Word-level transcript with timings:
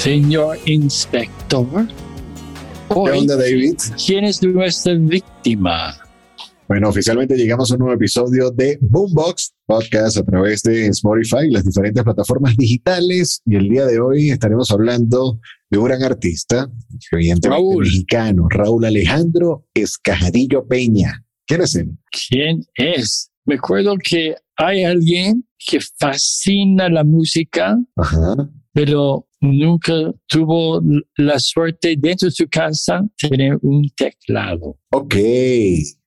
Señor 0.00 0.56
inspector, 0.64 1.86
¿Qué 2.88 2.94
onda, 2.94 3.36
David? 3.36 3.74
¿quién 4.06 4.24
es 4.24 4.42
nuestra 4.42 4.94
víctima? 4.94 5.94
Bueno, 6.66 6.88
oficialmente 6.88 7.36
llegamos 7.36 7.70
a 7.70 7.74
un 7.74 7.80
nuevo 7.80 7.94
episodio 7.96 8.50
de 8.50 8.78
Boombox 8.80 9.52
Podcast 9.66 10.16
a 10.16 10.24
través 10.24 10.62
de 10.62 10.86
Spotify 10.86 11.48
y 11.48 11.50
las 11.50 11.66
diferentes 11.66 12.02
plataformas 12.02 12.56
digitales. 12.56 13.42
Y 13.44 13.56
el 13.56 13.68
día 13.68 13.84
de 13.84 14.00
hoy 14.00 14.30
estaremos 14.30 14.70
hablando 14.70 15.38
de 15.68 15.76
un 15.76 15.84
gran 15.84 16.02
artista, 16.02 16.70
evidentemente 17.12 17.48
Raúl. 17.50 17.84
mexicano, 17.84 18.48
Raúl 18.48 18.86
Alejandro 18.86 19.66
Escajadillo 19.74 20.66
Peña. 20.66 21.26
¿Quién 21.46 21.60
es 21.60 21.74
él? 21.74 21.90
¿Quién 22.30 22.64
es? 22.74 23.30
Me 23.44 23.56
acuerdo 23.56 23.96
que 24.02 24.34
hay 24.56 24.82
alguien 24.82 25.46
que 25.58 25.78
fascina 25.98 26.88
la 26.88 27.04
música, 27.04 27.76
Ajá. 27.96 28.48
pero 28.72 29.26
nunca 29.40 29.92
tuvo 30.26 30.82
la 31.16 31.38
suerte 31.38 31.96
dentro 31.98 32.28
de 32.28 32.32
su 32.32 32.46
casa 32.48 33.06
tener 33.16 33.58
un 33.62 33.88
teclado. 33.96 34.76
Ok, 34.90 35.14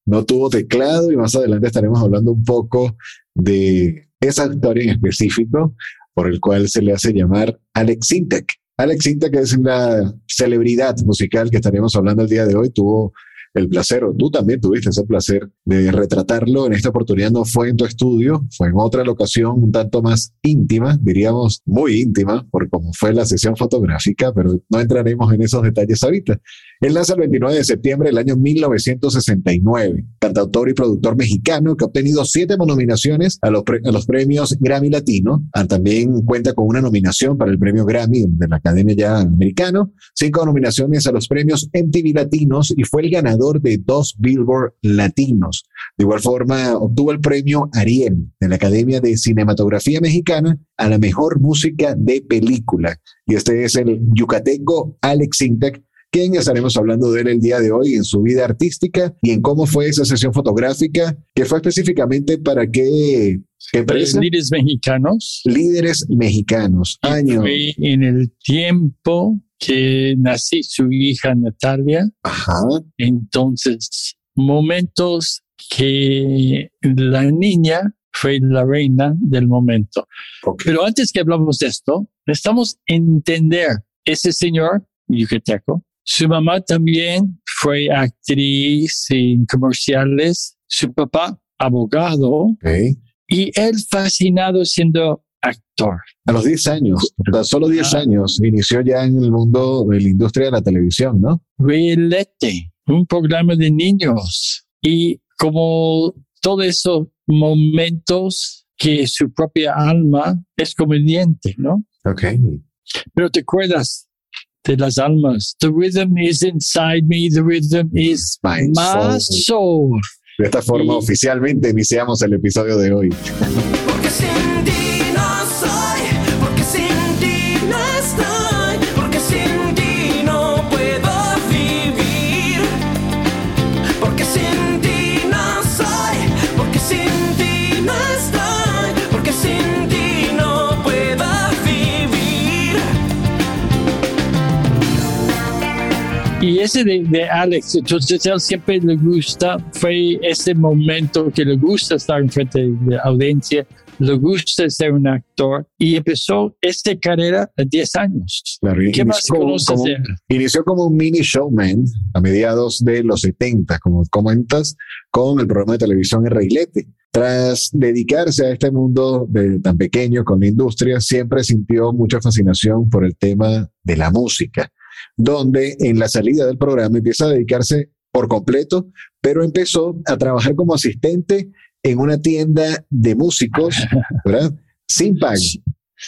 no 0.06 0.24
tuvo 0.26 0.50
teclado 0.50 1.12
y 1.12 1.18
más 1.18 1.36
adelante 1.36 1.68
estaremos 1.68 2.02
hablando 2.02 2.32
un 2.32 2.44
poco 2.44 2.96
de 3.34 4.08
esa 4.20 4.46
historia 4.46 4.84
en 4.84 4.90
específico 4.92 5.76
por 6.14 6.28
el 6.28 6.40
cual 6.40 6.70
se 6.70 6.82
le 6.82 6.94
hace 6.94 7.12
llamar 7.12 7.60
Alex 7.74 8.08
Sintek. 8.08 8.54
Alex 8.78 9.04
Sintek 9.04 9.36
es 9.36 9.54
una 9.54 10.14
celebridad 10.28 10.96
musical 11.06 11.50
que 11.50 11.58
estaremos 11.58 11.96
hablando 11.96 12.24
el 12.24 12.30
día 12.30 12.46
de 12.46 12.56
hoy. 12.56 12.70
Tuvo 12.70 13.14
el 13.54 13.70
placer, 13.70 14.04
o 14.04 14.14
tú 14.14 14.32
también 14.32 14.60
tuviste 14.60 14.90
ese 14.90 15.04
placer 15.04 15.50
de 15.66 15.92
retratarlo. 15.92 16.66
En 16.66 16.74
esta 16.74 16.90
oportunidad 16.90 17.32
no 17.32 17.46
fue 17.46 17.70
en 17.70 17.78
tu 17.78 17.86
estudio, 17.86 18.46
fue 18.56 18.70
en 18.70 18.74
otra 18.78 19.04
locación 19.04 19.64
un 19.64 19.72
tanto 19.72 20.02
más 20.02 20.34
íntima, 20.42 20.98
diríamos 21.02 21.62
muy 21.66 22.02
íntima, 22.02 22.48
por 22.50 22.70
como 22.70 22.92
fue 22.94 23.14
la 23.14 23.26
sesión 23.26 23.56
fotográfica, 23.56 24.34
pero 24.34 24.60
no 24.70 24.80
entraremos 24.80 25.32
en 25.34 25.42
esos 25.44 25.62
detalles 25.62 26.04
ahorita. 26.04 26.40
Él 26.84 26.96
nace 26.96 27.14
el 27.14 27.20
29 27.20 27.56
de 27.56 27.64
septiembre 27.64 28.10
del 28.10 28.18
año 28.18 28.36
1969, 28.36 30.06
cantautor 30.20 30.70
y 30.70 30.74
productor 30.74 31.16
mexicano 31.16 31.78
que 31.78 31.86
ha 31.86 31.88
obtenido 31.88 32.26
siete 32.26 32.58
nominaciones 32.58 33.40
a 33.42 33.50
los, 33.50 33.64
a 33.86 33.92
los 33.92 34.06
premios 34.06 34.58
Grammy 34.60 34.90
Latino. 34.90 35.48
Ah, 35.54 35.66
También 35.66 36.24
cuenta 36.24 36.54
con 36.54 36.68
una 36.68 36.82
nominación 36.82 37.38
para 37.38 37.52
el 37.52 37.58
premio 37.58 37.86
Grammy 37.86 38.26
de 38.28 38.50
la 38.50 38.58
Academia 38.58 38.96
ya 38.96 39.20
americano, 39.22 39.94
cinco 40.14 40.46
nominaciones 40.46 41.08
a 41.08 41.14
los 41.14 41.30
premios 41.30 41.70
MTV 41.74 42.16
Latinos 42.16 42.74
y 42.76 42.84
fue 42.84 43.04
el 43.04 43.12
ganador 43.12 43.62
de 43.62 43.78
dos 43.78 44.18
Billboard 44.20 44.74
Latinos. 44.82 45.64
De 45.98 46.04
igual 46.04 46.20
forma, 46.20 46.76
obtuvo 46.76 47.14
el 47.14 47.22
premio 47.22 47.70
Ariel 47.72 48.30
de 48.42 48.50
la 48.50 48.56
Academia 48.56 49.00
de 49.00 49.16
Cinematografía 49.16 50.02
Mexicana 50.02 50.60
a 50.76 50.90
la 50.90 50.98
mejor 50.98 51.40
música 51.40 51.96
de 51.96 52.22
película. 52.28 53.00
Y 53.26 53.36
este 53.36 53.64
es 53.64 53.78
el 53.78 54.02
yucateco 54.14 54.98
Alex 55.00 55.38
Sintek, 55.38 55.82
quien 56.14 56.36
estaremos 56.36 56.78
hablando 56.78 57.12
de 57.12 57.22
él 57.22 57.28
el 57.28 57.40
día 57.40 57.60
de 57.60 57.72
hoy 57.72 57.96
en 57.96 58.04
su 58.04 58.22
vida 58.22 58.46
artística 58.46 59.16
y 59.24 59.32
en 59.32 59.42
cómo 59.42 59.66
fue 59.66 59.88
esa 59.88 60.06
sesión 60.06 60.32
fotográfica, 60.32 61.18
que 61.34 61.44
fue 61.44 61.58
específicamente 61.58 62.38
para 62.38 62.70
qué 62.70 63.40
empresa? 63.74 64.20
Líderes 64.20 64.52
mexicanos. 64.52 65.42
Líderes 65.44 66.06
mexicanos. 66.10 67.00
Año. 67.02 67.44
En 67.48 68.04
el 68.04 68.32
tiempo 68.44 69.40
que 69.58 70.14
nací 70.20 70.62
su 70.62 70.92
hija 70.92 71.34
Natalia. 71.34 72.08
Ajá. 72.22 72.62
Entonces, 72.98 74.16
momentos 74.36 75.42
que 75.76 76.70
la 76.82 77.24
niña 77.32 77.96
fue 78.12 78.38
la 78.40 78.64
reina 78.64 79.16
del 79.20 79.48
momento. 79.48 80.08
Pero 80.64 80.86
antes 80.86 81.12
que 81.12 81.22
hablamos 81.22 81.58
de 81.58 81.68
esto, 81.68 82.08
necesitamos 82.28 82.78
entender 82.86 83.70
ese 84.06 84.32
señor 84.32 84.86
yucateco. 85.08 85.84
Su 86.04 86.28
mamá 86.28 86.62
también 86.62 87.42
fue 87.46 87.90
actriz 87.90 89.06
en 89.10 89.46
comerciales, 89.46 90.58
su 90.68 90.94
papá 90.94 91.40
abogado 91.58 92.48
y 93.28 93.52
él 93.60 93.76
fascinado 93.90 94.66
siendo 94.66 95.24
actor. 95.42 95.98
A 96.26 96.32
los 96.34 96.44
10 96.46 96.68
años, 96.68 97.14
tan 97.32 97.44
solo 97.46 97.68
10 97.68 97.94
Ah. 97.94 98.00
años, 98.00 98.40
inició 98.44 98.82
ya 98.82 99.04
en 99.06 99.22
el 99.22 99.32
mundo 99.32 99.86
de 99.90 100.02
la 100.02 100.10
industria 100.10 100.46
de 100.48 100.52
la 100.52 100.62
televisión, 100.62 101.22
¿no? 101.22 101.42
Reelete, 101.58 102.72
un 102.88 103.06
programa 103.06 103.56
de 103.56 103.72
niños 103.72 104.66
y 104.82 105.20
como 105.38 106.14
todos 106.42 106.66
esos 106.66 107.08
momentos 107.28 108.66
que 108.78 109.08
su 109.08 109.32
propia 109.34 109.74
alma 109.76 110.44
es 110.58 110.76
comediante, 110.76 111.56
¿no? 111.58 111.86
Ok. 112.06 112.24
Pero 113.14 113.30
te 113.30 113.40
acuerdas 113.42 114.10
de 114.66 114.78
las 114.78 114.98
almas. 114.98 115.56
The 115.60 115.70
rhythm 115.70 116.18
is 116.18 116.42
inside 116.42 117.04
me, 117.08 117.30
the 117.30 117.44
rhythm 117.44 117.90
is 117.96 118.40
My 118.44 118.62
my 118.74 119.20
soul. 119.20 119.20
soul. 119.20 120.02
De 120.40 120.46
esta 120.46 120.62
forma, 120.62 120.94
Y- 120.94 120.98
oficialmente 120.98 121.70
iniciamos 121.70 122.22
el 122.24 122.34
episodio 122.34 122.78
de 122.78 122.92
hoy. 122.92 123.10
Porque 123.88 124.10
sin 124.10 124.64
ese 146.64 146.84
de, 146.84 147.04
de 147.04 147.24
Alex, 147.26 147.76
entonces 147.76 148.26
él 148.26 148.40
siempre 148.40 148.80
le 148.80 148.96
gusta, 148.96 149.58
fue 149.74 150.20
ese 150.22 150.56
momento 150.56 151.32
que 151.32 151.44
le 151.46 151.58
gusta 151.58 151.96
estar 151.96 152.22
enfrente 152.22 152.60
de 152.60 152.96
la 152.96 153.02
audiencia, 153.04 153.66
le 154.00 154.18
gusta 154.18 154.70
ser 154.70 154.94
un 154.94 155.08
actor 155.08 155.68
y 155.78 155.96
empezó 155.96 156.56
esta 156.62 156.98
carrera 156.98 157.52
a 157.56 157.64
10 157.64 157.96
años. 157.96 158.58
Claro, 158.62 158.80
¿Qué 158.80 159.02
inició 159.02 159.06
más 159.06 159.28
conoces 159.28 159.68
como-? 159.68 159.86
Inició 160.30 160.64
como 160.64 160.88
un 160.88 160.98
mini 160.98 161.20
showman 161.22 161.86
a 162.14 162.22
mediados 162.22 162.84
de 162.84 163.04
los 163.04 163.22
70, 163.22 163.80
como 163.80 164.04
comentas, 164.10 164.76
con 165.12 165.40
el 165.40 165.48
programa 165.48 165.74
de 165.74 165.80
televisión 165.80 166.26
El 166.26 166.32
Reilete. 166.32 166.88
Tras 167.12 167.70
dedicarse 167.72 168.48
a 168.48 168.52
este 168.54 168.72
mundo 168.72 169.28
de, 169.30 169.60
tan 169.60 169.78
pequeño 169.78 170.24
con 170.24 170.40
la 170.40 170.48
industria, 170.48 171.00
siempre 171.00 171.44
sintió 171.44 171.94
mucha 171.94 172.20
fascinación 172.20 172.90
por 172.90 173.06
el 173.06 173.16
tema 173.16 173.70
de 173.84 173.98
la 173.98 174.10
música, 174.10 174.72
donde 175.16 175.76
en 175.80 176.00
la 176.00 176.08
salida 176.08 176.46
del 176.46 176.58
programa 176.58 176.98
empieza 176.98 177.26
a 177.26 177.30
dedicarse 177.30 177.92
por 178.12 178.28
completo, 178.28 178.90
pero 179.22 179.44
empezó 179.44 180.00
a 180.06 180.18
trabajar 180.18 180.56
como 180.56 180.74
asistente 180.74 181.52
en 181.84 182.00
una 182.00 182.22
tienda 182.22 182.86
de 182.90 183.16
músicos, 183.16 183.76
¿verdad? 184.26 184.54
Sin 184.88 185.18
pago. 185.18 185.42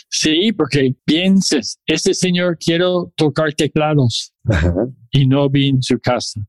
Sí, 0.10 0.52
porque 0.52 0.96
pienses, 1.06 1.80
este 1.86 2.14
señor 2.14 2.58
quiero 2.58 3.14
tocar 3.16 3.54
teclados 3.54 4.34
Ajá. 4.46 4.74
y 5.12 5.28
no 5.28 5.50
vi 5.50 5.70
en 5.70 5.82
su 5.82 6.00
casa. 6.00 6.42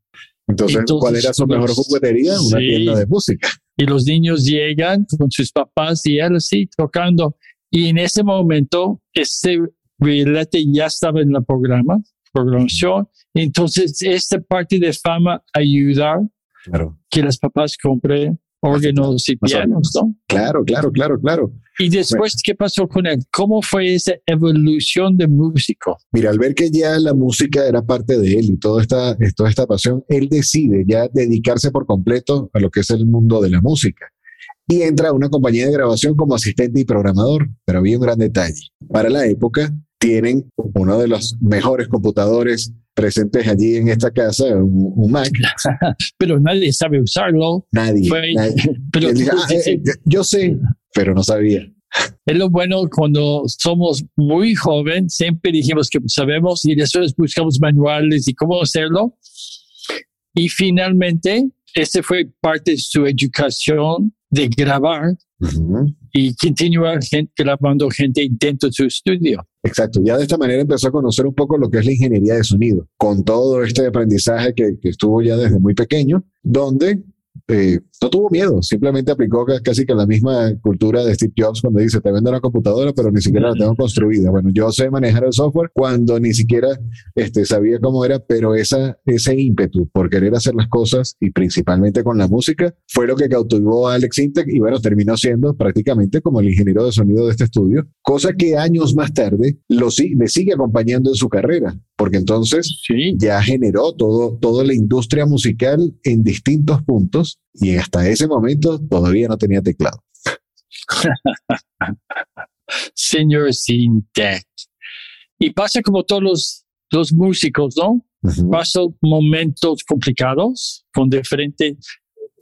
Entonces, 0.49 0.79
Entonces, 0.79 1.01
¿cuál 1.01 1.17
era 1.17 1.33
su 1.33 1.47
mejor 1.47 1.71
juguetería? 1.71 2.41
Una 2.41 2.59
sí. 2.59 2.67
tienda 2.67 2.99
de 2.99 3.07
música. 3.07 3.49
Y 3.77 3.85
los 3.85 4.05
niños 4.05 4.45
llegan 4.45 5.07
con 5.19 5.31
sus 5.31 5.53
papás 5.53 6.05
y 6.07 6.19
él 6.19 6.37
así 6.37 6.69
tocando. 6.77 7.37
Y 7.71 7.89
en 7.89 7.99
ese 7.99 8.23
momento, 8.23 9.03
este 9.13 9.61
billete 9.99 10.65
ya 10.73 10.87
estaba 10.87 11.21
en 11.21 11.33
la 11.33 11.41
programa, 11.41 12.01
programación. 12.37 13.09
Entonces, 13.35 14.01
esta 14.03 14.41
parte 14.41 14.79
de 14.79 14.93
fama 14.93 15.43
ayudar 15.53 16.21
Claro. 16.65 16.99
que 17.11 17.23
los 17.23 17.39
papás 17.39 17.77
compren 17.81 18.39
órganos 18.61 19.29
y 19.29 19.37
pianos, 19.37 19.93
¿no? 19.95 20.15
Claro, 20.27 20.65
claro, 20.65 20.91
claro, 20.91 21.21
claro. 21.21 21.53
Y 21.79 21.89
después, 21.89 22.35
¿qué 22.43 22.55
pasó 22.55 22.89
con 22.89 23.07
él? 23.07 23.21
¿Cómo 23.31 23.61
fue 23.63 23.95
esa 23.95 24.15
evolución 24.27 25.17
de 25.17 25.29
músico? 25.29 25.99
Mira, 26.13 26.31
al 26.31 26.39
ver 26.39 26.55
que 26.55 26.71
ya 26.71 26.99
la 26.99 27.15
música 27.15 27.67
era 27.67 27.83
parte 27.83 28.19
de 28.19 28.39
él 28.39 28.47
y 28.51 28.57
toda 28.57 28.83
esta, 28.83 29.17
toda 29.37 29.51
esta 29.51 29.67
pasión, 29.67 30.03
él 30.09 30.29
decide 30.29 30.85
ya 30.87 31.07
dedicarse 31.13 31.71
por 31.71 31.87
completo 31.87 32.51
a 32.55 32.59
lo 32.61 32.71
que 32.71 32.81
es 32.81 32.91
el 32.91 33.07
mundo 33.07 33.41
de 33.41 33.51
la 33.51 33.61
música. 33.61 34.07
Y 34.69 34.83
entra 34.83 35.11
a 35.11 35.13
una 35.13 35.29
compañía 35.29 35.67
de 35.67 35.73
grabación 35.73 36.17
como 36.17 36.35
asistente 36.35 36.81
y 36.81 36.85
programador. 36.85 37.49
Pero 37.65 37.79
había 37.79 37.99
un 37.99 38.03
gran 38.03 38.19
detalle. 38.19 38.63
Para 38.91 39.09
la 39.11 39.25
época, 39.27 39.73
tienen 40.07 40.49
uno 40.57 40.99
de 40.99 41.09
los 41.09 41.37
mejores 41.41 41.89
computadores 41.89 42.73
presentes 42.95 43.47
allí 43.49 43.77
en 43.77 43.89
esta 43.89 44.11
casa, 44.11 44.45
un, 44.57 44.93
un 44.95 45.11
Mac. 45.11 45.31
Pero 46.19 46.39
nadie 46.41 46.73
sabe 46.73 47.01
usarlo. 47.01 47.67
Nadie. 47.73 48.09
Fue- 48.09 48.33
nadie. 48.35 48.55
pero 48.93 49.13
dice, 49.13 49.31
"Ah, 49.33 49.47
eh, 49.53 49.63
eh, 49.67 49.83
yo 50.05 50.23
sé, 50.25 50.57
pero 50.95 51.13
no 51.15 51.23
sabía. 51.23 51.61
es 52.25 52.37
lo 52.37 52.49
bueno 52.49 52.83
cuando 52.95 53.43
somos 53.47 54.05
muy 54.17 54.55
joven, 54.55 55.11
siempre 55.11 55.51
dijimos 55.53 55.89
que 55.91 55.99
sabemos 56.07 56.65
y 56.65 56.75
después 56.75 57.15
buscamos 57.17 57.59
manuales 57.61 58.29
y 58.29 58.35
cómo 58.35 58.63
hacerlo. 58.63 59.17
Y 60.35 60.49
finalmente, 60.49 61.49
ese 61.75 62.03
fue 62.03 62.31
parte 62.41 62.73
de 62.73 62.79
su 62.79 63.05
educación 63.07 64.15
de 64.31 64.49
grabar 64.49 65.17
Ujú. 65.41 65.95
Y 66.17 66.35
continuar 66.35 67.03
gen- 67.03 67.31
grabando 67.37 67.89
gente 67.91 68.23
de 68.69 68.73
su 68.73 68.85
estudio. 68.85 69.47
Exacto, 69.63 70.01
ya 70.03 70.17
de 70.17 70.23
esta 70.23 70.39
manera 70.39 70.63
empezó 70.63 70.89
a 70.89 70.93
conocer 70.93 71.27
un 71.27 71.35
poco 71.35 71.59
lo 71.59 71.69
que 71.71 71.79
es 71.79 71.85
la 71.85 71.93
ingeniería 71.93 72.35
de 72.35 72.45
sonido, 72.45 72.89
con 72.97 73.25
todo 73.25 73.63
este 73.63 73.87
aprendizaje 73.87 74.55
que, 74.55 74.79
que 74.81 74.89
estuvo 74.89 75.21
ya 75.23 75.37
desde 75.37 75.59
muy 75.59 75.75
pequeño, 75.75 76.25
donde 76.43 77.03
eh, 77.49 77.81
no 78.03 78.11
tuvo 78.11 78.29
miedo, 78.31 78.63
simplemente 78.63 79.11
aplicó 79.13 79.45
ca- 79.45 79.61
casi 79.61 79.85
que 79.87 79.95
la 79.95 80.07
misma 80.07 80.55
cultura 80.61 81.05
de 81.05 81.15
Steve 81.15 81.33
Jobs 81.37 81.61
cuando 81.63 81.81
dice, 81.81 82.01
te 82.01 82.13
vendo 82.13 82.31
una 82.31 82.41
computadora, 82.41 82.93
pero 82.93 83.11
ni 83.11 83.21
siquiera 83.21 83.49
la 83.51 83.55
tengo 83.55 83.75
construida. 83.75 84.31
Bueno, 84.31 84.51
yo 84.53 84.71
sé 84.71 84.91
manejar 84.91 85.25
el 85.25 85.33
software 85.33 85.71
cuando 85.75 86.19
ni 86.21 86.33
siquiera 86.35 86.69
este, 87.15 87.45
sabía 87.45 87.79
cómo 87.81 88.05
era, 88.05 88.19
pero 88.19 88.55
esa, 88.55 88.99
ese 89.07 89.35
ímpetu 89.39 89.89
por 89.89 90.11
querer 90.11 90.35
hacer 90.35 90.55
las 90.55 90.69
cosas 90.69 91.17
y 91.21 91.31
principalmente 91.31 92.05
con 92.05 92.19
la 92.19 92.29
música 92.29 92.75
fue 92.89 93.07
lo 93.07 93.17
que 93.17 93.29
cautivó 93.29 93.89
a 93.89 93.95
Alex 93.95 94.19
Intec 94.19 94.49
y 94.49 94.59
bueno, 94.59 94.79
terminó 94.81 95.17
siendo 95.17 95.55
prácticamente 95.57 96.21
como 96.21 96.41
el 96.41 96.49
ingeniero 96.49 96.85
de 96.85 96.93
sonido 96.93 97.25
de 97.27 97.31
este 97.33 97.45
estudio, 97.45 97.87
cosa 98.03 98.33
que 98.35 98.57
años 98.57 98.95
más 98.95 99.13
tarde 99.15 99.59
lo, 99.69 99.89
le 100.17 100.29
sigue 100.29 100.53
acompañando 100.55 101.11
en 101.11 101.17
su 101.17 101.29
carrera, 101.29 101.79
porque 101.97 102.19
entonces 102.19 102.81
Sí, 102.87 103.15
ya 103.17 103.43
generó 103.43 103.93
todo, 103.95 104.37
toda 104.41 104.65
la 104.65 104.75
industria 104.75 105.27
musical 105.27 105.95
en 106.05 106.23
distintos 106.23 106.83
puntos 106.83 107.39
y 107.61 107.77
hasta 107.77 108.09
ese 108.09 108.27
momento 108.27 108.79
todavía 108.79 109.29
no 109.29 109.37
tenía 109.37 109.63
teclado. 109.63 110.03
señor 112.95 113.53
Sintec. 113.55 114.47
Y 115.39 115.51
pasa 115.51 115.83
como 115.83 116.05
todos 116.05 116.23
los, 116.23 116.65
los 116.91 117.13
músicos, 117.13 117.77
¿no? 117.77 118.05
Ujú. 118.23 118.51
Pasan 118.51 118.97
momentos 119.03 119.85
complicados 119.85 120.85
con 120.93 121.11
diferentes 121.11 121.77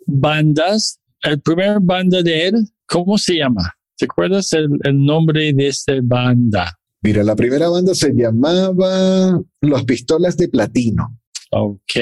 bandas. 0.07 1.01
El 1.23 1.41
primer 1.41 1.81
banda 1.81 2.23
de 2.23 2.49
él, 2.49 2.55
¿cómo 2.87 3.19
se 3.19 3.37
llama? 3.37 3.75
¿Te 3.97 4.05
acuerdas 4.05 4.53
el, 4.53 4.69
el 4.85 5.05
nombre 5.05 5.53
de 5.53 5.69
esta 5.69 5.95
banda? 6.03 6.79
Mira, 7.03 7.23
la 7.23 7.37
primera 7.37 7.69
banda 7.69 7.95
se 7.95 8.13
llamaba 8.13 9.41
Los 9.61 9.85
Pistolas 9.85 10.37
de 10.37 10.49
Platino. 10.49 11.21
Ok. 11.51 11.97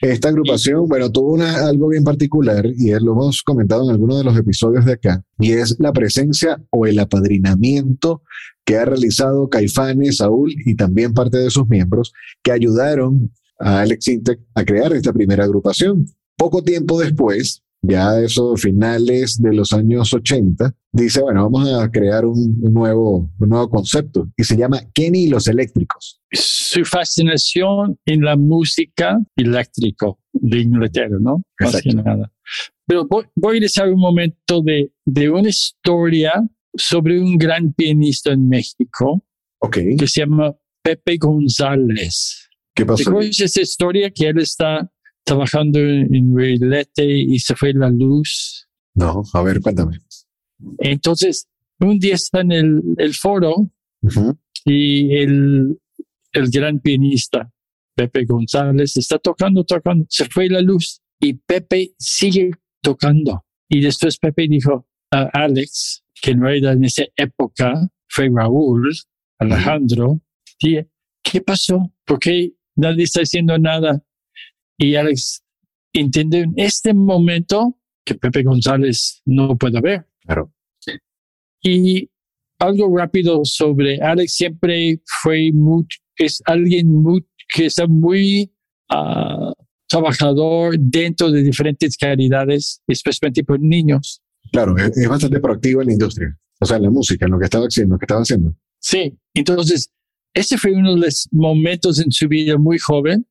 Esta 0.00 0.28
agrupación, 0.28 0.86
bueno, 0.88 1.10
tuvo 1.10 1.32
una, 1.32 1.66
algo 1.66 1.88
bien 1.88 2.04
particular 2.04 2.66
y 2.76 2.90
es- 2.92 3.00
lo 3.02 3.12
hemos 3.12 3.42
comentado 3.42 3.84
en 3.84 3.90
algunos 3.90 4.18
de 4.18 4.24
los 4.24 4.36
episodios 4.36 4.84
de 4.84 4.92
acá, 4.92 5.24
y 5.38 5.52
es 5.52 5.76
la 5.78 5.92
presencia 5.92 6.62
o 6.70 6.86
el 6.86 6.98
apadrinamiento 6.98 8.22
que 8.64 8.76
ha 8.76 8.84
realizado 8.84 9.48
Caifanes, 9.48 10.18
Saúl 10.18 10.52
y 10.66 10.74
también 10.74 11.14
parte 11.14 11.38
de 11.38 11.50
sus 11.50 11.66
miembros 11.68 12.12
que 12.42 12.52
ayudaron 12.52 13.32
a 13.58 13.80
Alex 13.80 14.08
Intec 14.08 14.40
a 14.54 14.64
crear 14.64 14.92
esta 14.92 15.12
primera 15.12 15.44
agrupación. 15.44 16.06
Poco 16.36 16.62
tiempo 16.62 17.00
después, 17.00 17.62
ya 17.88 18.20
eso 18.20 18.56
finales 18.56 19.40
de 19.40 19.54
los 19.54 19.72
años 19.72 20.12
80, 20.12 20.74
dice, 20.92 21.20
bueno, 21.20 21.48
vamos 21.48 21.68
a 21.72 21.90
crear 21.90 22.24
un, 22.24 22.58
un 22.62 22.72
nuevo, 22.74 23.30
un 23.38 23.48
nuevo 23.48 23.68
concepto 23.68 24.28
y 24.36 24.44
se 24.44 24.56
llama 24.56 24.80
Kenny 24.94 25.24
y 25.24 25.28
los 25.28 25.46
Eléctricos. 25.48 26.20
Su 26.32 26.84
fascinación 26.84 27.98
en 28.04 28.22
la 28.22 28.36
música 28.36 29.18
eléctrico 29.36 30.18
de 30.32 30.60
Inglaterra, 30.60 31.16
¿no? 31.20 31.42
Más 31.60 31.80
que 31.80 31.88
Exacto. 31.90 32.02
nada. 32.02 32.32
Pero 32.86 33.06
voy, 33.06 33.24
voy 33.34 33.58
a 33.58 33.60
decir 33.60 33.84
un 33.84 34.00
momento 34.00 34.62
de, 34.62 34.92
de 35.04 35.30
una 35.30 35.48
historia 35.48 36.32
sobre 36.74 37.20
un 37.20 37.36
gran 37.38 37.72
pianista 37.72 38.32
en 38.32 38.48
México 38.48 39.24
Ok, 39.58 39.78
que 39.98 40.06
se 40.06 40.20
llama 40.20 40.54
Pepe 40.82 41.16
González. 41.16 42.48
¿qué 42.74 42.84
¿Te 42.84 42.86
pasó? 42.86 43.10
de 43.18 43.28
esa 43.28 43.60
historia 43.60 44.10
que 44.10 44.28
él 44.28 44.38
está 44.38 44.90
trabajando 45.26 45.80
en, 45.80 46.34
Reilete 46.34 47.04
y 47.04 47.38
se 47.40 47.54
fue 47.56 47.72
la 47.74 47.90
luz? 47.90 48.68
No, 48.94 49.22
a 49.34 49.42
ver, 49.42 49.60
cuéntame. 49.60 49.98
Entonces, 50.78 51.48
un 51.80 51.98
día 51.98 52.14
está 52.14 52.40
en 52.40 52.52
el, 52.52 52.82
el 52.96 53.12
foro 53.14 53.70
Ujú. 54.02 54.38
y 54.64 55.16
el, 55.16 55.78
el 56.32 56.50
gran 56.50 56.78
pianista 56.80 57.50
Pepe 57.96 58.24
González 58.24 58.96
está 58.96 59.18
tocando, 59.18 59.64
tocando, 59.64 60.06
se 60.08 60.26
fue 60.26 60.48
la 60.48 60.60
luz 60.60 61.00
y 61.20 61.34
Pepe 61.34 61.94
sigue 61.98 62.50
tocando. 62.82 63.44
Y 63.68 63.80
después 63.80 64.18
Pepe 64.18 64.46
dijo 64.48 64.86
a 65.10 65.22
Alex, 65.32 66.04
que 66.22 66.32
en 66.32 66.42
realidad 66.42 66.74
en 66.74 66.84
esa 66.84 67.04
época 67.16 67.90
fue 68.08 68.30
Raúl 68.32 68.94
Alejandro, 69.38 70.20
dije, 70.60 70.88
¿qué 71.22 71.40
pasó? 71.40 71.92
¿Por 72.04 72.18
qué 72.18 72.52
nadie 72.76 73.04
está 73.04 73.22
haciendo 73.22 73.58
nada? 73.58 74.02
Y 74.78 74.94
Alex 74.94 75.42
entendió 75.92 76.40
en 76.40 76.52
este 76.56 76.92
momento 76.94 77.78
que 78.04 78.14
Pepe 78.14 78.42
González 78.42 79.22
no 79.24 79.56
puede 79.56 79.80
ver. 79.80 80.06
Claro. 80.20 80.52
Y 81.62 82.08
algo 82.58 82.96
rápido 82.96 83.44
sobre 83.44 84.00
Alex 84.00 84.34
siempre 84.34 85.00
fue 85.22 85.50
muy, 85.52 85.86
es 86.16 86.42
alguien 86.44 86.88
muy, 87.02 87.26
que 87.52 87.66
está 87.66 87.86
muy 87.86 88.52
ah, 88.88 89.52
trabajador 89.88 90.78
dentro 90.78 91.30
de 91.30 91.42
diferentes 91.42 91.96
caridades, 91.96 92.82
especialmente 92.86 93.42
por 93.42 93.60
niños. 93.60 94.22
Claro, 94.52 94.76
es, 94.76 94.96
es 94.96 95.08
bastante 95.08 95.40
proactivo 95.40 95.80
en 95.80 95.88
la 95.88 95.92
industria. 95.94 96.38
O 96.60 96.66
sea, 96.66 96.76
en 96.76 96.84
la 96.84 96.90
música, 96.90 97.26
en 97.26 97.32
lo 97.32 97.38
que 97.38 97.44
estaba 97.44 97.66
haciendo, 97.66 97.94
lo 97.94 97.98
que 97.98 98.04
estaba 98.04 98.20
haciendo. 98.20 98.54
Sí, 98.78 99.18
entonces 99.34 99.90
ese 100.32 100.58
fue 100.58 100.72
uno 100.72 100.94
de 100.94 101.00
los 101.00 101.28
momentos 101.32 101.98
en 101.98 102.12
su 102.12 102.28
vida 102.28 102.56
muy 102.58 102.78
joven. 102.78 103.26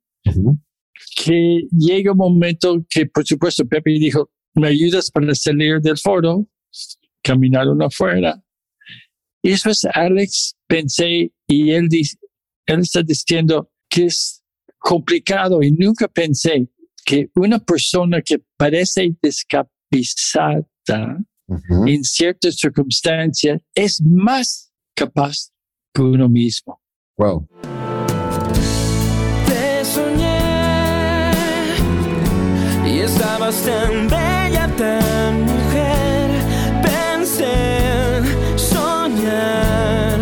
Que 1.15 1.67
llega 1.71 2.11
un 2.11 2.17
momento 2.17 2.85
que, 2.89 3.05
por 3.05 3.25
supuesto, 3.25 3.65
Pepe 3.65 3.91
dijo, 3.91 4.29
¿me 4.53 4.67
ayudas 4.67 5.11
para 5.11 5.33
salir 5.35 5.79
del 5.81 5.97
foro? 5.97 6.47
Caminaron 7.23 7.81
afuera. 7.81 8.41
Y 9.41 9.49
después 9.51 9.85
Alex 9.93 10.55
pensé 10.67 11.31
y 11.47 11.71
él, 11.71 11.87
dice, 11.87 12.17
él 12.65 12.79
está 12.79 13.03
diciendo 13.03 13.71
que 13.89 14.05
es 14.05 14.43
complicado 14.79 15.61
y 15.61 15.71
nunca 15.71 16.07
pensé 16.07 16.69
que 17.05 17.29
una 17.35 17.59
persona 17.59 18.21
que 18.21 18.41
parece 18.57 19.15
descapizada 19.21 20.65
Ujú. 21.47 21.87
en 21.87 22.03
ciertas 22.03 22.55
circunstancias 22.55 23.61
es 23.75 24.01
más 24.01 24.73
capaz 24.95 25.51
que 25.93 26.01
uno 26.01 26.27
mismo. 26.27 26.81
Wow. 27.17 27.47
Estabas 33.35 33.61
tan 33.63 34.07
bella, 34.07 34.69
tan 34.77 35.41
mujer. 35.41 36.29
Pensé 36.81 37.43
en 38.15 38.23
soñar, 38.57 40.19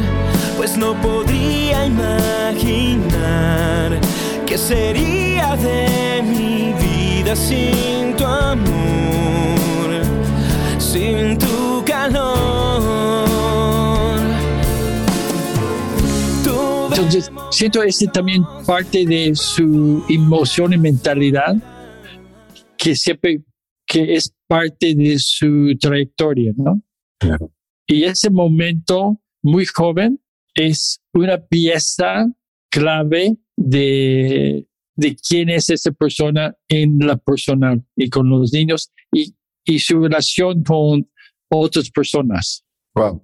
pues 0.57 0.75
no 0.75 0.99
podría 0.99 1.85
imaginar 1.85 3.11
qué 4.47 4.57
sería 4.57 5.55
de 5.57 6.23
mi 6.23 6.73
vida 6.81 7.35
sin 7.35 8.15
tu 8.15 8.25
amor, 8.25 10.01
sin 10.79 11.37
tu 11.37 11.83
calor. 11.85 13.29
Entonces, 16.89 17.31
siento 17.51 17.83
ese 17.83 18.07
también 18.07 18.43
parte 18.65 19.05
de 19.05 19.35
su 19.35 20.03
emoción 20.09 20.73
y 20.73 20.77
mentalidad, 20.79 21.55
que 22.83 22.95
siempre, 22.95 23.43
que 23.87 24.15
es 24.15 24.33
parte 24.47 24.93
de 24.95 25.17
su 25.19 25.73
trayectoria, 25.79 26.53
¿no? 26.57 26.81
Claro. 27.19 27.53
Y 27.87 28.03
ese 28.03 28.29
momento 28.29 29.21
muy 29.41 29.65
joven 29.65 30.21
es 30.55 30.99
una 31.13 31.37
pieza 31.37 32.25
clave 32.69 33.37
de, 33.55 34.67
de 34.95 35.15
quién 35.15 35.49
es 35.49 35.69
esa 35.69 35.91
persona 35.91 36.55
en 36.67 36.99
la 36.99 37.17
personal 37.17 37.85
y 37.95 38.09
con 38.09 38.29
los 38.29 38.51
niños 38.51 38.91
y 39.11 39.33
y 39.65 39.79
su 39.79 39.99
relación 39.99 40.63
con 40.63 41.09
otras 41.49 41.89
personas. 41.89 42.63
Wow. 42.95 43.23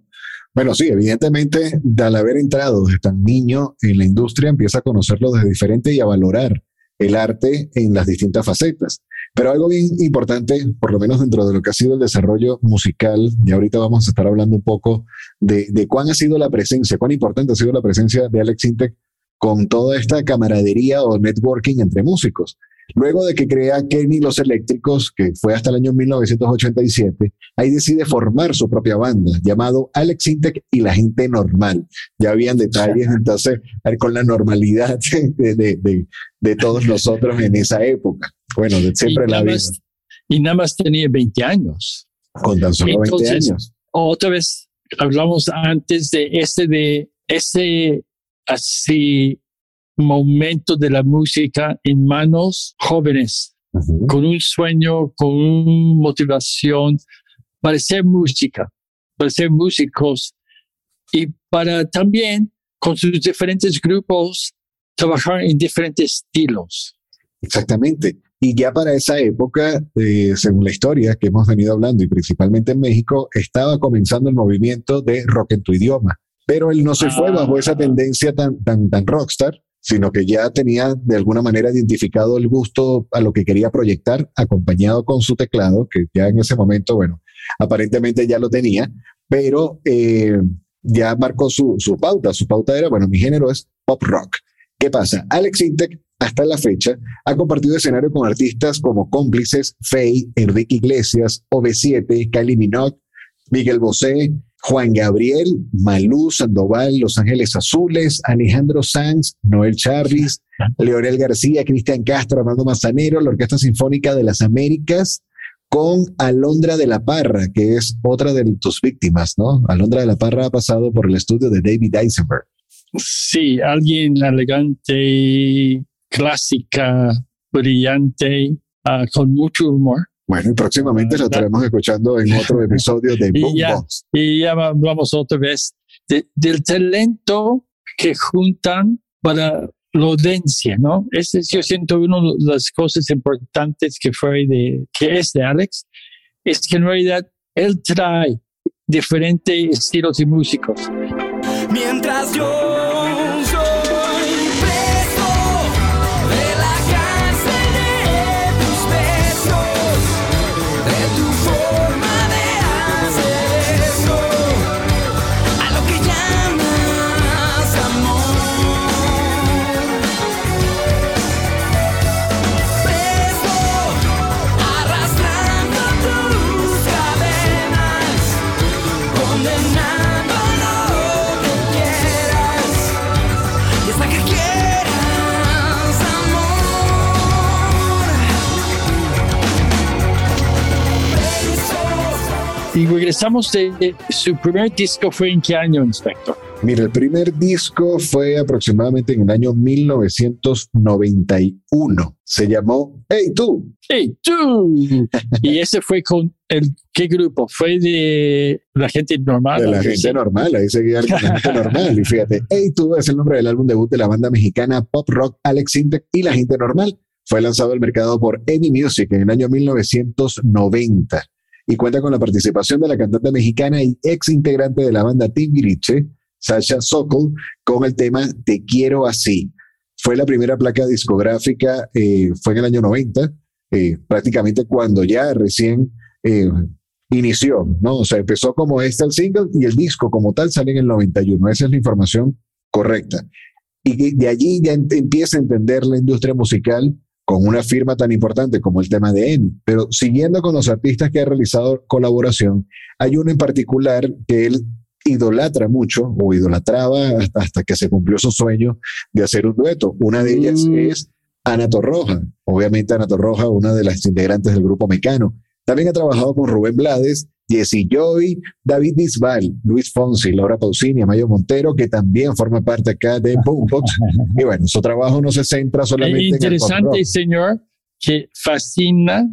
Bueno, 0.53 0.73
sí, 0.73 0.87
evidentemente, 0.87 1.79
al 1.99 2.15
haber 2.15 2.37
entrado 2.37 2.85
desde 2.85 2.99
tan 2.99 3.21
niño 3.23 3.75
en 3.81 3.97
la 3.97 4.05
industria, 4.05 4.49
empieza 4.49 4.79
a 4.79 4.81
conocerlo 4.81 5.31
desde 5.31 5.49
diferente 5.49 5.93
y 5.93 5.99
a 5.99 6.05
valorar 6.05 6.63
el 6.97 7.15
arte 7.15 7.69
en 7.75 7.93
las 7.93 8.07
distintas 8.07 8.45
facetas. 8.45 9.01
Pero 9.39 9.51
algo 9.51 9.69
bien 9.69 9.88
importante, 10.00 10.65
por 10.81 10.91
lo 10.91 11.00
menos 11.00 11.22
dentro 11.22 11.48
de 11.48 11.53
lo 11.53 11.62
que 11.62 11.69
ha 11.69 11.74
sido 11.74 11.93
el 11.93 12.01
desarrollo 12.01 12.60
musical, 12.62 13.31
y 13.46 13.51
ahorita 13.53 13.79
vamos 13.79 14.05
a 14.05 14.12
estar 14.12 14.27
hablando 14.27 14.53
un 14.58 14.62
poco 14.62 15.05
de, 15.39 15.67
de 15.69 15.88
cuán 15.88 16.10
ha 16.10 16.13
sido 16.13 16.38
la 16.38 16.50
presencia, 16.50 16.98
cuán 16.98 17.13
importante 17.13 17.53
ha 17.53 17.55
sido 17.55 17.72
la 17.72 17.81
presencia 17.81 18.27
de 18.27 18.41
Alex 18.41 18.65
Intec 18.65 18.96
con 19.38 19.69
toda 19.69 19.98
esta 19.98 20.22
camaradería 20.25 21.03
o 21.03 21.17
networking 21.17 21.79
entre 21.79 22.03
músicos. 22.03 22.58
Luego 22.96 23.25
de 23.25 23.36
que 23.36 23.48
crea 23.48 23.88
Kenny 23.88 24.19
Los 24.19 24.39
Eléctricos, 24.39 25.12
que 25.12 25.34
fue 25.39 25.53
hasta 25.53 25.69
el 25.69 25.77
año 25.77 25.93
1987, 25.93 27.34
ahí 27.55 27.69
decide 27.69 28.05
formar 28.05 28.55
su 28.55 28.69
propia 28.69 28.98
banda, 28.98 29.31
llamado 29.43 29.89
Alex 29.93 30.27
Intec 30.27 30.63
y 30.72 30.81
la 30.81 30.93
gente 30.93 31.27
normal. 31.29 31.88
Ya 32.17 32.31
habían 32.31 32.58
detalles, 32.58 33.08
entonces, 33.15 33.60
con 34.00 34.13
la 34.13 34.24
normalidad 34.24 35.00
de, 35.38 35.55
de, 35.55 36.08
de, 36.39 36.55
todos 36.55 36.86
nosotros 36.86 37.39
en 37.41 37.55
esa 37.55 37.84
época. 37.86 38.31
Bueno, 38.55 38.77
siempre 38.93 39.27
la 39.27 39.43
vida. 39.43 39.58
y 40.27 40.39
nada 40.39 40.55
más 40.55 40.75
tenía 40.75 41.08
20 41.10 41.43
años. 41.43 42.08
Con 42.34 42.60
tan 42.60 42.74
solo 42.74 43.00
20 43.00 43.29
años. 43.29 43.74
Otra 43.91 44.29
vez, 44.29 44.69
hablamos 44.98 45.50
antes 45.50 46.10
de 46.12 46.29
este, 46.31 46.67
de 46.67 47.10
ese 47.27 48.03
así 48.46 49.39
momento 50.05 50.75
de 50.75 50.89
la 50.89 51.03
música 51.03 51.79
en 51.83 52.05
manos 52.05 52.75
jóvenes, 52.79 53.55
con 54.07 54.25
un 54.25 54.39
sueño, 54.39 55.11
con 55.15 55.29
una 55.29 55.95
motivación 55.95 56.97
para 57.61 57.77
ser 57.79 58.03
música, 58.03 58.69
para 59.17 59.29
ser 59.29 59.49
músicos 59.51 60.33
y 61.11 61.27
para 61.49 61.85
también 61.85 62.51
con 62.79 62.95
sus 62.95 63.11
diferentes 63.19 63.79
grupos 63.81 64.53
trabajar 64.95 65.43
en 65.43 65.57
diferentes 65.57 66.23
estilos. 66.23 66.95
Exactamente. 67.41 68.17
Y 68.41 68.55
ya 68.55 68.71
para 68.71 68.93
esa 68.93 69.19
época, 69.19 69.83
eh, 69.95 70.33
según 70.35 70.63
la 70.63 70.71
historia 70.71 71.15
que 71.15 71.27
hemos 71.27 71.45
venido 71.47 71.73
hablando, 71.73 72.03
y 72.03 72.07
principalmente 72.07 72.71
en 72.71 72.79
México, 72.79 73.27
estaba 73.33 73.77
comenzando 73.79 74.29
el 74.29 74.35
movimiento 74.35 75.01
de 75.01 75.25
rock 75.25 75.53
en 75.53 75.63
tu 75.63 75.73
idioma. 75.73 76.19
Pero 76.45 76.71
él 76.71 76.83
no 76.83 76.95
se 76.95 77.09
fue 77.09 77.31
bajo 77.31 77.57
esa 77.57 77.71
ah. 77.71 77.77
tendencia 77.77 78.33
tan, 78.33 78.63
tan, 78.63 78.89
tan 78.89 79.05
rockstar, 79.05 79.61
sino 79.89 80.12
que 80.12 80.24
ya 80.24 80.51
tenía 80.51 80.93
de 80.93 81.15
alguna 81.15 81.41
manera 81.41 81.72
identificado 81.72 82.38
el 82.38 82.48
gusto 82.48 83.08
a 83.12 83.22
lo 83.22 83.34
que 83.34 83.43
quería 83.43 83.72
proyectar, 83.72 84.29
acompañado 84.36 85.03
con 85.03 85.22
su 85.22 85.36
teclado, 85.36 85.88
que 85.89 86.05
ya 86.13 86.27
en 86.27 86.38
ese 86.38 86.55
momento, 86.55 86.96
bueno, 86.96 87.24
aparentemente 87.58 88.27
ya 88.27 88.38
lo 88.38 88.51
tenía, 88.51 88.91
pero 89.27 89.81
eh, 89.86 90.38
ya 90.84 91.15
marcó 91.15 91.50
su, 91.50 91.75
su 91.79 91.98
pauta. 91.98 92.34
Su 92.34 92.46
pauta 92.46 92.77
era, 92.77 92.88
bueno, 92.88 93.08
mi 93.08 93.17
género 93.17 93.50
es 93.50 93.67
pop 93.84 94.03
rock. 94.03 94.38
¿Qué 94.77 94.91
pasa? 94.91 95.25
Alex 95.27 95.62
Intec, 95.62 96.00
hasta 96.19 96.46
la 96.46 96.60
fecha, 96.60 96.96
ha 97.25 97.36
compartido 97.36 97.75
escenario 97.75 98.12
con 98.12 98.27
artistas 98.27 98.79
como 98.79 99.10
Cómplices, 99.10 99.75
Faye, 99.81 100.29
Enrique 100.36 100.75
Iglesias, 100.75 101.43
OV7, 101.50 102.29
Kylie 102.31 102.58
Minogue, 102.58 102.96
Miguel 103.50 103.79
Bosé, 103.79 104.31
Juan 104.61 104.93
Gabriel, 104.93 105.47
Malú 105.71 106.31
Sandoval, 106.31 106.99
Los 106.99 107.17
Ángeles 107.17 107.55
Azules, 107.55 108.21
Alejandro 108.25 108.83
Sanz, 108.83 109.35
Noel 109.41 109.75
Charris, 109.75 110.41
Leonel 110.77 111.17
García, 111.17 111.63
Cristian 111.63 112.03
Castro, 112.03 112.39
Armando 112.39 112.65
Manzanero, 112.65 113.21
la 113.21 113.29
Orquesta 113.29 113.57
Sinfónica 113.57 114.13
de 114.15 114.23
las 114.23 114.41
Américas, 114.41 115.23
con 115.69 116.03
Alondra 116.17 116.77
de 116.77 116.87
la 116.87 117.03
Parra, 117.03 117.47
que 117.53 117.75
es 117.75 117.97
otra 118.03 118.33
de 118.33 118.43
tus 118.59 118.81
víctimas, 118.81 119.35
¿no? 119.37 119.63
Alondra 119.67 120.01
de 120.01 120.07
la 120.07 120.17
Parra 120.17 120.47
ha 120.47 120.49
pasado 120.49 120.91
por 120.91 121.07
el 121.07 121.15
estudio 121.15 121.49
de 121.49 121.61
David 121.61 121.95
Eisenberg. 121.95 122.45
Sí, 122.97 123.61
alguien 123.61 124.17
elegante, 124.17 125.85
clásica, 126.09 127.11
brillante, 127.51 128.57
ah, 128.83 129.05
con 129.13 129.33
mucho 129.33 129.69
humor. 129.69 130.07
Bueno, 130.29 130.51
y 130.51 130.53
próximamente 130.53 131.17
lo 131.17 131.24
estaremos 131.24 131.63
escuchando 131.63 132.19
en 132.19 132.31
otro 132.33 132.62
episodio 132.63 133.15
de 133.15 133.31
Boombox. 133.31 134.05
Y, 134.13 134.41
ya 134.41 134.51
hablamos 134.51 135.12
otra 135.15 135.39
vez 135.39 135.74
del 136.07 136.63
talento 136.63 137.65
que 137.98 138.13
juntan 138.13 139.01
para 139.24 139.67
la 139.91 140.05
audiencia, 140.05 140.77
¿no? 140.77 141.07
Ese 141.09 141.41
yo 141.50 141.63
siento 141.63 142.00
una 142.00 142.17
de 142.17 142.45
las 142.45 142.69
cosas 142.69 143.09
importantes 143.09 143.98
que 144.00 144.13
fue 144.13 144.45
de, 144.45 144.86
que 144.93 145.17
es 145.17 145.33
de 145.33 145.43
Alex, 145.43 145.88
es 146.43 146.62
que 146.67 146.77
en 146.77 146.83
realidad 146.83 147.27
él 147.55 147.81
trae 147.81 148.39
diferentes 148.86 149.79
estilos 149.79 150.17
de 150.17 150.27
músicos. 150.27 150.79
Mientras 151.71 152.36
yo 152.36 152.68
Y 192.79 192.86
regresamos 192.86 193.51
de, 193.51 193.93
su 194.09 194.38
primer 194.38 194.74
disco 194.74 195.12
fue 195.12 195.33
en 195.33 195.41
qué 195.41 195.53
año, 195.53 195.83
inspector? 195.83 196.38
Mira, 196.63 196.86
el 196.86 196.91
primer 196.91 197.38
disco 197.38 198.00
fue 198.00 198.38
aproximadamente 198.38 199.12
en 199.12 199.24
el 199.24 199.31
año 199.31 199.53
1991. 199.53 202.17
Se 202.24 202.48
llamó 202.48 203.03
Hey 203.09 203.33
tú. 203.36 203.69
Hey 203.86 204.17
tú. 204.24 205.09
y 205.41 205.59
ese 205.59 205.81
fue 205.81 206.01
con 206.01 206.33
el 206.48 206.74
qué 206.93 207.07
grupo? 207.07 207.50
Fue 207.50 207.79
de 207.79 208.62
la 208.75 208.88
gente 208.88 209.17
normal. 209.17 209.59
De 209.59 209.71
la 209.71 209.83
gente 209.83 210.13
normal, 210.13 210.55
ahí 210.55 210.69
seguía 210.69 211.01
la 211.01 211.19
gente 211.19 211.51
normal. 211.51 212.00
Y 212.00 212.05
fíjate, 212.05 212.43
Hey 212.50 212.71
tú 212.74 212.95
es 212.95 213.09
el 213.09 213.17
nombre 213.17 213.36
del 213.36 213.48
álbum 213.48 213.67
debut 213.67 213.91
de 213.91 213.98
la 213.98 214.07
banda 214.07 214.29
mexicana 214.29 214.86
pop 214.86 215.09
rock 215.09 215.38
Alex 215.43 215.75
Intec 215.75 216.05
y 216.13 216.24
la 216.24 216.31
gente 216.31 216.57
normal. 216.57 216.98
Fue 217.25 217.41
lanzado 217.41 217.74
al 217.74 217.81
mercado 217.81 218.17
por 218.21 218.41
Amy 218.48 218.71
Music 218.71 219.12
en 219.12 219.24
el 219.24 219.29
año 219.29 219.50
1990 219.50 221.29
y 221.69 221.75
cuenta 221.75 222.01
con 222.01 222.11
la 222.11 222.17
participación 222.17 222.81
de 222.81 222.88
la 222.88 222.97
cantante 222.97 223.31
mexicana 223.31 223.83
y 223.83 223.95
ex 224.01 224.29
integrante 224.29 224.81
de 224.81 224.91
la 224.91 225.03
banda 225.03 225.29
Timbiriche, 225.29 226.07
Sasha 226.39 226.81
Sokol, 226.81 227.31
con 227.63 227.85
el 227.85 227.95
tema 227.95 228.27
Te 228.43 228.65
quiero 228.65 229.05
así. 229.05 229.53
Fue 229.95 230.15
la 230.15 230.25
primera 230.25 230.57
placa 230.57 230.88
discográfica, 230.88 231.88
eh, 231.93 232.31
fue 232.41 232.53
en 232.53 232.59
el 232.59 232.65
año 232.65 232.81
90, 232.81 233.31
eh, 233.69 233.99
prácticamente 234.07 234.65
cuando 234.65 235.03
ya 235.03 235.31
recién 235.35 235.93
eh, 236.23 236.49
inició, 237.11 237.67
¿no? 237.81 237.97
O 237.97 238.05
sea, 238.05 238.17
empezó 238.17 238.55
como 238.55 238.81
este 238.81 239.05
el 239.05 239.11
single 239.11 239.49
y 239.53 239.65
el 239.65 239.75
disco 239.75 240.09
como 240.09 240.33
tal 240.33 240.51
sale 240.51 240.71
en 240.71 240.77
el 240.79 240.88
91. 240.88 241.49
Esa 241.49 241.65
es 241.65 241.71
la 241.71 241.77
información 241.77 242.35
correcta. 242.71 243.23
Y 243.83 244.15
de 244.15 244.27
allí 244.27 244.59
ya 244.63 244.73
empieza 244.73 245.38
a 245.38 245.41
entender 245.41 245.85
la 245.85 245.99
industria 245.99 246.33
musical 246.33 246.97
con 247.29 247.45
una 247.45 247.62
firma 247.62 247.95
tan 247.95 248.12
importante 248.12 248.59
como 248.59 248.81
el 248.81 248.89
tema 248.89 249.13
de 249.13 249.33
EMI. 249.33 249.62
Pero 249.63 249.86
siguiendo 249.91 250.41
con 250.41 250.55
los 250.55 250.67
artistas 250.67 251.12
que 251.12 251.19
ha 251.19 251.25
realizado 251.25 251.83
colaboración, 251.86 252.67
hay 252.98 253.17
uno 253.17 253.29
en 253.29 253.38
particular 253.38 254.12
que 254.27 254.48
él 254.48 254.65
idolatra 255.05 255.67
mucho 255.67 256.12
o 256.19 256.33
idolatraba 256.33 257.19
hasta, 257.36 257.63
que 257.63 257.75
se 257.75 257.88
cumplió 257.88 258.17
su 258.17 258.31
sueño 258.31 258.79
de 259.13 259.24
hacer 259.24 259.45
un 259.45 259.55
dueto. 259.55 259.95
Una 260.00 260.24
de 260.24 260.33
ellas 260.33 260.65
mm. 260.65 260.74
es 260.79 261.12
Ana 261.43 261.69
Torroja, 261.69 262.19
obviamente 262.45 262.95
Ana 262.95 263.05
Torroja, 263.05 263.48
una 263.48 263.75
de 263.75 263.83
las 263.83 264.03
integrantes 264.07 264.51
del 264.51 264.63
grupo 264.63 264.88
Mecano. 264.88 265.36
También 265.65 265.89
ha 265.89 265.93
trabajado 265.93 266.33
con 266.33 266.50
Rubén 266.50 266.77
Blades 266.77 267.27
Jesse 267.49 267.85
Joy, 267.89 268.39
David 268.63 268.93
Bisbal, 268.95 269.51
Luis 269.63 269.91
Fonsi, 269.91 270.31
Laura 270.31 270.57
Pausini, 270.57 271.03
Mayo 271.03 271.27
Montero, 271.27 271.73
que 271.73 271.87
también 271.87 272.35
forma 272.35 272.61
parte 272.61 272.91
acá 272.91 273.19
de 273.19 273.35
Boombox. 273.43 273.91
y 274.37 274.43
bueno, 274.43 274.67
su 274.67 274.79
trabajo 274.79 275.19
no 275.19 275.31
se 275.31 275.43
centra 275.43 275.85
solamente 275.85 276.27
en 276.27 276.33
interesante, 276.35 277.03
señor, 277.03 277.59
que 277.99 278.29
fascina 278.35 279.27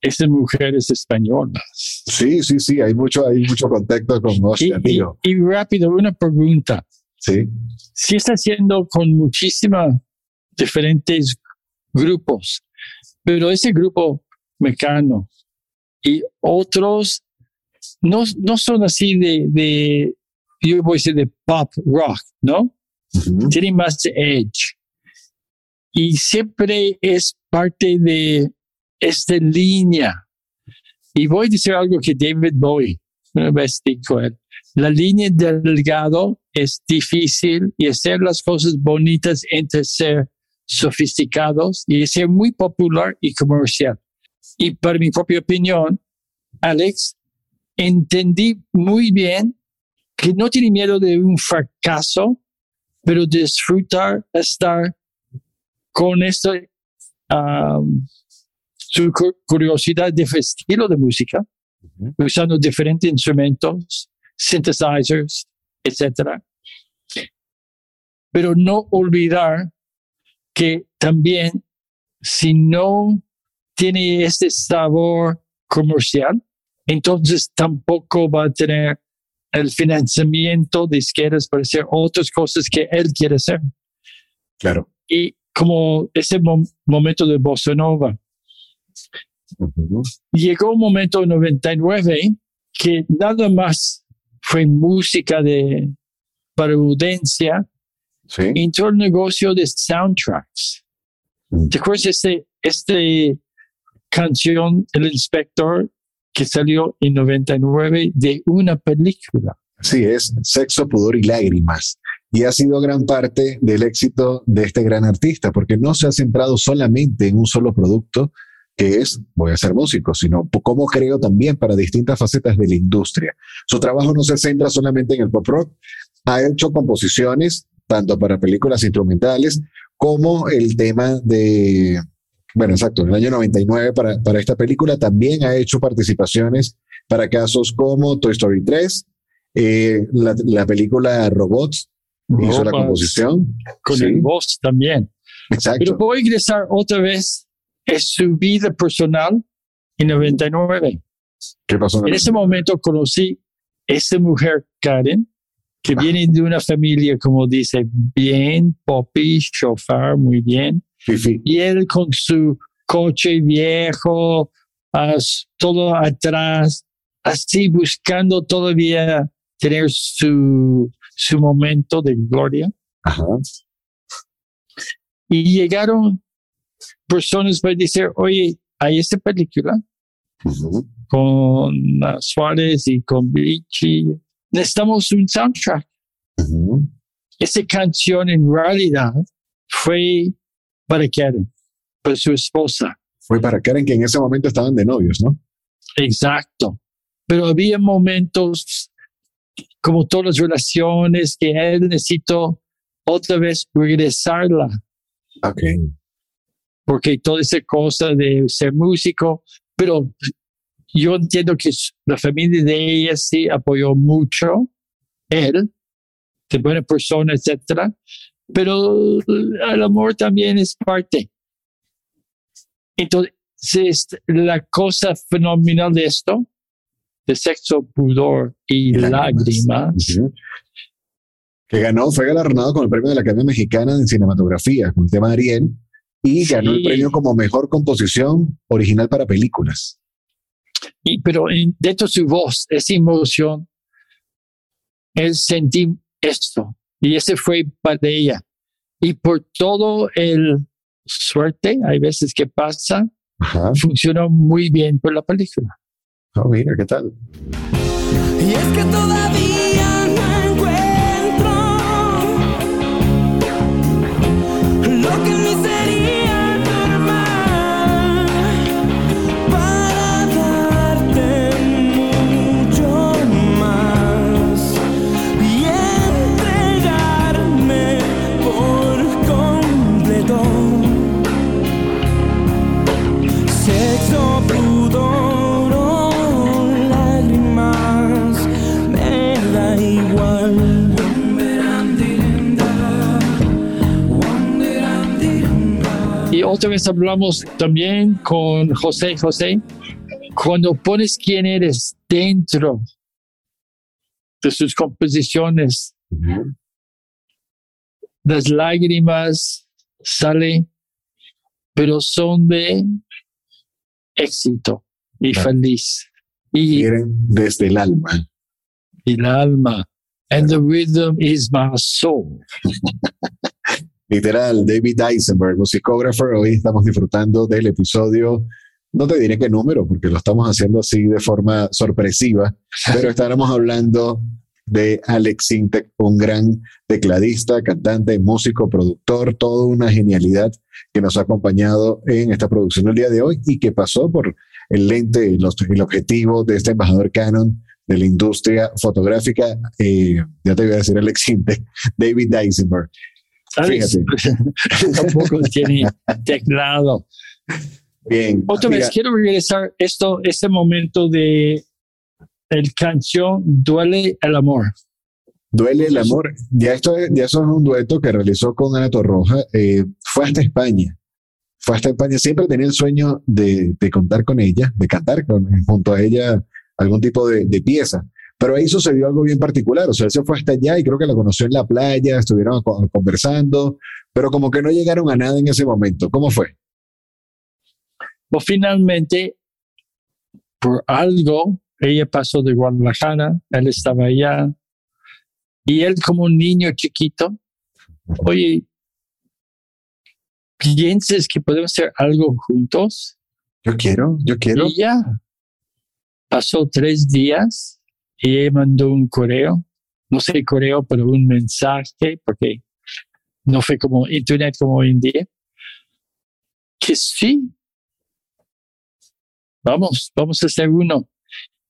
esas 0.00 0.28
mujeres 0.28 0.90
españolas. 0.90 1.62
Sí, 1.74 2.42
sí, 2.42 2.58
sí, 2.58 2.80
hay 2.80 2.94
mucho, 2.94 3.26
hay 3.26 3.40
mucho 3.40 3.68
contacto 3.68 4.20
con 4.20 4.32
y, 4.58 4.72
y, 5.22 5.40
rápido, 5.40 5.90
una 5.90 6.12
pregunta. 6.12 6.84
Sí. 7.16 7.48
Si 7.94 8.16
está 8.16 8.32
haciendo 8.32 8.86
con 8.88 9.16
muchísimas 9.16 9.94
diferentes 10.56 11.36
grupos, 11.92 12.62
pero 13.22 13.50
ese 13.50 13.72
grupo 13.72 14.24
mecano, 14.58 15.28
y 16.02 16.22
otros 16.40 17.22
no, 18.00 18.24
no 18.38 18.56
son 18.56 18.82
así 18.82 19.18
de, 19.18 19.46
de, 19.48 20.14
yo 20.60 20.82
voy 20.82 20.94
a 20.94 20.96
decir 20.96 21.14
de 21.14 21.30
pop 21.44 21.72
rock, 21.84 22.20
¿no? 22.40 22.74
Ujú. 23.14 23.48
Tienen 23.48 23.76
más 23.76 23.98
de 24.02 24.12
edge. 24.16 24.76
Y 25.92 26.16
siempre 26.16 26.98
es 27.00 27.36
parte 27.50 27.98
de 27.98 28.50
esta 28.98 29.36
línea. 29.36 30.26
Y 31.14 31.26
voy 31.26 31.46
a 31.46 31.50
decir 31.50 31.74
algo 31.74 31.98
que 32.00 32.14
David 32.14 32.54
Bowie 32.54 32.98
una 33.34 33.50
vez 33.50 33.80
dijo 33.84 34.20
él. 34.20 34.36
La 34.74 34.90
línea 34.90 35.28
delgado 35.30 36.40
es 36.52 36.82
difícil 36.88 37.74
y 37.76 37.88
hacer 37.88 38.20
las 38.20 38.42
cosas 38.42 38.76
bonitas 38.78 39.42
entre 39.50 39.84
ser 39.84 40.28
sofisticados 40.64 41.84
y 41.86 42.06
ser 42.06 42.28
muy 42.28 42.52
popular 42.52 43.16
y 43.20 43.34
comercial. 43.34 43.98
Y 44.58 44.74
para 44.74 44.98
mi 44.98 45.10
propia 45.10 45.38
opinión, 45.38 46.00
Alex, 46.60 47.16
entendí 47.76 48.62
muy 48.72 49.10
bien 49.10 49.58
que 50.16 50.32
no 50.34 50.48
tiene 50.50 50.70
miedo 50.70 50.98
de 51.00 51.18
un 51.18 51.36
fracaso, 51.38 52.40
pero 53.02 53.26
disfrutar 53.26 54.24
estar 54.32 54.96
con 55.90 56.22
esta 56.22 56.52
um, 57.30 58.06
su 58.76 59.10
cu- 59.10 59.36
curiosidad 59.46 60.12
de 60.12 60.22
estilo 60.22 60.86
de 60.86 60.96
música, 60.96 61.44
usando 62.18 62.58
diferentes 62.58 63.10
instrumentos, 63.10 64.08
synthesizers, 64.36 65.46
etcétera. 65.82 66.42
Pero 68.30 68.54
no 68.54 68.86
olvidar 68.90 69.72
que 70.54 70.86
también 70.98 71.64
si 72.20 72.54
no 72.54 73.20
tiene 73.82 74.22
este 74.22 74.48
sabor 74.48 75.42
comercial, 75.68 76.40
entonces 76.86 77.50
tampoco 77.52 78.30
va 78.30 78.44
a 78.44 78.50
tener 78.52 79.00
el 79.50 79.70
financiamiento 79.72 80.86
de 80.86 80.98
izquierdas 80.98 81.48
para 81.48 81.62
hacer 81.62 81.84
otras 81.90 82.30
cosas 82.30 82.68
que 82.70 82.86
él 82.92 83.12
quiere 83.12 83.34
hacer. 83.36 83.60
Claro. 84.60 84.88
Y 85.08 85.34
como 85.52 86.08
ese 86.14 86.38
mo- 86.38 86.62
momento 86.86 87.26
de 87.26 87.38
Bossa 87.38 87.74
Nova, 87.74 88.16
Ujú. 89.58 90.02
llegó 90.32 90.70
un 90.72 90.78
momento 90.78 91.24
en 91.24 91.30
99 91.30 92.36
que 92.72 93.04
nada 93.08 93.48
más 93.48 94.06
fue 94.40 94.64
música 94.64 95.42
de 95.42 95.92
para 96.54 96.74
audiencia, 96.74 97.68
Sí. 98.28 98.42
entró 98.54 98.90
el 98.90 98.96
negocio 98.96 99.52
de 99.54 99.66
soundtracks. 99.66 100.84
Mm. 101.50 101.68
¿Te 101.68 101.78
acuerdas 101.78 102.06
este, 102.06 102.46
este 102.62 103.38
canción, 104.12 104.86
El 104.92 105.06
Inspector, 105.06 105.90
que 106.32 106.44
salió 106.44 106.96
en 107.00 107.14
99 107.14 108.12
de 108.14 108.42
una 108.46 108.76
película? 108.76 109.56
Sí, 109.80 110.04
es 110.04 110.34
sexo, 110.42 110.88
pudor 110.88 111.16
y 111.16 111.22
lágrimas. 111.22 111.98
Y 112.30 112.44
ha 112.44 112.52
sido 112.52 112.80
gran 112.80 113.04
parte 113.04 113.58
del 113.60 113.82
éxito 113.82 114.42
de 114.46 114.64
este 114.64 114.82
gran 114.82 115.04
artista, 115.04 115.50
porque 115.50 115.76
no 115.76 115.94
se 115.94 116.06
ha 116.06 116.12
centrado 116.12 116.56
solamente 116.56 117.26
en 117.26 117.36
un 117.36 117.46
solo 117.46 117.74
producto, 117.74 118.32
que 118.76 119.00
es 119.00 119.20
voy 119.34 119.52
a 119.52 119.56
ser 119.56 119.74
músico, 119.74 120.14
sino 120.14 120.48
cómo 120.62 120.86
creo 120.86 121.18
también 121.18 121.56
para 121.56 121.76
distintas 121.76 122.18
facetas 122.18 122.56
de 122.56 122.68
la 122.68 122.74
industria. 122.74 123.34
Su 123.66 123.80
trabajo 123.80 124.12
no 124.14 124.22
se 124.22 124.38
centra 124.38 124.70
solamente 124.70 125.14
en 125.14 125.22
el 125.22 125.30
pop 125.30 125.46
rock, 125.46 125.72
ha 126.24 126.42
hecho 126.42 126.70
composiciones 126.70 127.66
tanto 127.86 128.18
para 128.18 128.38
películas 128.38 128.82
instrumentales 128.84 129.60
como 129.98 130.48
el 130.48 130.76
tema 130.76 131.20
de, 131.22 132.00
bueno, 132.54 132.74
exacto, 132.74 133.02
en 133.02 133.08
el 133.08 133.14
año 133.14 133.30
99 133.30 133.92
para, 133.92 134.20
para 134.22 134.38
esta 134.40 134.56
película 134.56 134.96
también 134.98 135.44
ha 135.44 135.56
hecho 135.56 135.80
participaciones 135.80 136.76
para 137.08 137.28
casos 137.28 137.72
como 137.76 138.18
Toy 138.18 138.32
Story 138.32 138.64
3, 138.64 139.06
eh, 139.54 140.06
la, 140.12 140.34
la 140.44 140.66
película 140.66 141.28
Robots, 141.30 141.90
hizo 142.40 142.64
la 142.64 142.70
composición. 142.70 143.54
Con 143.82 143.96
Sí, 143.96 144.04
el 144.04 144.20
voz 144.20 144.58
también. 144.60 145.10
exacto. 145.50 145.84
Pero 145.84 145.96
voy 145.98 146.18
a 146.18 146.20
ingresar 146.20 146.66
otra 146.70 146.98
vez 147.00 147.46
en 147.86 148.00
su 148.00 148.36
vida 148.36 148.70
personal 148.72 149.42
en 149.98 150.08
99. 150.08 151.02
¿Qué 151.66 151.78
pasó? 151.78 152.06
En 152.06 152.14
ese 152.14 152.32
momento 152.32 152.78
conocí 152.80 153.38
esta 153.86 154.18
mujer, 154.18 154.64
Karen, 154.80 155.28
que 155.82 155.94
viene 155.96 156.26
de 156.30 156.40
una 156.40 156.60
familia, 156.60 157.18
como 157.18 157.46
dice, 157.46 157.84
bien, 158.14 158.78
poppy, 158.84 159.40
chofer, 159.40 160.16
muy 160.16 160.40
bien. 160.40 160.82
Fifi. 161.04 161.40
Y 161.44 161.58
él 161.58 161.86
con 161.86 162.08
su 162.12 162.58
coche 162.86 163.40
viejo, 163.40 164.50
todo 165.58 165.94
atrás, 165.96 166.84
así 167.24 167.68
buscando 167.68 168.44
todavía 168.44 169.30
tener 169.58 169.90
su, 169.90 170.90
su 171.16 171.38
momento 171.38 172.02
de 172.02 172.14
gloria. 172.16 172.70
Ajá. 173.04 173.24
Y 175.28 175.44
llegaron 175.44 176.22
personas 177.06 177.60
para 177.60 177.74
decir, 177.74 178.10
oye, 178.16 178.58
hay 178.78 178.98
esta 178.98 179.16
película 179.16 179.80
Ujú. 180.44 180.86
con 181.08 182.04
ah, 182.04 182.16
Suárez 182.20 182.86
y 182.86 183.00
con 183.02 183.32
Vichy. 183.32 184.06
Necesitamos 184.50 185.10
un 185.12 185.26
soundtrack. 185.26 185.88
Ujú. 186.38 186.88
Esa 187.38 187.64
canción 187.64 188.28
en 188.28 188.52
realidad 188.52 189.12
fue 189.68 190.32
para 190.86 191.08
Karen, 191.08 191.52
para 192.02 192.16
su 192.16 192.32
esposa. 192.32 192.98
Fue 193.20 193.40
para 193.40 193.60
Karen 193.60 193.84
que 193.84 193.94
en 193.94 194.02
ese 194.02 194.18
momento 194.18 194.48
estaban 194.48 194.74
de 194.74 194.84
novios, 194.84 195.20
¿no? 195.22 195.38
Exacto. 195.96 196.80
Pero 197.26 197.46
había 197.46 197.78
momentos, 197.78 198.90
como 199.80 200.06
todas 200.06 200.26
las 200.26 200.36
relaciones, 200.38 201.36
que 201.38 201.50
él 201.52 201.88
necesitó 201.88 202.60
otra 203.06 203.38
vez 203.38 203.68
regresarla, 203.74 204.68
Ok. 205.42 205.62
porque 206.84 207.18
toda 207.18 207.40
esa 207.40 207.60
cosa 207.62 208.14
de 208.14 208.44
ser 208.48 208.72
músico, 208.72 209.42
pero 209.76 210.12
yo 210.94 211.14
entiendo 211.14 211.56
que 211.56 211.70
la 212.06 212.18
familia 212.18 212.62
de 212.64 212.74
ella 212.74 213.16
sí 213.16 213.48
apoyó 213.48 213.94
mucho, 213.94 214.68
él, 215.30 215.72
de 216.50 216.58
buena 216.58 216.82
persona, 216.82 217.32
etcétera, 217.34 217.92
pero 218.54 219.18
el 219.20 219.82
amor 219.82 220.14
también 220.14 220.58
es 220.58 220.74
parte. 220.76 221.30
Entonces, 222.96 224.08
la 224.26 224.60
cosa 224.66 225.14
fenomenal 225.16 225.92
de 225.92 226.04
esto, 226.04 226.44
de 227.26 227.36
sexo, 227.36 227.82
pudor 227.94 228.54
y, 228.66 228.90
Y 228.90 228.92
lágrimas. 228.92 229.94
Que 231.68 231.80
ganó, 231.80 232.10
fue 232.12 232.26
galardonado 232.26 232.74
con 232.74 232.84
el 232.84 232.90
premio 232.90 233.08
de 233.08 233.14
la 233.14 233.22
Academia 233.22 233.46
Mexicana 233.46 233.96
de 233.96 234.06
Cinematografía, 234.06 234.92
con 234.92 235.04
el 235.04 235.10
tema 235.10 235.32
Ariel, 235.32 235.70
y 236.22 236.44
ganó 236.44 236.72
el 236.72 236.82
premio 236.82 237.10
como 237.10 237.34
mejor 237.34 237.68
composición 237.68 238.58
original 238.68 239.08
para 239.08 239.26
películas. 239.26 239.98
y, 241.02 241.20
pero 241.22 241.50
en- 241.50 241.74
dentro 241.78 242.06
de 242.06 242.12
su 242.12 242.26
voz, 242.26 242.66
esa 242.68 242.92
emoción, 242.94 243.66
él 245.14 245.34
sentí 245.34 245.88
esto, 246.20 246.76
y 247.02 247.16
ese 247.16 247.36
fue 247.36 247.66
para 247.82 247.98
ella. 248.02 248.40
Y 249.00 249.14
por 249.14 249.44
todo 249.58 250.08
el 250.14 250.64
suerte, 251.04 251.78
hay 251.84 251.98
veces 251.98 252.32
que 252.32 252.46
pasa, 252.46 253.04
Ajá. 253.40 253.72
funcionó 253.74 254.30
muy 254.30 254.70
bien 254.70 255.00
por 255.00 255.12
la 255.12 255.22
película. 255.22 255.68
Oh, 256.36 256.48
mira, 256.48 256.72
¿qué 256.78 256.84
tal? 256.86 257.12
Y 258.40 258.52
es 258.52 258.66
que 258.68 258.84
todavía 258.84 259.61
otra 296.52 296.68
vez 296.68 296.86
hablamos 296.86 297.44
también 297.58 298.14
con 298.16 298.74
José 298.74 299.16
José. 299.16 299.58
Cuando 300.34 300.74
pones 300.74 301.16
quién 301.16 301.46
eres 301.46 301.96
dentro 302.06 302.82
de 304.42 304.50
sus 304.50 304.74
composiciones, 304.74 305.94
las 308.24 308.50
lágrimas 308.50 309.66
salen, 310.02 310.70
pero 311.74 312.00
son 312.00 312.46
de 312.48 312.84
éxito. 314.14 314.84
y 315.20 315.32
feliz. 315.32 316.06
Y, 316.52 316.80
Quieren 316.80 317.14
desde 317.28 317.68
el 317.68 317.78
alma. 317.78 318.28
y 319.06 319.14
el 319.14 319.24
alma. 319.24 319.84
And 320.30 320.48
the 320.48 320.60
rhythm 320.60 321.16
is 321.18 321.50
my 321.50 321.70
soul. 321.76 322.40
Literal, 324.16 324.66
David 324.66 325.00
Eisenberg, 325.08 325.56
musicógrafo. 325.56 326.26
Hoy 326.38 326.50
estamos 326.50 326.84
disfrutando 326.84 327.46
del 327.46 327.68
episodio. 327.68 328.46
No 328.92 329.06
te 329.06 329.18
diré 329.18 329.38
qué 329.38 329.48
número, 329.48 329.86
porque 329.88 330.08
lo 330.08 330.18
estamos 330.18 330.46
haciendo 330.46 330.80
así 330.80 331.04
de 331.04 331.18
forma 331.18 331.70
sorpresiva, 331.72 332.54
pero 332.92 333.08
estaremos 333.08 333.48
hablando 333.50 334.20
de 334.66 335.00
Alex 335.06 335.46
Sintek, 335.46 335.92
un 335.96 336.18
gran 336.18 336.60
tecladista, 336.86 337.62
cantante, 337.62 338.18
músico, 338.18 338.68
productor, 338.68 339.32
toda 339.32 339.64
una 339.66 339.90
genialidad 339.90 340.52
que 340.92 341.00
nos 341.00 341.16
ha 341.16 341.22
acompañado 341.22 342.02
en 342.06 342.32
esta 342.32 342.50
producción 342.50 342.88
el 342.88 342.94
día 342.94 343.08
de 343.08 343.22
hoy 343.22 343.40
y 343.46 343.58
que 343.58 343.72
pasó 343.72 344.12
por 344.12 344.36
el 344.68 344.88
lente, 344.88 345.38
los- 345.38 345.56
el 345.70 345.80
objetivo 345.80 346.44
de 346.44 346.56
este 346.56 346.72
embajador 346.72 347.10
Canon 347.10 347.62
de 347.86 347.96
la 347.98 348.04
industria 348.04 348.70
fotográfica, 348.80 349.58
eh, 349.78 350.22
ya 350.44 350.54
te 350.54 350.64
voy 350.64 350.72
a 350.74 350.76
decir 350.76 350.98
Alex 350.98 351.22
Sintek, 351.22 351.64
David 351.96 352.34
Eisenberg. 352.34 352.90
Alex 353.56 353.98
tampoco 354.94 355.40
tiene 355.42 355.84
teclado. 356.24 357.06
Bien. 358.08 358.44
Otra 358.48 358.68
Mira, 358.70 358.80
vez, 358.80 358.90
quiero 358.90 359.14
regresar 359.14 359.74
esto, 359.78 360.20
este 360.22 360.48
momento 360.48 361.08
de 361.08 361.64
el 362.50 362.74
canción 362.74 363.42
Duele 363.44 364.18
el 364.20 364.36
amor. 364.36 364.66
Duele 365.50 365.86
el 365.86 365.98
amor. 365.98 366.34
Ya 366.50 366.74
esto, 366.74 366.96
es- 366.96 367.10
ya 367.12 367.24
eso 367.24 367.42
es 367.42 367.48
un 367.48 367.62
dueto 367.64 368.00
que 368.00 368.10
realizó 368.12 368.54
con 368.54 368.76
Ana 368.76 368.90
Torroja. 368.90 369.36
eh, 369.52 369.84
fue 370.00 370.24
hasta 370.24 370.40
España. 370.40 370.98
Fue 371.58 371.76
hasta 371.76 371.90
España. 371.90 372.18
Siempre 372.18 372.46
tenía 372.46 372.66
el 372.66 372.72
sueño 372.72 373.22
de, 373.26 373.74
de 373.78 373.90
contar 373.90 374.24
con 374.24 374.40
ella, 374.40 374.72
de 374.76 374.86
cantar 374.88 375.24
con, 375.26 375.46
junto 375.64 375.92
a 375.92 376.00
ella 376.02 376.42
algún 376.76 377.00
tipo 377.00 377.28
de, 377.28 377.44
de 377.46 377.60
pieza. 377.62 378.04
Pero 378.42 378.56
ahí 378.56 378.66
sucedió 378.66 379.06
algo 379.06 379.22
bien 379.22 379.38
particular. 379.38 379.88
O 379.88 379.92
sea, 379.92 380.06
él 380.06 380.10
se 380.10 380.24
fue 380.24 380.36
hasta 380.36 380.50
allá 380.52 380.76
y 380.76 380.82
creo 380.82 380.98
que 380.98 381.06
la 381.06 381.14
conoció 381.14 381.46
en 381.46 381.52
la 381.52 381.64
playa, 381.64 382.18
estuvieron 382.18 382.60
co- 382.62 382.88
conversando, 382.92 383.78
pero 384.12 384.30
como 384.32 384.50
que 384.50 384.60
no 384.60 384.70
llegaron 384.70 385.08
a 385.08 385.14
nada 385.16 385.38
en 385.38 385.46
ese 385.46 385.64
momento. 385.64 386.10
¿Cómo 386.10 386.28
fue? 386.28 386.56
Pues 388.28 388.44
finalmente, 388.44 389.36
por 390.58 390.82
algo, 390.88 391.60
ella 391.78 392.04
pasó 392.04 392.42
de 392.42 392.52
Guadalajara, 392.52 393.38
él 393.50 393.68
estaba 393.68 394.06
allá, 394.06 394.52
y 395.64 395.82
él 395.82 395.94
como 396.04 396.24
un 396.24 396.36
niño 396.36 396.68
chiquito, 396.74 397.38
oye, 398.26 398.64
¿piensas 400.56 401.28
que 401.28 401.40
podemos 401.40 401.70
hacer 401.72 401.92
algo 401.96 402.34
juntos? 402.46 403.18
Yo 403.64 403.76
quiero, 403.76 404.18
yo 404.24 404.36
quiero. 404.38 404.66
Y 404.66 404.78
ya. 404.78 404.96
Pasó 406.28 406.68
tres 406.68 407.06
días 407.08 407.78
y 408.22 408.38
ella 408.38 408.50
mandó 408.52 408.90
un 408.92 409.08
correo, 409.08 409.64
no 410.10 410.20
sé 410.20 410.44
correo, 410.44 410.82
pero 410.82 411.06
un 411.06 411.26
mensaje, 411.26 412.20
porque 412.24 412.62
no 413.44 413.60
fue 413.60 413.76
como 413.78 414.06
internet 414.08 414.54
como 414.58 414.76
hoy 414.76 414.90
en 414.90 415.00
día, 415.00 415.26
que 416.78 416.94
sí, 416.96 417.50
vamos, 419.62 420.12
vamos 420.14 420.42
a 420.42 420.46
hacer 420.46 420.68
uno. 420.68 421.08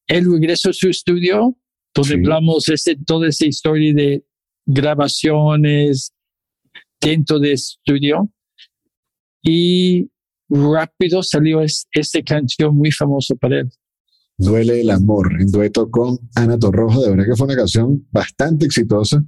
Él 0.06 0.30
regresó 0.30 0.70
a 0.70 0.72
su 0.72 0.88
estudio, 0.88 1.56
donde 1.94 2.08
Sí. 2.08 2.14
hablamos 2.14 2.68
ese, 2.68 2.96
toda 2.96 3.28
esa 3.28 3.46
historia 3.46 3.92
de 3.94 4.24
grabaciones 4.66 6.12
dentro 7.00 7.38
de 7.38 7.52
estudio 7.52 8.28
y 9.42 10.08
rápido 10.48 11.22
salió 11.22 11.60
es- 11.62 11.86
esta 11.92 12.22
canción 12.22 12.74
muy 12.76 12.90
famosa 12.92 13.34
para 13.34 13.60
él. 13.60 13.70
Duele 14.44 14.80
el 14.80 14.90
amor, 14.90 15.32
en 15.40 15.50
dueto 15.50 15.90
con 15.90 16.18
Ana 16.34 16.58
Torroja. 16.58 17.00
De 17.00 17.10
verdad 17.10 17.24
que 17.26 17.36
fue 17.36 17.46
una 17.46 17.56
canción 17.56 18.06
bastante 18.10 18.66
exitosa 18.66 19.22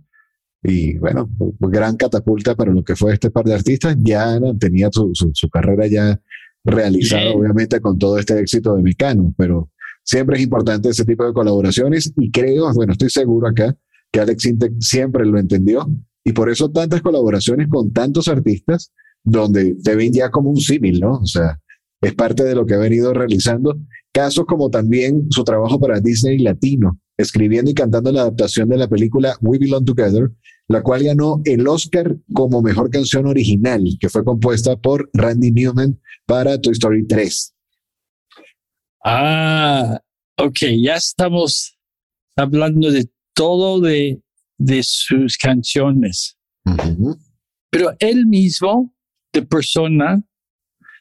y 0.62 0.98
bueno, 0.98 1.29
gran 1.61 1.96
catapulta 1.96 2.55
para 2.55 2.72
lo 2.72 2.83
que 2.83 2.96
fue 2.96 3.12
este 3.12 3.31
par 3.31 3.44
de 3.44 3.55
artistas. 3.55 3.96
Ya 4.00 4.33
Ana 4.35 4.57
tenía 4.59 4.88
su, 4.90 5.11
su- 5.14 5.31
su 5.35 5.48
carrera 5.48 5.87
ya 5.87 6.20
realizada, 6.64 7.31
obviamente, 7.35 7.81
con 7.81 7.98
todo 7.98 8.18
este 8.18 8.38
éxito 8.40 8.74
de 8.74 8.83
Mecano, 8.83 9.35
pero 9.37 9.70
siempre 10.03 10.37
es 10.37 10.42
importante 10.42 10.88
ese 10.88 11.05
tipo 11.05 11.24
de 11.27 11.33
colaboraciones 11.33 12.12
y 12.16 12.31
creo, 12.31 12.72
bueno, 12.74 12.92
estoy 12.92 13.11
seguro 13.11 13.46
acá 13.48 13.77
que 14.11 14.20
Alex 14.20 14.46
Intec 14.46 14.72
siempre 14.81 15.27
lo 15.27 15.38
entendió 15.38 15.87
y 16.24 16.33
por 16.33 16.48
eso 16.50 16.70
tantas 16.70 17.03
colaboraciones 17.03 17.68
con 17.68 17.92
tantos 17.92 18.29
artistas 18.29 18.92
donde 19.22 19.74
te 19.83 19.94
ven 19.94 20.12
ya 20.12 20.31
como 20.31 20.50
un 20.50 20.57
símil, 20.57 21.00
¿no? 21.00 21.18
O 21.18 21.27
sea, 21.27 21.59
es 22.00 22.14
parte 22.14 22.44
de 22.44 22.55
lo 22.55 22.64
que 22.66 22.74
ha 22.74 22.79
venido 22.79 23.12
realizando 23.12 23.77
Casos 24.14 24.44
como 24.46 24.70
también 24.70 25.27
su 25.31 25.42
trabajo 25.42 25.81
para 25.81 25.98
Disney 25.98 26.38
Latino, 26.38 27.00
escribiendo 27.16 27.72
y 27.72 27.74
cantando 27.74 28.12
la 28.12 28.20
adaptación 28.20 28.68
de 28.68 28.77
la 28.77 28.87
película 28.87 29.37
We 29.40 29.59
Belong 29.59 29.85
Together, 29.85 30.31
la 30.68 30.85
cual 30.85 31.03
ganó 31.03 31.42
el 31.44 31.66
Oscar 31.66 32.16
como 32.33 32.62
mejor 32.62 32.90
canción 32.90 33.27
original, 33.27 33.83
que 33.98 34.09
fue 34.09 34.24
compuesta 34.24 34.77
por 34.77 35.11
Randy 35.14 35.50
Newman 35.50 36.00
para 36.27 36.61
Toy 36.61 36.74
Story 36.74 37.05
3. 37.09 37.55
Ah, 39.05 40.00
ok, 40.38 40.59
ya 40.81 40.94
estamos 40.94 41.77
hablando 42.37 42.92
de 42.92 43.11
todo 43.35 43.81
de, 43.81 44.22
de 44.59 44.81
sus 44.85 45.37
canciones. 45.37 46.38
Pero 47.68 47.96
él 47.98 48.27
mismo, 48.27 48.94
de 49.33 49.42
persona, 49.42 50.22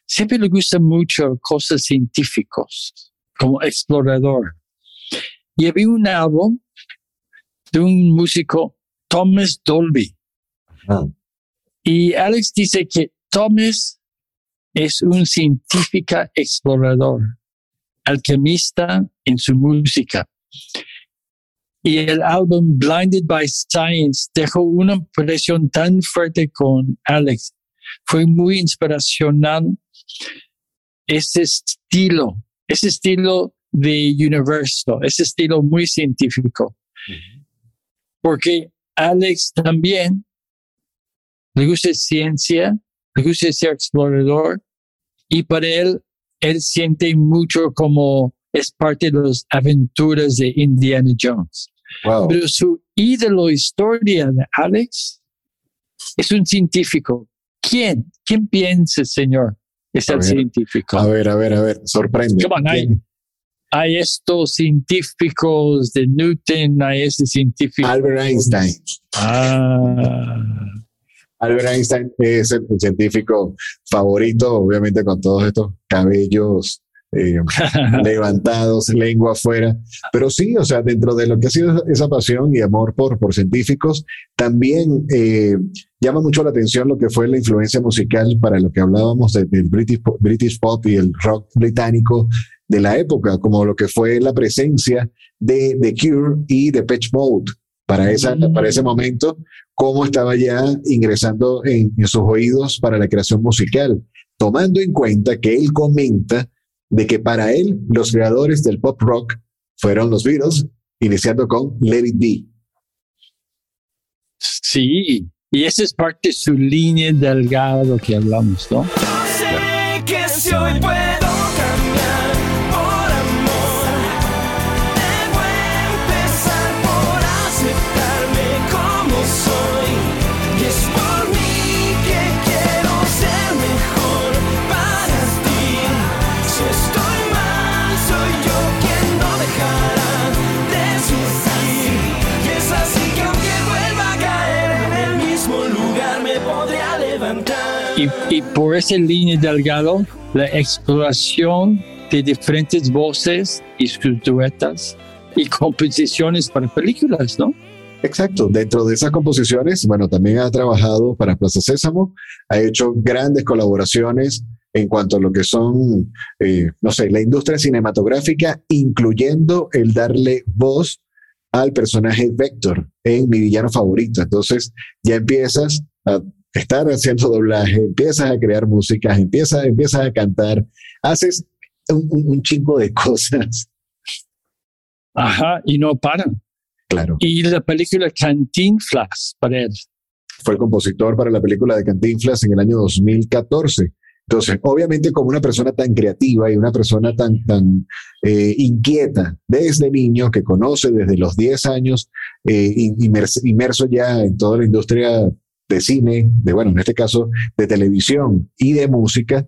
siempre 0.06 0.38
le 0.38 0.48
gusta 0.48 0.78
mucho 0.78 1.38
cosas 1.40 1.84
científicas, 1.84 3.12
como 3.38 3.62
explorador. 3.62 4.56
Y 5.56 5.66
había 5.66 5.88
un 5.88 6.06
álbum 6.06 6.58
de 7.72 7.80
un 7.80 8.14
músico, 8.14 8.76
Thomas 9.08 9.60
Dolby. 9.64 10.16
Ah. 10.88 11.04
Y 11.82 12.14
Alex 12.14 12.52
dice 12.54 12.86
que 12.86 13.12
Thomas 13.30 14.00
es 14.74 15.02
un 15.02 15.26
científico 15.26 16.16
explorador, 16.34 17.20
alquimista 18.04 19.08
en 19.24 19.38
su 19.38 19.54
música. 19.54 20.28
Y 21.82 21.98
el 21.98 22.22
álbum 22.22 22.78
Blinded 22.78 23.24
by 23.26 23.46
Science 23.46 24.30
dejó 24.34 24.62
una 24.62 24.94
impresión 24.94 25.68
tan 25.68 26.00
fuerte 26.00 26.48
con 26.48 26.98
Alex. 27.04 27.54
Fue 28.06 28.24
muy 28.24 28.58
inspiracional 28.58 29.76
ese 31.06 31.42
estilo, 31.42 32.42
ese 32.66 32.88
estilo 32.88 33.54
de 33.70 34.14
universo, 34.18 35.00
ese 35.02 35.24
estilo 35.24 35.62
muy 35.62 35.86
científico. 35.86 36.76
Porque 38.20 38.70
Alex 38.96 39.52
también 39.52 40.24
le 41.54 41.66
gusta 41.66 41.92
ciencia, 41.92 42.76
le 43.14 43.22
gusta 43.22 43.52
ser 43.52 43.72
explorador 43.72 44.62
y 45.28 45.42
para 45.42 45.66
él, 45.66 46.00
él 46.40 46.60
siente 46.60 47.14
mucho 47.16 47.72
como 47.72 48.34
es 48.52 48.70
parte 48.70 49.10
de 49.10 49.20
las 49.20 49.46
aventuras 49.50 50.36
de 50.36 50.52
Indiana 50.56 51.10
Jones. 51.20 51.70
Wow. 52.04 52.28
Pero 52.28 52.48
su 52.48 52.82
ídolo 52.94 53.50
historia 53.50 54.26
de 54.26 54.44
Alex 54.52 55.20
es 56.16 56.30
un 56.30 56.46
científico. 56.46 57.28
¿Quién? 57.60 58.10
¿Quién 58.24 58.46
piensa, 58.46 59.04
señor? 59.04 59.56
Es 59.94 60.10
A 60.10 60.14
el 60.14 60.18
ver, 60.18 60.28
científico. 60.28 60.98
A 60.98 61.06
ver, 61.06 61.28
a 61.28 61.36
ver, 61.36 61.54
a 61.54 61.62
ver, 61.62 61.80
sorprende. 61.84 62.44
On, 62.44 62.68
hay-. 62.68 62.88
Hay 63.70 63.96
estos 63.96 64.54
científicos 64.54 65.92
de 65.92 66.06
Newton, 66.06 66.80
hay 66.82 67.02
este 67.02 67.26
científico. 67.26 67.88
Albert 67.88 68.20
Einstein. 68.20 68.72
Ah, 69.16 70.38
Albert 71.40 71.68
Einstein 71.68 72.12
es 72.18 72.52
el 72.52 72.66
científico 72.78 73.56
favorito, 73.90 74.54
obviamente 74.54 75.02
con 75.02 75.20
todos 75.20 75.46
estos 75.46 75.72
cabellos 75.88 76.83
eh, 77.16 77.36
levantados, 78.04 78.88
lengua 78.90 79.32
afuera. 79.32 79.76
Pero 80.12 80.30
sí, 80.30 80.56
o 80.56 80.64
sea, 80.64 80.82
dentro 80.82 81.14
de 81.14 81.26
lo 81.26 81.38
que 81.38 81.46
ha 81.46 81.50
sido 81.50 81.84
esa 81.86 82.08
pasión 82.08 82.54
y 82.54 82.60
amor 82.60 82.94
por, 82.94 83.18
por 83.18 83.34
científicos, 83.34 84.04
también 84.36 85.06
eh, 85.14 85.56
llama 86.00 86.20
mucho 86.20 86.42
la 86.42 86.50
atención 86.50 86.88
lo 86.88 86.98
que 86.98 87.08
fue 87.10 87.28
la 87.28 87.38
influencia 87.38 87.80
musical 87.80 88.38
para 88.40 88.58
lo 88.60 88.70
que 88.70 88.80
hablábamos 88.80 89.32
de- 89.32 89.44
del 89.46 89.68
British, 89.68 90.02
pop- 90.02 90.18
British 90.20 90.58
pop 90.58 90.84
y 90.86 90.96
el 90.96 91.12
rock 91.22 91.48
británico 91.54 92.28
de 92.68 92.80
la 92.80 92.96
época, 92.98 93.38
como 93.38 93.64
lo 93.64 93.74
que 93.76 93.88
fue 93.88 94.20
la 94.20 94.32
presencia 94.32 95.08
de 95.38 95.76
The 95.80 95.94
Cure 95.94 96.42
y 96.48 96.70
de 96.70 96.82
Pitch 96.82 97.12
Mode 97.12 97.52
para, 97.86 98.10
esa, 98.10 98.34
Mm. 98.34 98.52
para 98.54 98.68
ese 98.68 98.82
momento, 98.82 99.36
cómo 99.74 100.04
estaba 100.04 100.34
ya 100.36 100.64
ingresando 100.86 101.62
en, 101.64 101.92
en 101.98 102.06
sus 102.06 102.22
oídos 102.24 102.78
para 102.80 102.96
la 102.96 103.08
creación 103.08 103.42
musical, 103.42 104.02
tomando 104.38 104.80
en 104.80 104.92
cuenta 104.92 105.36
que 105.38 105.54
él 105.54 105.72
comenta 105.72 106.48
de 106.90 107.06
que 107.06 107.18
para 107.18 107.52
él 107.52 107.80
los 107.88 108.12
creadores 108.12 108.62
del 108.62 108.80
pop 108.80 109.00
rock 109.02 109.34
fueron 109.76 110.10
los 110.10 110.24
Beatles, 110.24 110.66
iniciando 111.00 111.48
con 111.48 111.76
Let 111.80 112.06
It 112.06 112.16
Be. 112.16 112.44
sí, 114.38 115.28
y 115.50 115.64
esa 115.64 115.84
es 115.84 115.94
parte 115.94 116.30
de 116.30 116.32
su 116.32 116.52
línea 116.52 117.12
delgada 117.12 117.96
que 117.98 118.16
hablamos, 118.16 118.70
¿no? 118.72 118.84
Sé 118.84 120.04
que 120.04 120.28
si 120.28 120.52
hoy 120.52 120.80
puedo 120.80 121.23
Y, 148.30 148.42
por 148.42 148.76
esa 148.76 148.96
línea 148.96 149.38
delgado, 149.38 150.06
la 150.32 150.46
exploración 150.46 151.80
de 152.10 152.22
diferentes 152.22 152.90
voces 152.90 153.62
y 153.78 153.86
sus 153.86 154.20
duetas 154.22 154.96
y 155.36 155.46
composiciones 155.46 156.48
para 156.48 156.72
películas, 156.72 157.38
¿no? 157.38 157.52
Exacto, 158.02 158.48
dentro 158.48 158.84
de 158.84 158.94
esas 158.94 159.10
composiciones, 159.10 159.86
bueno, 159.86 160.08
también 160.08 160.38
ha 160.38 160.50
trabajado 160.50 161.16
para 161.16 161.36
Plaza 161.36 161.60
Sésamo, 161.60 162.14
ha 162.50 162.60
hecho 162.60 162.92
grandes 162.94 163.44
colaboraciones 163.44 164.44
en 164.74 164.88
cuanto 164.88 165.16
a 165.16 165.20
lo 165.20 165.32
que 165.32 165.42
son, 165.42 166.12
eh, 166.40 166.70
no 166.82 166.90
sé, 166.90 167.08
la 167.08 167.20
industria 167.20 167.58
cinematográfica, 167.58 168.60
incluyendo 168.68 169.68
el 169.72 169.94
darle 169.94 170.44
voz 170.46 171.00
al 171.52 171.72
personaje 171.72 172.30
Vector 172.32 172.86
en 173.04 173.28
mi 173.28 173.38
villano 173.38 173.70
favorito. 173.70 174.20
Entonces 174.20 174.72
ya 175.02 175.14
empiezas 175.14 175.82
a 176.04 176.20
estar 176.54 176.86
haciendo 176.86 177.28
doblaje, 177.28 177.76
empiezas 177.76 178.30
a 178.30 178.38
crear 178.38 178.66
música, 178.66 179.16
empiezas, 179.16 179.64
empiezas 179.64 180.00
a 180.02 180.12
cantar, 180.12 180.64
haces 181.02 181.44
un, 181.88 182.06
un, 182.10 182.28
un 182.28 182.42
chingo 182.42 182.78
de 182.78 182.92
cosas. 182.92 183.68
Ajá, 185.14 185.60
y 185.64 185.78
no 185.78 185.94
paran. 185.96 186.40
Claro. 186.88 187.16
Y 187.18 187.42
la 187.42 187.60
película 187.60 188.10
Cantinflas 188.10 189.36
para 189.38 189.62
él. 189.62 189.70
Fue 190.44 190.54
el 190.54 190.58
compositor 190.58 191.16
para 191.16 191.30
la 191.30 191.40
película 191.40 191.76
de 191.76 191.84
Cantinflas 191.84 192.44
en 192.44 192.52
el 192.52 192.60
año 192.60 192.76
2014. 192.78 193.92
Entonces, 194.26 194.58
obviamente 194.62 195.12
como 195.12 195.28
una 195.28 195.40
persona 195.40 195.72
tan 195.72 195.92
creativa 195.92 196.50
y 196.50 196.56
una 196.56 196.72
persona 196.72 197.14
tan, 197.14 197.44
tan 197.44 197.86
eh, 198.22 198.54
inquieta 198.56 199.36
desde 199.46 199.90
niño, 199.90 200.30
que 200.30 200.42
conoce 200.42 200.90
desde 200.90 201.18
los 201.18 201.36
10 201.36 201.66
años, 201.66 202.10
eh, 202.44 202.72
inmerso, 202.76 203.40
inmerso 203.44 203.86
ya 203.86 204.22
en 204.22 204.36
toda 204.36 204.58
la 204.58 204.64
industria 204.64 205.30
de 205.68 205.80
cine, 205.80 206.28
de 206.28 206.52
bueno, 206.52 206.70
en 206.70 206.78
este 206.78 206.94
caso 206.94 207.30
de 207.56 207.66
televisión 207.66 208.50
y 208.56 208.72
de 208.72 208.88
música, 208.88 209.46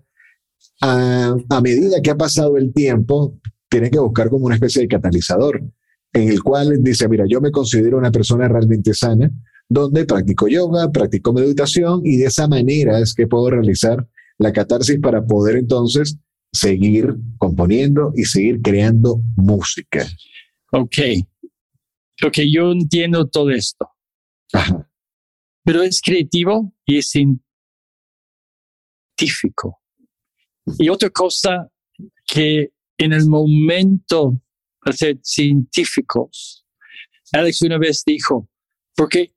a, 0.81 1.35
a 1.49 1.61
medida 1.61 2.01
que 2.01 2.11
ha 2.11 2.17
pasado 2.17 2.57
el 2.57 2.73
tiempo, 2.73 3.39
tiene 3.69 3.89
que 3.89 3.99
buscar 3.99 4.29
como 4.29 4.45
una 4.45 4.55
especie 4.55 4.81
de 4.81 4.87
catalizador 4.87 5.61
en 6.13 6.29
el 6.29 6.41
cual 6.41 6.81
dice, 6.81 7.07
mira, 7.07 7.25
yo 7.27 7.41
me 7.41 7.51
considero 7.51 7.97
una 7.97 8.11
persona 8.11 8.47
realmente 8.47 8.93
sana, 8.93 9.31
donde 9.69 10.05
practico 10.05 10.47
yoga, 10.47 10.91
practico 10.91 11.33
meditación 11.33 12.01
y 12.03 12.17
de 12.17 12.25
esa 12.25 12.47
manera 12.47 12.99
es 12.99 13.13
que 13.13 13.27
puedo 13.27 13.49
realizar 13.49 14.07
la 14.37 14.53
catarsis 14.53 14.99
para 14.99 15.25
poder 15.25 15.57
entonces 15.57 16.17
seguir 16.51 17.15
componiendo 17.37 18.13
y 18.15 18.23
seguir 18.25 18.61
creando 18.61 19.21
música. 19.35 20.05
Ok. 20.71 20.97
Ok, 22.25 22.39
yo 22.51 22.71
entiendo 22.71 23.27
todo 23.27 23.51
esto. 23.51 23.87
Ajá. 24.53 24.89
Pero 25.67 25.83
es 25.83 26.01
creativo 26.01 26.73
y 26.85 26.99
es 26.99 27.09
científico. 29.17 29.81
Y 30.79 30.87
otra 30.87 31.09
cosa 31.09 31.69
que 32.25 32.71
en 32.97 33.11
el 33.11 33.27
momento 33.27 34.41
de 34.85 34.93
ser 34.93 35.19
científicos, 35.21 36.65
Alex 37.33 37.63
una 37.63 37.77
vez 37.77 38.01
dijo, 38.05 38.49
porque 38.95 39.33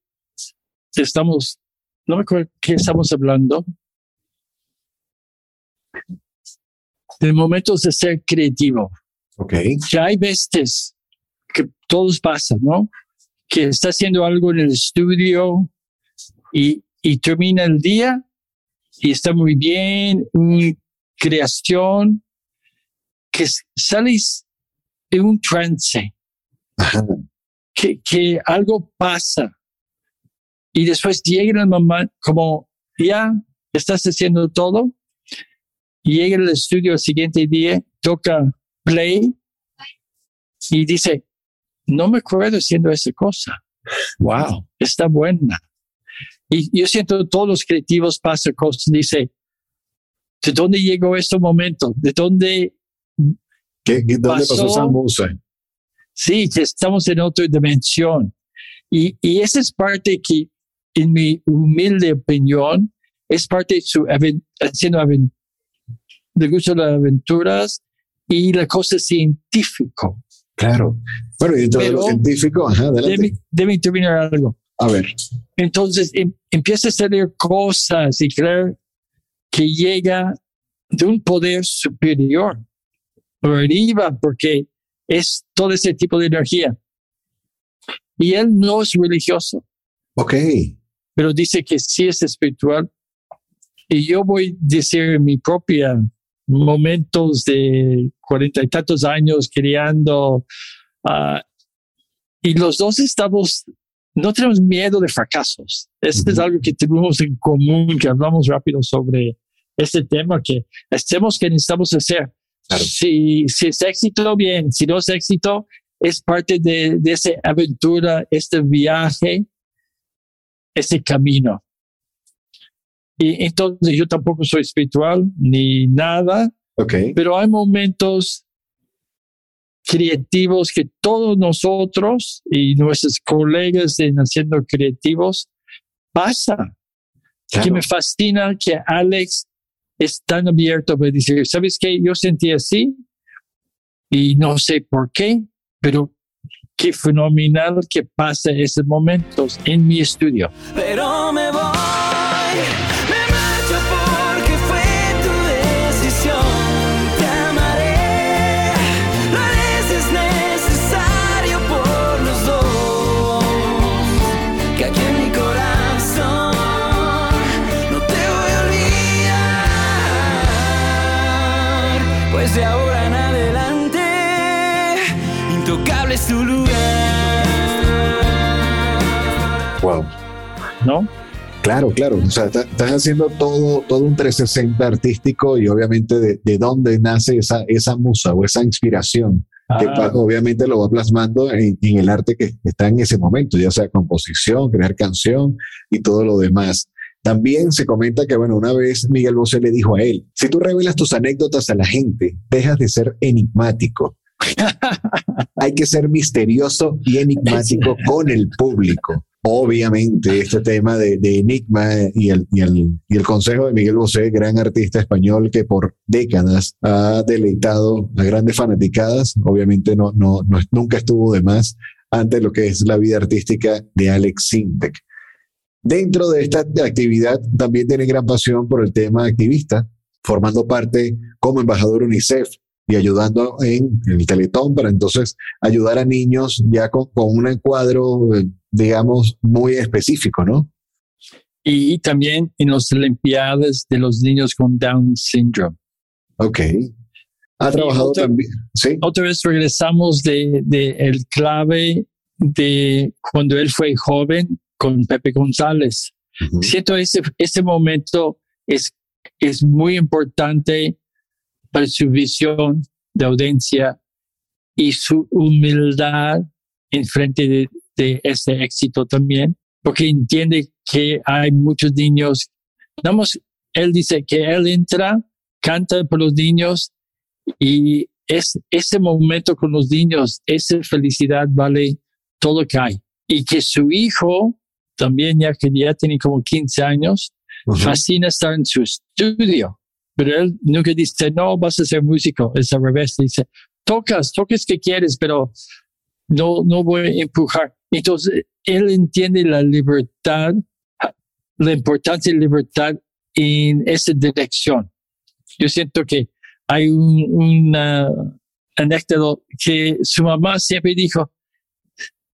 estamos, 0.95 1.59
no 2.07 2.15
me 2.15 2.23
acuerdo 2.23 2.49
qué 2.61 2.75
estamos 2.75 3.11
hablando, 3.11 3.67
de 7.19 7.33
momentos 7.33 7.83
de 7.83 7.91
ser 7.91 8.23
creativo. 8.25 8.93
Ok. 9.37 9.55
Que 9.91 9.99
hay 9.99 10.17
veces 10.17 10.95
que 11.53 11.69
todos 11.89 12.21
pasan, 12.21 12.61
¿no? 12.63 12.89
Que 13.49 13.65
está 13.65 13.89
haciendo 13.89 14.25
algo 14.25 14.53
en 14.53 14.61
el 14.61 14.71
estudio 14.71 15.69
y, 16.53 16.83
y 17.03 17.19
termina 17.19 17.65
el 17.65 17.79
día 17.79 18.25
y 18.99 19.11
está 19.11 19.33
muy 19.33 19.55
bien, 19.55 20.27
una 20.33 20.73
creación, 21.17 22.23
que 23.33 23.47
sales 23.77 24.47
en 25.11 25.25
un 25.25 25.41
trance, 25.41 26.15
Ajá. 26.77 27.05
que, 27.75 28.01
que 28.03 28.41
algo 28.45 28.93
pasa 28.97 29.51
y 30.73 30.85
después 30.85 31.23
llega 31.23 31.63
el 31.63 31.69
mamá 31.69 32.07
como 32.21 32.69
ya 32.99 33.33
estás 33.73 34.03
haciendo 34.03 34.49
todo 34.49 34.93
llega 36.03 36.37
al 36.37 36.49
estudio 36.49 36.93
el 36.93 36.99
siguiente 36.99 37.47
día, 37.47 37.81
toca 38.01 38.51
play 38.85 39.35
y 40.71 40.85
dice, 40.85 41.25
no 41.87 42.09
me 42.09 42.19
acuerdo 42.19 42.59
haciendo 42.59 42.91
esa 42.91 43.13
cosa. 43.13 43.59
Wow, 44.19 44.67
está 44.79 45.07
buena. 45.07 45.59
Y 46.51 46.79
yo 46.79 46.87
siento 46.87 47.27
todos 47.29 47.49
los 47.49 47.65
creativos 47.65 48.19
pasan 48.19 48.55
cosas, 48.55 48.85
dice, 48.93 49.31
¿de 50.45 50.53
dónde 50.53 50.79
llegó 50.81 51.17
este 51.17 51.39
momento? 51.39 51.93
¿De 51.97 52.13
dónde? 52.13 52.75
¿Qué, 53.85 54.05
qué, 54.07 54.19
¿Dónde 54.19 54.41
pasó 54.41 54.55
Pasó- 54.57 54.67
esa 54.67 54.87
musa? 54.87 55.39
Sí, 56.13 56.49
que 56.49 56.63
estamos 56.63 57.07
en 57.09 57.21
otra 57.21 57.47
dimensión. 57.49 58.35
Y, 58.91 59.17
y 59.23 59.41
esa 59.41 59.61
es 59.61 59.73
parte 59.73 60.21
que, 60.21 60.49
en 60.95 61.13
mi 61.13 61.41
humilde 61.47 62.13
opinión, 62.13 62.93
es 63.29 63.47
parte 63.47 63.77
de 63.77 63.81
su 63.83 64.05
haciendo 64.61 64.99
aven- 64.99 65.33
le 66.35 66.49
gustan 66.49 66.79
las 66.79 66.95
aventuras 66.95 67.83
y 68.29 68.53
la 68.53 68.67
cosa 68.67 68.99
científico. 68.99 70.23
Claro. 70.57 70.99
Bueno, 71.39 71.57
y 71.57 71.61
dentro 71.63 71.81
de 71.81 71.91
lo 71.93 71.99
Pero- 72.01 72.09
científico, 72.09 72.69
ajá, 72.69 72.89
adelante. 72.89 73.17
Debe, 73.23 73.39
debe 73.51 73.79
terminar 73.79 74.19
algo. 74.35 74.59
A 74.81 74.89
ver. 74.91 75.07
Entonces 75.57 76.11
em- 76.15 76.33
empieza 76.51 76.89
a 76.89 76.91
hacer 76.91 77.11
cosas 77.37 78.21
y 78.21 78.29
creer 78.29 78.77
que 79.51 79.69
llega 79.69 80.35
de 80.89 81.05
un 81.07 81.23
poder 81.23 81.65
superior 81.65 82.59
por 83.41 83.55
arriba, 83.57 84.17
porque 84.19 84.67
es 85.09 85.45
todo 85.55 85.73
ese 85.73 85.95
tipo 85.95 86.19
de 86.19 86.27
energía. 86.27 86.77
Y 88.19 88.35
él 88.35 88.49
no 88.59 88.83
es 88.83 88.93
religioso, 88.93 89.65
Ok. 90.15 90.35
pero 91.15 91.33
dice 91.33 91.65
que 91.65 91.79
sí 91.79 92.09
es 92.09 92.23
espiritual. 92.23 92.91
Y 93.89 94.07
yo 94.07 94.25
voy 94.25 94.51
a 94.51 94.57
decir 94.61 95.03
en 95.03 95.25
mi 95.25 95.39
propia 95.39 95.97
momentos 96.47 97.45
de 97.45 98.11
cuarenta 98.21 98.63
y 98.63 98.69
tantos 98.69 99.05
años 99.05 99.51
criando, 99.53 100.45
ah, 101.05 101.43
y 102.43 102.55
los 102.55 102.79
dos 102.79 102.99
estamos, 102.99 103.65
no 104.21 104.33
tenemos 104.33 104.61
miedo 104.61 105.01
de 105.01 105.09
fracasos. 105.09 105.89
Este 106.01 106.31
es 106.33 106.39
algo 106.39 106.59
que 106.63 106.73
tenemos 106.73 107.21
en 107.21 107.37
común, 107.37 107.99
que 107.99 108.09
hablamos 108.09 108.47
rápido 108.47 108.83
sobre 108.83 109.37
este 109.77 110.05
tema, 110.05 110.41
que 110.43 110.67
hacemos 110.91 111.39
que 111.39 111.51
necesitamos 111.51 111.93
hacer. 111.93 112.33
Claro. 112.69 112.85
Si, 112.85 113.47
si 113.49 113.69
es 113.69 113.83
éxito, 113.83 114.37
bien. 114.37 114.71
Si 114.71 114.87
no 114.87 114.99
es 114.99 115.09
éxito, 115.09 115.67
es 115.99 116.23
parte 116.23 116.59
de, 116.61 116.97
de 116.99 117.13
esa 117.13 117.31
aventura, 117.43 118.25
este 118.31 118.61
viaje, 118.63 119.45
ese 120.75 121.03
camino. 121.03 121.63
Y 123.19 123.45
entonces 123.45 123.97
yo 123.97 124.07
tampoco 124.07 124.45
soy 124.45 124.63
espiritual 124.63 125.31
ni 125.39 125.87
nada, 125.87 126.51
Ok. 126.77 126.95
pero 127.15 127.37
hay 127.39 127.49
momentos 127.49 128.47
creativos 129.91 130.71
que 130.73 130.89
todos 131.01 131.37
nosotros 131.37 132.43
y 132.49 132.77
nuestros 132.77 133.19
colegas 133.25 133.99
en 133.99 134.17
haciendo 134.19 134.65
creativos 134.65 135.49
pasa. 136.13 136.57
Que 137.49 137.59
Claro. 137.59 137.75
me 137.75 137.83
fascina 137.83 138.55
que 138.57 138.79
Alex 138.87 139.49
es 139.99 140.23
tan 140.25 140.47
abierto 140.47 140.97
para 140.97 141.11
decir, 141.11 141.45
¿sabes 141.45 141.77
qué? 141.81 141.99
Yo 142.01 142.15
sentí 142.15 142.53
así 142.53 142.95
y 144.09 144.37
no 144.37 144.57
sé 144.59 144.87
por 144.89 145.11
qué, 145.11 145.43
pero 145.81 146.15
qué 146.77 146.93
fenomenal 146.93 147.81
que 147.91 148.05
pasa 148.05 148.53
esos 148.53 148.87
momentos 148.87 149.59
en 149.65 149.89
mi 149.89 149.99
estudio. 150.01 150.53
Pero 150.77 151.33
me 151.33 151.51
voy, 151.51 151.61
Claro, 181.81 181.95
claro. 181.95 182.17
O 182.27 182.31
sea, 182.31 182.47
está- 182.47 182.63
estás 182.63 182.91
haciendo 182.93 183.27
todo, 183.39 183.83
todo 183.89 184.05
un 184.05 184.15
360 184.17 184.87
artístico 184.87 185.57
y 185.59 185.67
obviamente 185.69 186.19
de, 186.21 186.41
de 186.45 186.59
dónde 186.59 186.99
nace 186.99 187.37
esa, 187.39 187.65
esa 187.69 187.97
musa 187.97 188.35
o 188.35 188.45
esa 188.45 188.63
inspiración 188.63 189.47
que 189.79 189.87
Ah, 189.87 190.11
obviamente 190.15 190.67
lo 190.67 190.81
va 190.81 190.89
plasmando 190.91 191.53
en, 191.53 191.79
en 191.81 191.99
el 191.99 192.09
arte 192.09 192.35
que 192.37 192.55
está 192.65 192.89
en 192.89 192.99
ese 192.99 193.19
momento, 193.19 193.57
ya 193.57 193.71
sea 193.71 193.89
composición, 193.89 194.69
crear 194.71 194.97
canción 194.97 195.57
y 195.91 196.01
todo 196.01 196.25
lo 196.25 196.39
demás. 196.39 196.89
También 197.23 197.71
se 197.71 197.87
comenta 197.87 198.27
que, 198.27 198.37
bueno, 198.37 198.57
una 198.57 198.73
vez 198.73 199.09
Miguel 199.11 199.37
Bosé 199.37 199.61
le 199.61 199.71
dijo 199.71 199.95
a 199.97 200.03
él, 200.03 200.27
si 200.35 200.49
tú 200.49 200.59
revelas 200.59 200.97
tus 200.97 201.13
anécdotas 201.13 201.71
a 201.71 201.77
la 201.77 201.85
gente, 201.87 202.37
dejas 202.51 202.79
de 202.79 202.89
ser 202.89 203.17
enigmático. 203.21 204.17
Hay 205.57 205.75
que 205.75 205.87
ser 205.87 206.09
misterioso 206.09 206.99
y 207.03 207.19
enigmático 207.19 207.97
con 208.07 208.29
el 208.29 208.49
público. 208.59 209.25
Obviamente, 209.43 210.39
este 210.39 210.61
tema 210.61 210.99
de, 210.99 211.19
Enigma 211.23 211.89
y 212.15 212.29
el, 212.29 212.47
y, 212.53 212.61
el, 212.61 213.01
y 213.09 213.17
el 213.17 213.23
consejo 213.23 213.67
de 213.67 213.73
Miguel 213.73 213.97
Bosé, 213.97 214.29
gran 214.29 214.59
artista 214.59 215.01
español 215.01 215.51
que 215.51 215.65
por 215.65 215.97
décadas 216.07 216.77
ha 216.83 217.23
deleitado 217.27 218.11
a 218.19 218.25
grandes 218.25 218.57
fanaticadas, 218.57 219.35
obviamente 219.43 219.97
no, 219.97 220.13
no, 220.15 220.41
nunca 220.71 220.99
estuvo 220.99 221.33
de 221.33 221.43
más 221.43 221.77
ante 222.11 222.41
lo 222.41 222.53
que 222.53 222.67
es 222.67 222.83
la 222.87 222.99
vida 222.99 223.17
artística 223.17 223.83
de 223.95 224.11
Alex 224.11 224.49
Sintek. 224.49 224.95
Dentro 225.83 226.29
de 226.29 226.43
esta 226.43 226.61
actividad 226.61 227.41
también 227.57 227.87
tiene 227.87 228.05
gran 228.05 228.27
pasión 228.27 228.69
por 228.69 228.85
el 228.85 228.93
tema 228.93 229.25
activista, 229.25 229.89
formando 230.23 230.67
parte 230.67 231.17
como 231.39 231.63
embajador 231.63 232.03
UNICEF 232.03 232.49
y 232.87 232.97
ayudando 232.97 233.57
en 233.63 234.03
el 234.07 234.27
Teletón 234.27 234.75
para 234.75 234.91
entonces 234.91 235.37
ayudar 235.63 235.99
a 235.99 236.05
niños 236.05 236.63
ya 236.71 236.91
con, 236.91 237.07
con 237.15 237.31
un 237.31 237.47
encuadro, 237.47 238.35
eh, 238.35 238.47
digamos, 238.71 239.37
muy 239.43 239.75
específico, 239.75 240.45
¿no? 240.45 240.71
Y 241.63 241.99
también 241.99 242.53
en 242.59 242.71
las 242.71 242.91
Olimpiadas 242.93 243.87
de 243.89 243.99
los 243.99 244.21
niños 244.23 244.55
con 244.55 244.79
Down 244.79 245.17
syndrome. 245.17 245.77
Ok. 246.37 246.61
Ha 247.59 247.71
trabajado 247.71 248.11
otra- 248.11 248.25
también, 248.25 248.51
sí. 248.75 248.97
Otra 249.03 249.25
vez 249.25 249.43
regresamos 249.43 250.23
de, 250.23 250.63
de 250.65 250.91
el 250.93 251.27
clave 251.27 252.07
de 252.39 253.13
cuando 253.21 253.59
él 253.59 253.69
fue 253.71 253.95
joven 253.97 254.59
con 254.79 255.05
Pepe 255.05 255.33
González. 255.33 256.13
Ujú. 256.41 256.63
Siento 256.63 256.97
ese, 256.97 257.21
ese 257.37 257.63
momento 257.63 258.39
es, 258.67 258.91
es 259.39 259.63
muy 259.63 259.99
importante 259.99 260.97
para 261.71 261.87
su 261.87 262.09
visión 262.09 262.81
de 263.13 263.25
audiencia 263.27 264.01
y 264.75 264.93
su 264.93 265.29
humildad 265.31 266.41
en 266.91 267.05
frente 267.05 267.47
de, 267.47 267.69
de 268.01 268.21
ese 268.23 268.53
éxito 268.63 269.05
también, 269.05 269.57
porque 269.83 270.09
entiende 270.09 270.69
que 270.91 271.21
hay 271.25 271.53
muchos 271.53 271.93
niños. 271.93 272.49
Vamos, 273.03 273.39
él 273.75 273.93
dice 273.93 274.25
que 274.27 274.45
él 274.45 274.67
entra, 274.67 275.23
canta 275.61 276.03
por 276.05 276.19
los 276.19 276.33
niños 276.33 276.93
y 277.59 278.07
es 278.27 278.59
ese 278.71 278.99
momento 278.99 279.55
con 279.55 279.73
los 279.73 279.91
niños, 279.91 280.41
esa 280.47 280.83
felicidad 280.83 281.47
vale 281.51 281.99
todo 282.39 282.67
que 282.67 282.79
hay. 282.79 283.01
Y 283.29 283.45
que 283.45 283.61
su 283.61 283.91
hijo, 283.91 284.59
también 284.97 285.41
ya 285.41 285.53
que 285.53 285.69
ya 285.73 285.95
tiene 285.95 286.19
como 286.19 286.43
15 286.43 286.83
años, 286.83 287.33
Ujú. 287.67 287.79
fascina 287.79 288.29
estar 288.29 288.55
en 288.55 288.65
su 288.65 288.83
estudio. 288.83 289.79
Pero 290.17 290.43
él 290.43 290.59
nunca 290.63 290.93
dice, 290.95 291.31
no, 291.31 291.59
vas 291.59 291.79
a 291.81 291.85
ser 291.85 292.03
músico. 292.03 292.53
Es 292.55 292.73
al 292.73 292.83
revés. 292.83 293.15
Dice, 293.19 293.47
tocas, 293.85 294.33
tocas 294.33 294.65
que 294.65 294.79
quieres, 294.79 295.17
pero 295.19 295.53
no, 296.31 296.63
no 296.65 296.83
voy 296.83 297.01
a 297.01 297.23
empujar. 297.23 297.75
Entonces, 297.91 298.45
él 298.65 298.89
entiende 298.91 299.45
la 299.45 299.63
libertad, 299.63 300.55
la 301.59 301.73
importancia 301.73 302.33
de 302.33 302.39
libertad 302.39 302.95
en 303.35 303.83
esa 303.87 304.13
dirección. 304.15 304.91
Yo 305.59 305.69
siento 305.69 306.05
que 306.05 306.31
hay 306.69 306.89
un, 306.89 307.27
una 307.31 308.09
anécdota 308.77 309.43
que 309.59 309.99
su 310.03 310.23
mamá 310.23 310.59
siempre 310.59 310.95
dijo, 310.95 311.31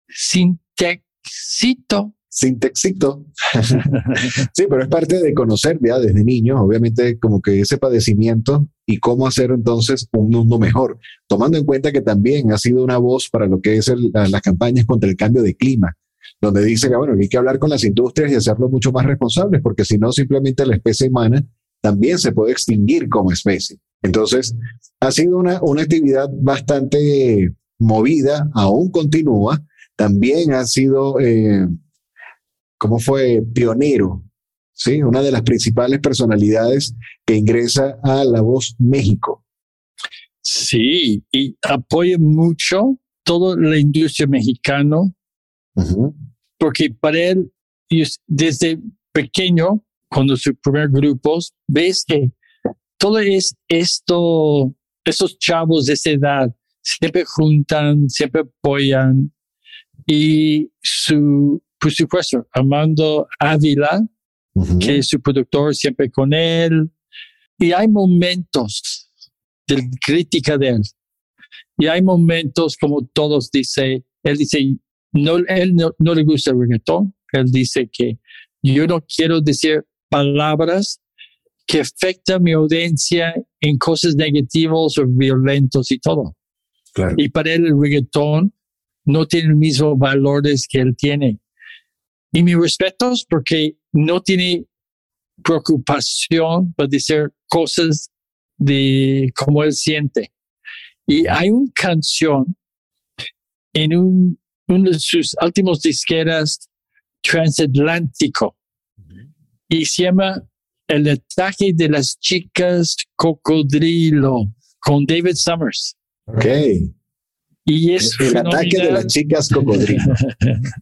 sin 0.08 0.60
texito. 0.76 2.14
Sin 2.28 2.58
texito. 2.58 3.24
Sí, 4.52 4.66
pero 4.68 4.82
es 4.82 4.88
parte 4.88 5.20
de 5.22 5.32
conocer 5.32 5.78
ya 5.82 5.98
desde 5.98 6.22
niños, 6.22 6.58
obviamente, 6.60 7.18
como 7.18 7.40
que 7.40 7.60
ese 7.60 7.78
padecimiento 7.78 8.68
y 8.86 8.98
cómo 8.98 9.26
hacer 9.26 9.50
entonces 9.50 10.08
un 10.12 10.30
mundo 10.30 10.58
mejor, 10.58 10.98
tomando 11.26 11.58
en 11.58 11.64
cuenta 11.64 11.90
que 11.90 12.00
también 12.00 12.52
ha 12.52 12.58
sido 12.58 12.84
una 12.84 12.98
voz 12.98 13.28
para 13.28 13.46
lo 13.46 13.60
que 13.60 13.76
es 13.76 13.92
las 14.12 14.40
campañas 14.40 14.86
contra 14.86 15.10
el 15.10 15.16
cambio 15.16 15.42
de 15.42 15.56
clima, 15.56 15.96
donde 16.40 16.64
dice 16.64 16.88
que, 16.88 16.96
bueno, 16.96 17.14
hay 17.20 17.28
que 17.28 17.36
hablar 17.36 17.58
con 17.58 17.70
las 17.70 17.82
industrias 17.84 18.30
y 18.30 18.36
hacerlo 18.36 18.68
mucho 18.68 18.92
más 18.92 19.04
responsables, 19.04 19.60
porque 19.60 19.84
si 19.84 19.98
no, 19.98 20.12
simplemente 20.12 20.64
la 20.64 20.76
especie 20.76 21.08
humana 21.08 21.44
también 21.80 22.18
se 22.18 22.32
puede 22.32 22.52
extinguir 22.52 23.08
como 23.08 23.32
especie. 23.32 23.78
Entonces, 24.02 24.54
ha 25.00 25.10
sido 25.10 25.36
una, 25.36 25.60
una 25.62 25.82
actividad 25.82 26.28
bastante 26.32 27.52
movida, 27.78 28.48
aún 28.54 28.90
continúa, 28.90 29.60
también 29.96 30.52
ha 30.52 30.64
sido, 30.64 31.18
eh, 31.18 31.66
¿cómo 32.78 33.00
fue? 33.00 33.42
Pionero 33.52 34.25
¿sí? 34.76 35.02
Una 35.02 35.22
de 35.22 35.32
las 35.32 35.42
principales 35.42 35.98
personalidades 36.00 36.94
que 37.24 37.34
ingresa 37.34 37.98
a 38.02 38.24
La 38.24 38.42
Voz 38.42 38.76
México. 38.78 39.44
Sí, 40.42 41.24
y 41.32 41.56
apoya 41.62 42.18
mucho 42.18 42.98
toda 43.24 43.56
la 43.56 43.76
industria 43.78 44.28
mexicana, 44.28 44.98
porque 46.58 46.90
para 46.90 47.18
él, 47.18 47.50
desde 48.28 48.78
pequeño, 49.12 49.84
cuando 50.08 50.36
sus 50.36 50.54
primeros 50.62 50.92
grupos, 50.92 51.52
ves 51.66 52.04
que 52.06 52.30
todo 52.98 53.18
es 53.18 53.56
esto, 53.66 54.72
esos 55.04 55.38
chavos 55.38 55.86
de 55.86 55.94
esa 55.94 56.10
edad, 56.10 56.54
siempre 56.80 57.24
juntan, 57.24 58.08
siempre 58.08 58.42
apoyan, 58.42 59.32
y 60.06 60.70
su, 60.80 61.60
por 61.80 61.90
supuesto, 61.90 62.46
Armando 62.52 63.26
Ávila, 63.40 64.06
que 64.80 65.02
su 65.02 65.20
productor 65.20 65.74
siempre 65.74 66.10
con 66.10 66.32
él. 66.32 66.90
Y 67.58 67.72
hay 67.72 67.88
momentos 67.88 69.10
de 69.66 69.88
crítica 70.04 70.58
de 70.58 70.68
él. 70.68 70.82
Y 71.78 71.86
hay 71.86 72.02
momentos 72.02 72.76
como 72.76 73.06
todos 73.12 73.50
dice, 73.50 74.04
él 74.22 74.36
dice, 74.36 74.76
no, 75.12 75.36
él 75.48 75.74
no, 75.74 75.92
no 75.98 76.14
le 76.14 76.24
gusta 76.24 76.50
el 76.50 76.60
reggaetón. 76.60 77.14
Él 77.32 77.46
dice 77.50 77.88
que 77.92 78.18
yo 78.62 78.86
no 78.86 79.02
quiero 79.02 79.40
decir 79.40 79.84
palabras 80.08 81.00
que 81.66 81.80
afectan 81.80 82.42
mi 82.42 82.52
audiencia 82.52 83.34
en 83.60 83.76
cosas 83.76 84.14
negativas 84.14 84.96
o 84.98 85.06
violentos 85.06 85.90
y 85.90 85.98
todo. 85.98 86.36
Claro. 86.94 87.14
Y 87.18 87.28
para 87.28 87.52
él 87.52 87.66
el 87.66 87.80
reggaetón 87.80 88.54
no 89.04 89.26
tiene 89.26 89.50
los 89.50 89.58
mismos 89.58 89.98
valores 89.98 90.66
que 90.68 90.80
él 90.80 90.94
tiene. 90.96 91.40
Y 92.32 92.42
mis 92.42 92.56
respetos 92.56 93.26
porque 93.28 93.76
no 93.96 94.20
tiene 94.20 94.66
preocupación 95.42 96.72
por 96.74 96.88
decir 96.88 97.32
cosas 97.48 98.10
de 98.58 99.32
cómo 99.34 99.64
él 99.64 99.72
siente. 99.72 100.32
Y 101.06 101.26
hay 101.26 101.50
una 101.50 101.70
canción 101.74 102.56
en 103.72 103.96
un, 103.96 104.40
uno 104.68 104.90
de 104.90 104.98
sus 104.98 105.36
últimos 105.40 105.80
disqueras 105.80 106.68
transatlántico 107.22 108.56
y 109.68 109.84
se 109.84 110.04
llama 110.04 110.42
El 110.88 111.08
ataque 111.08 111.72
de 111.74 111.88
las 111.88 112.18
chicas 112.18 112.96
cocodrilo 113.16 114.52
con 114.80 115.04
David 115.06 115.34
Summers. 115.34 115.96
Ok. 116.26 116.44
Y 117.64 117.92
es 117.92 118.18
El 118.20 118.36
ataque 118.36 118.78
de 118.78 118.92
las 118.92 119.06
chicas 119.06 119.48
cocodrilo. 119.48 120.14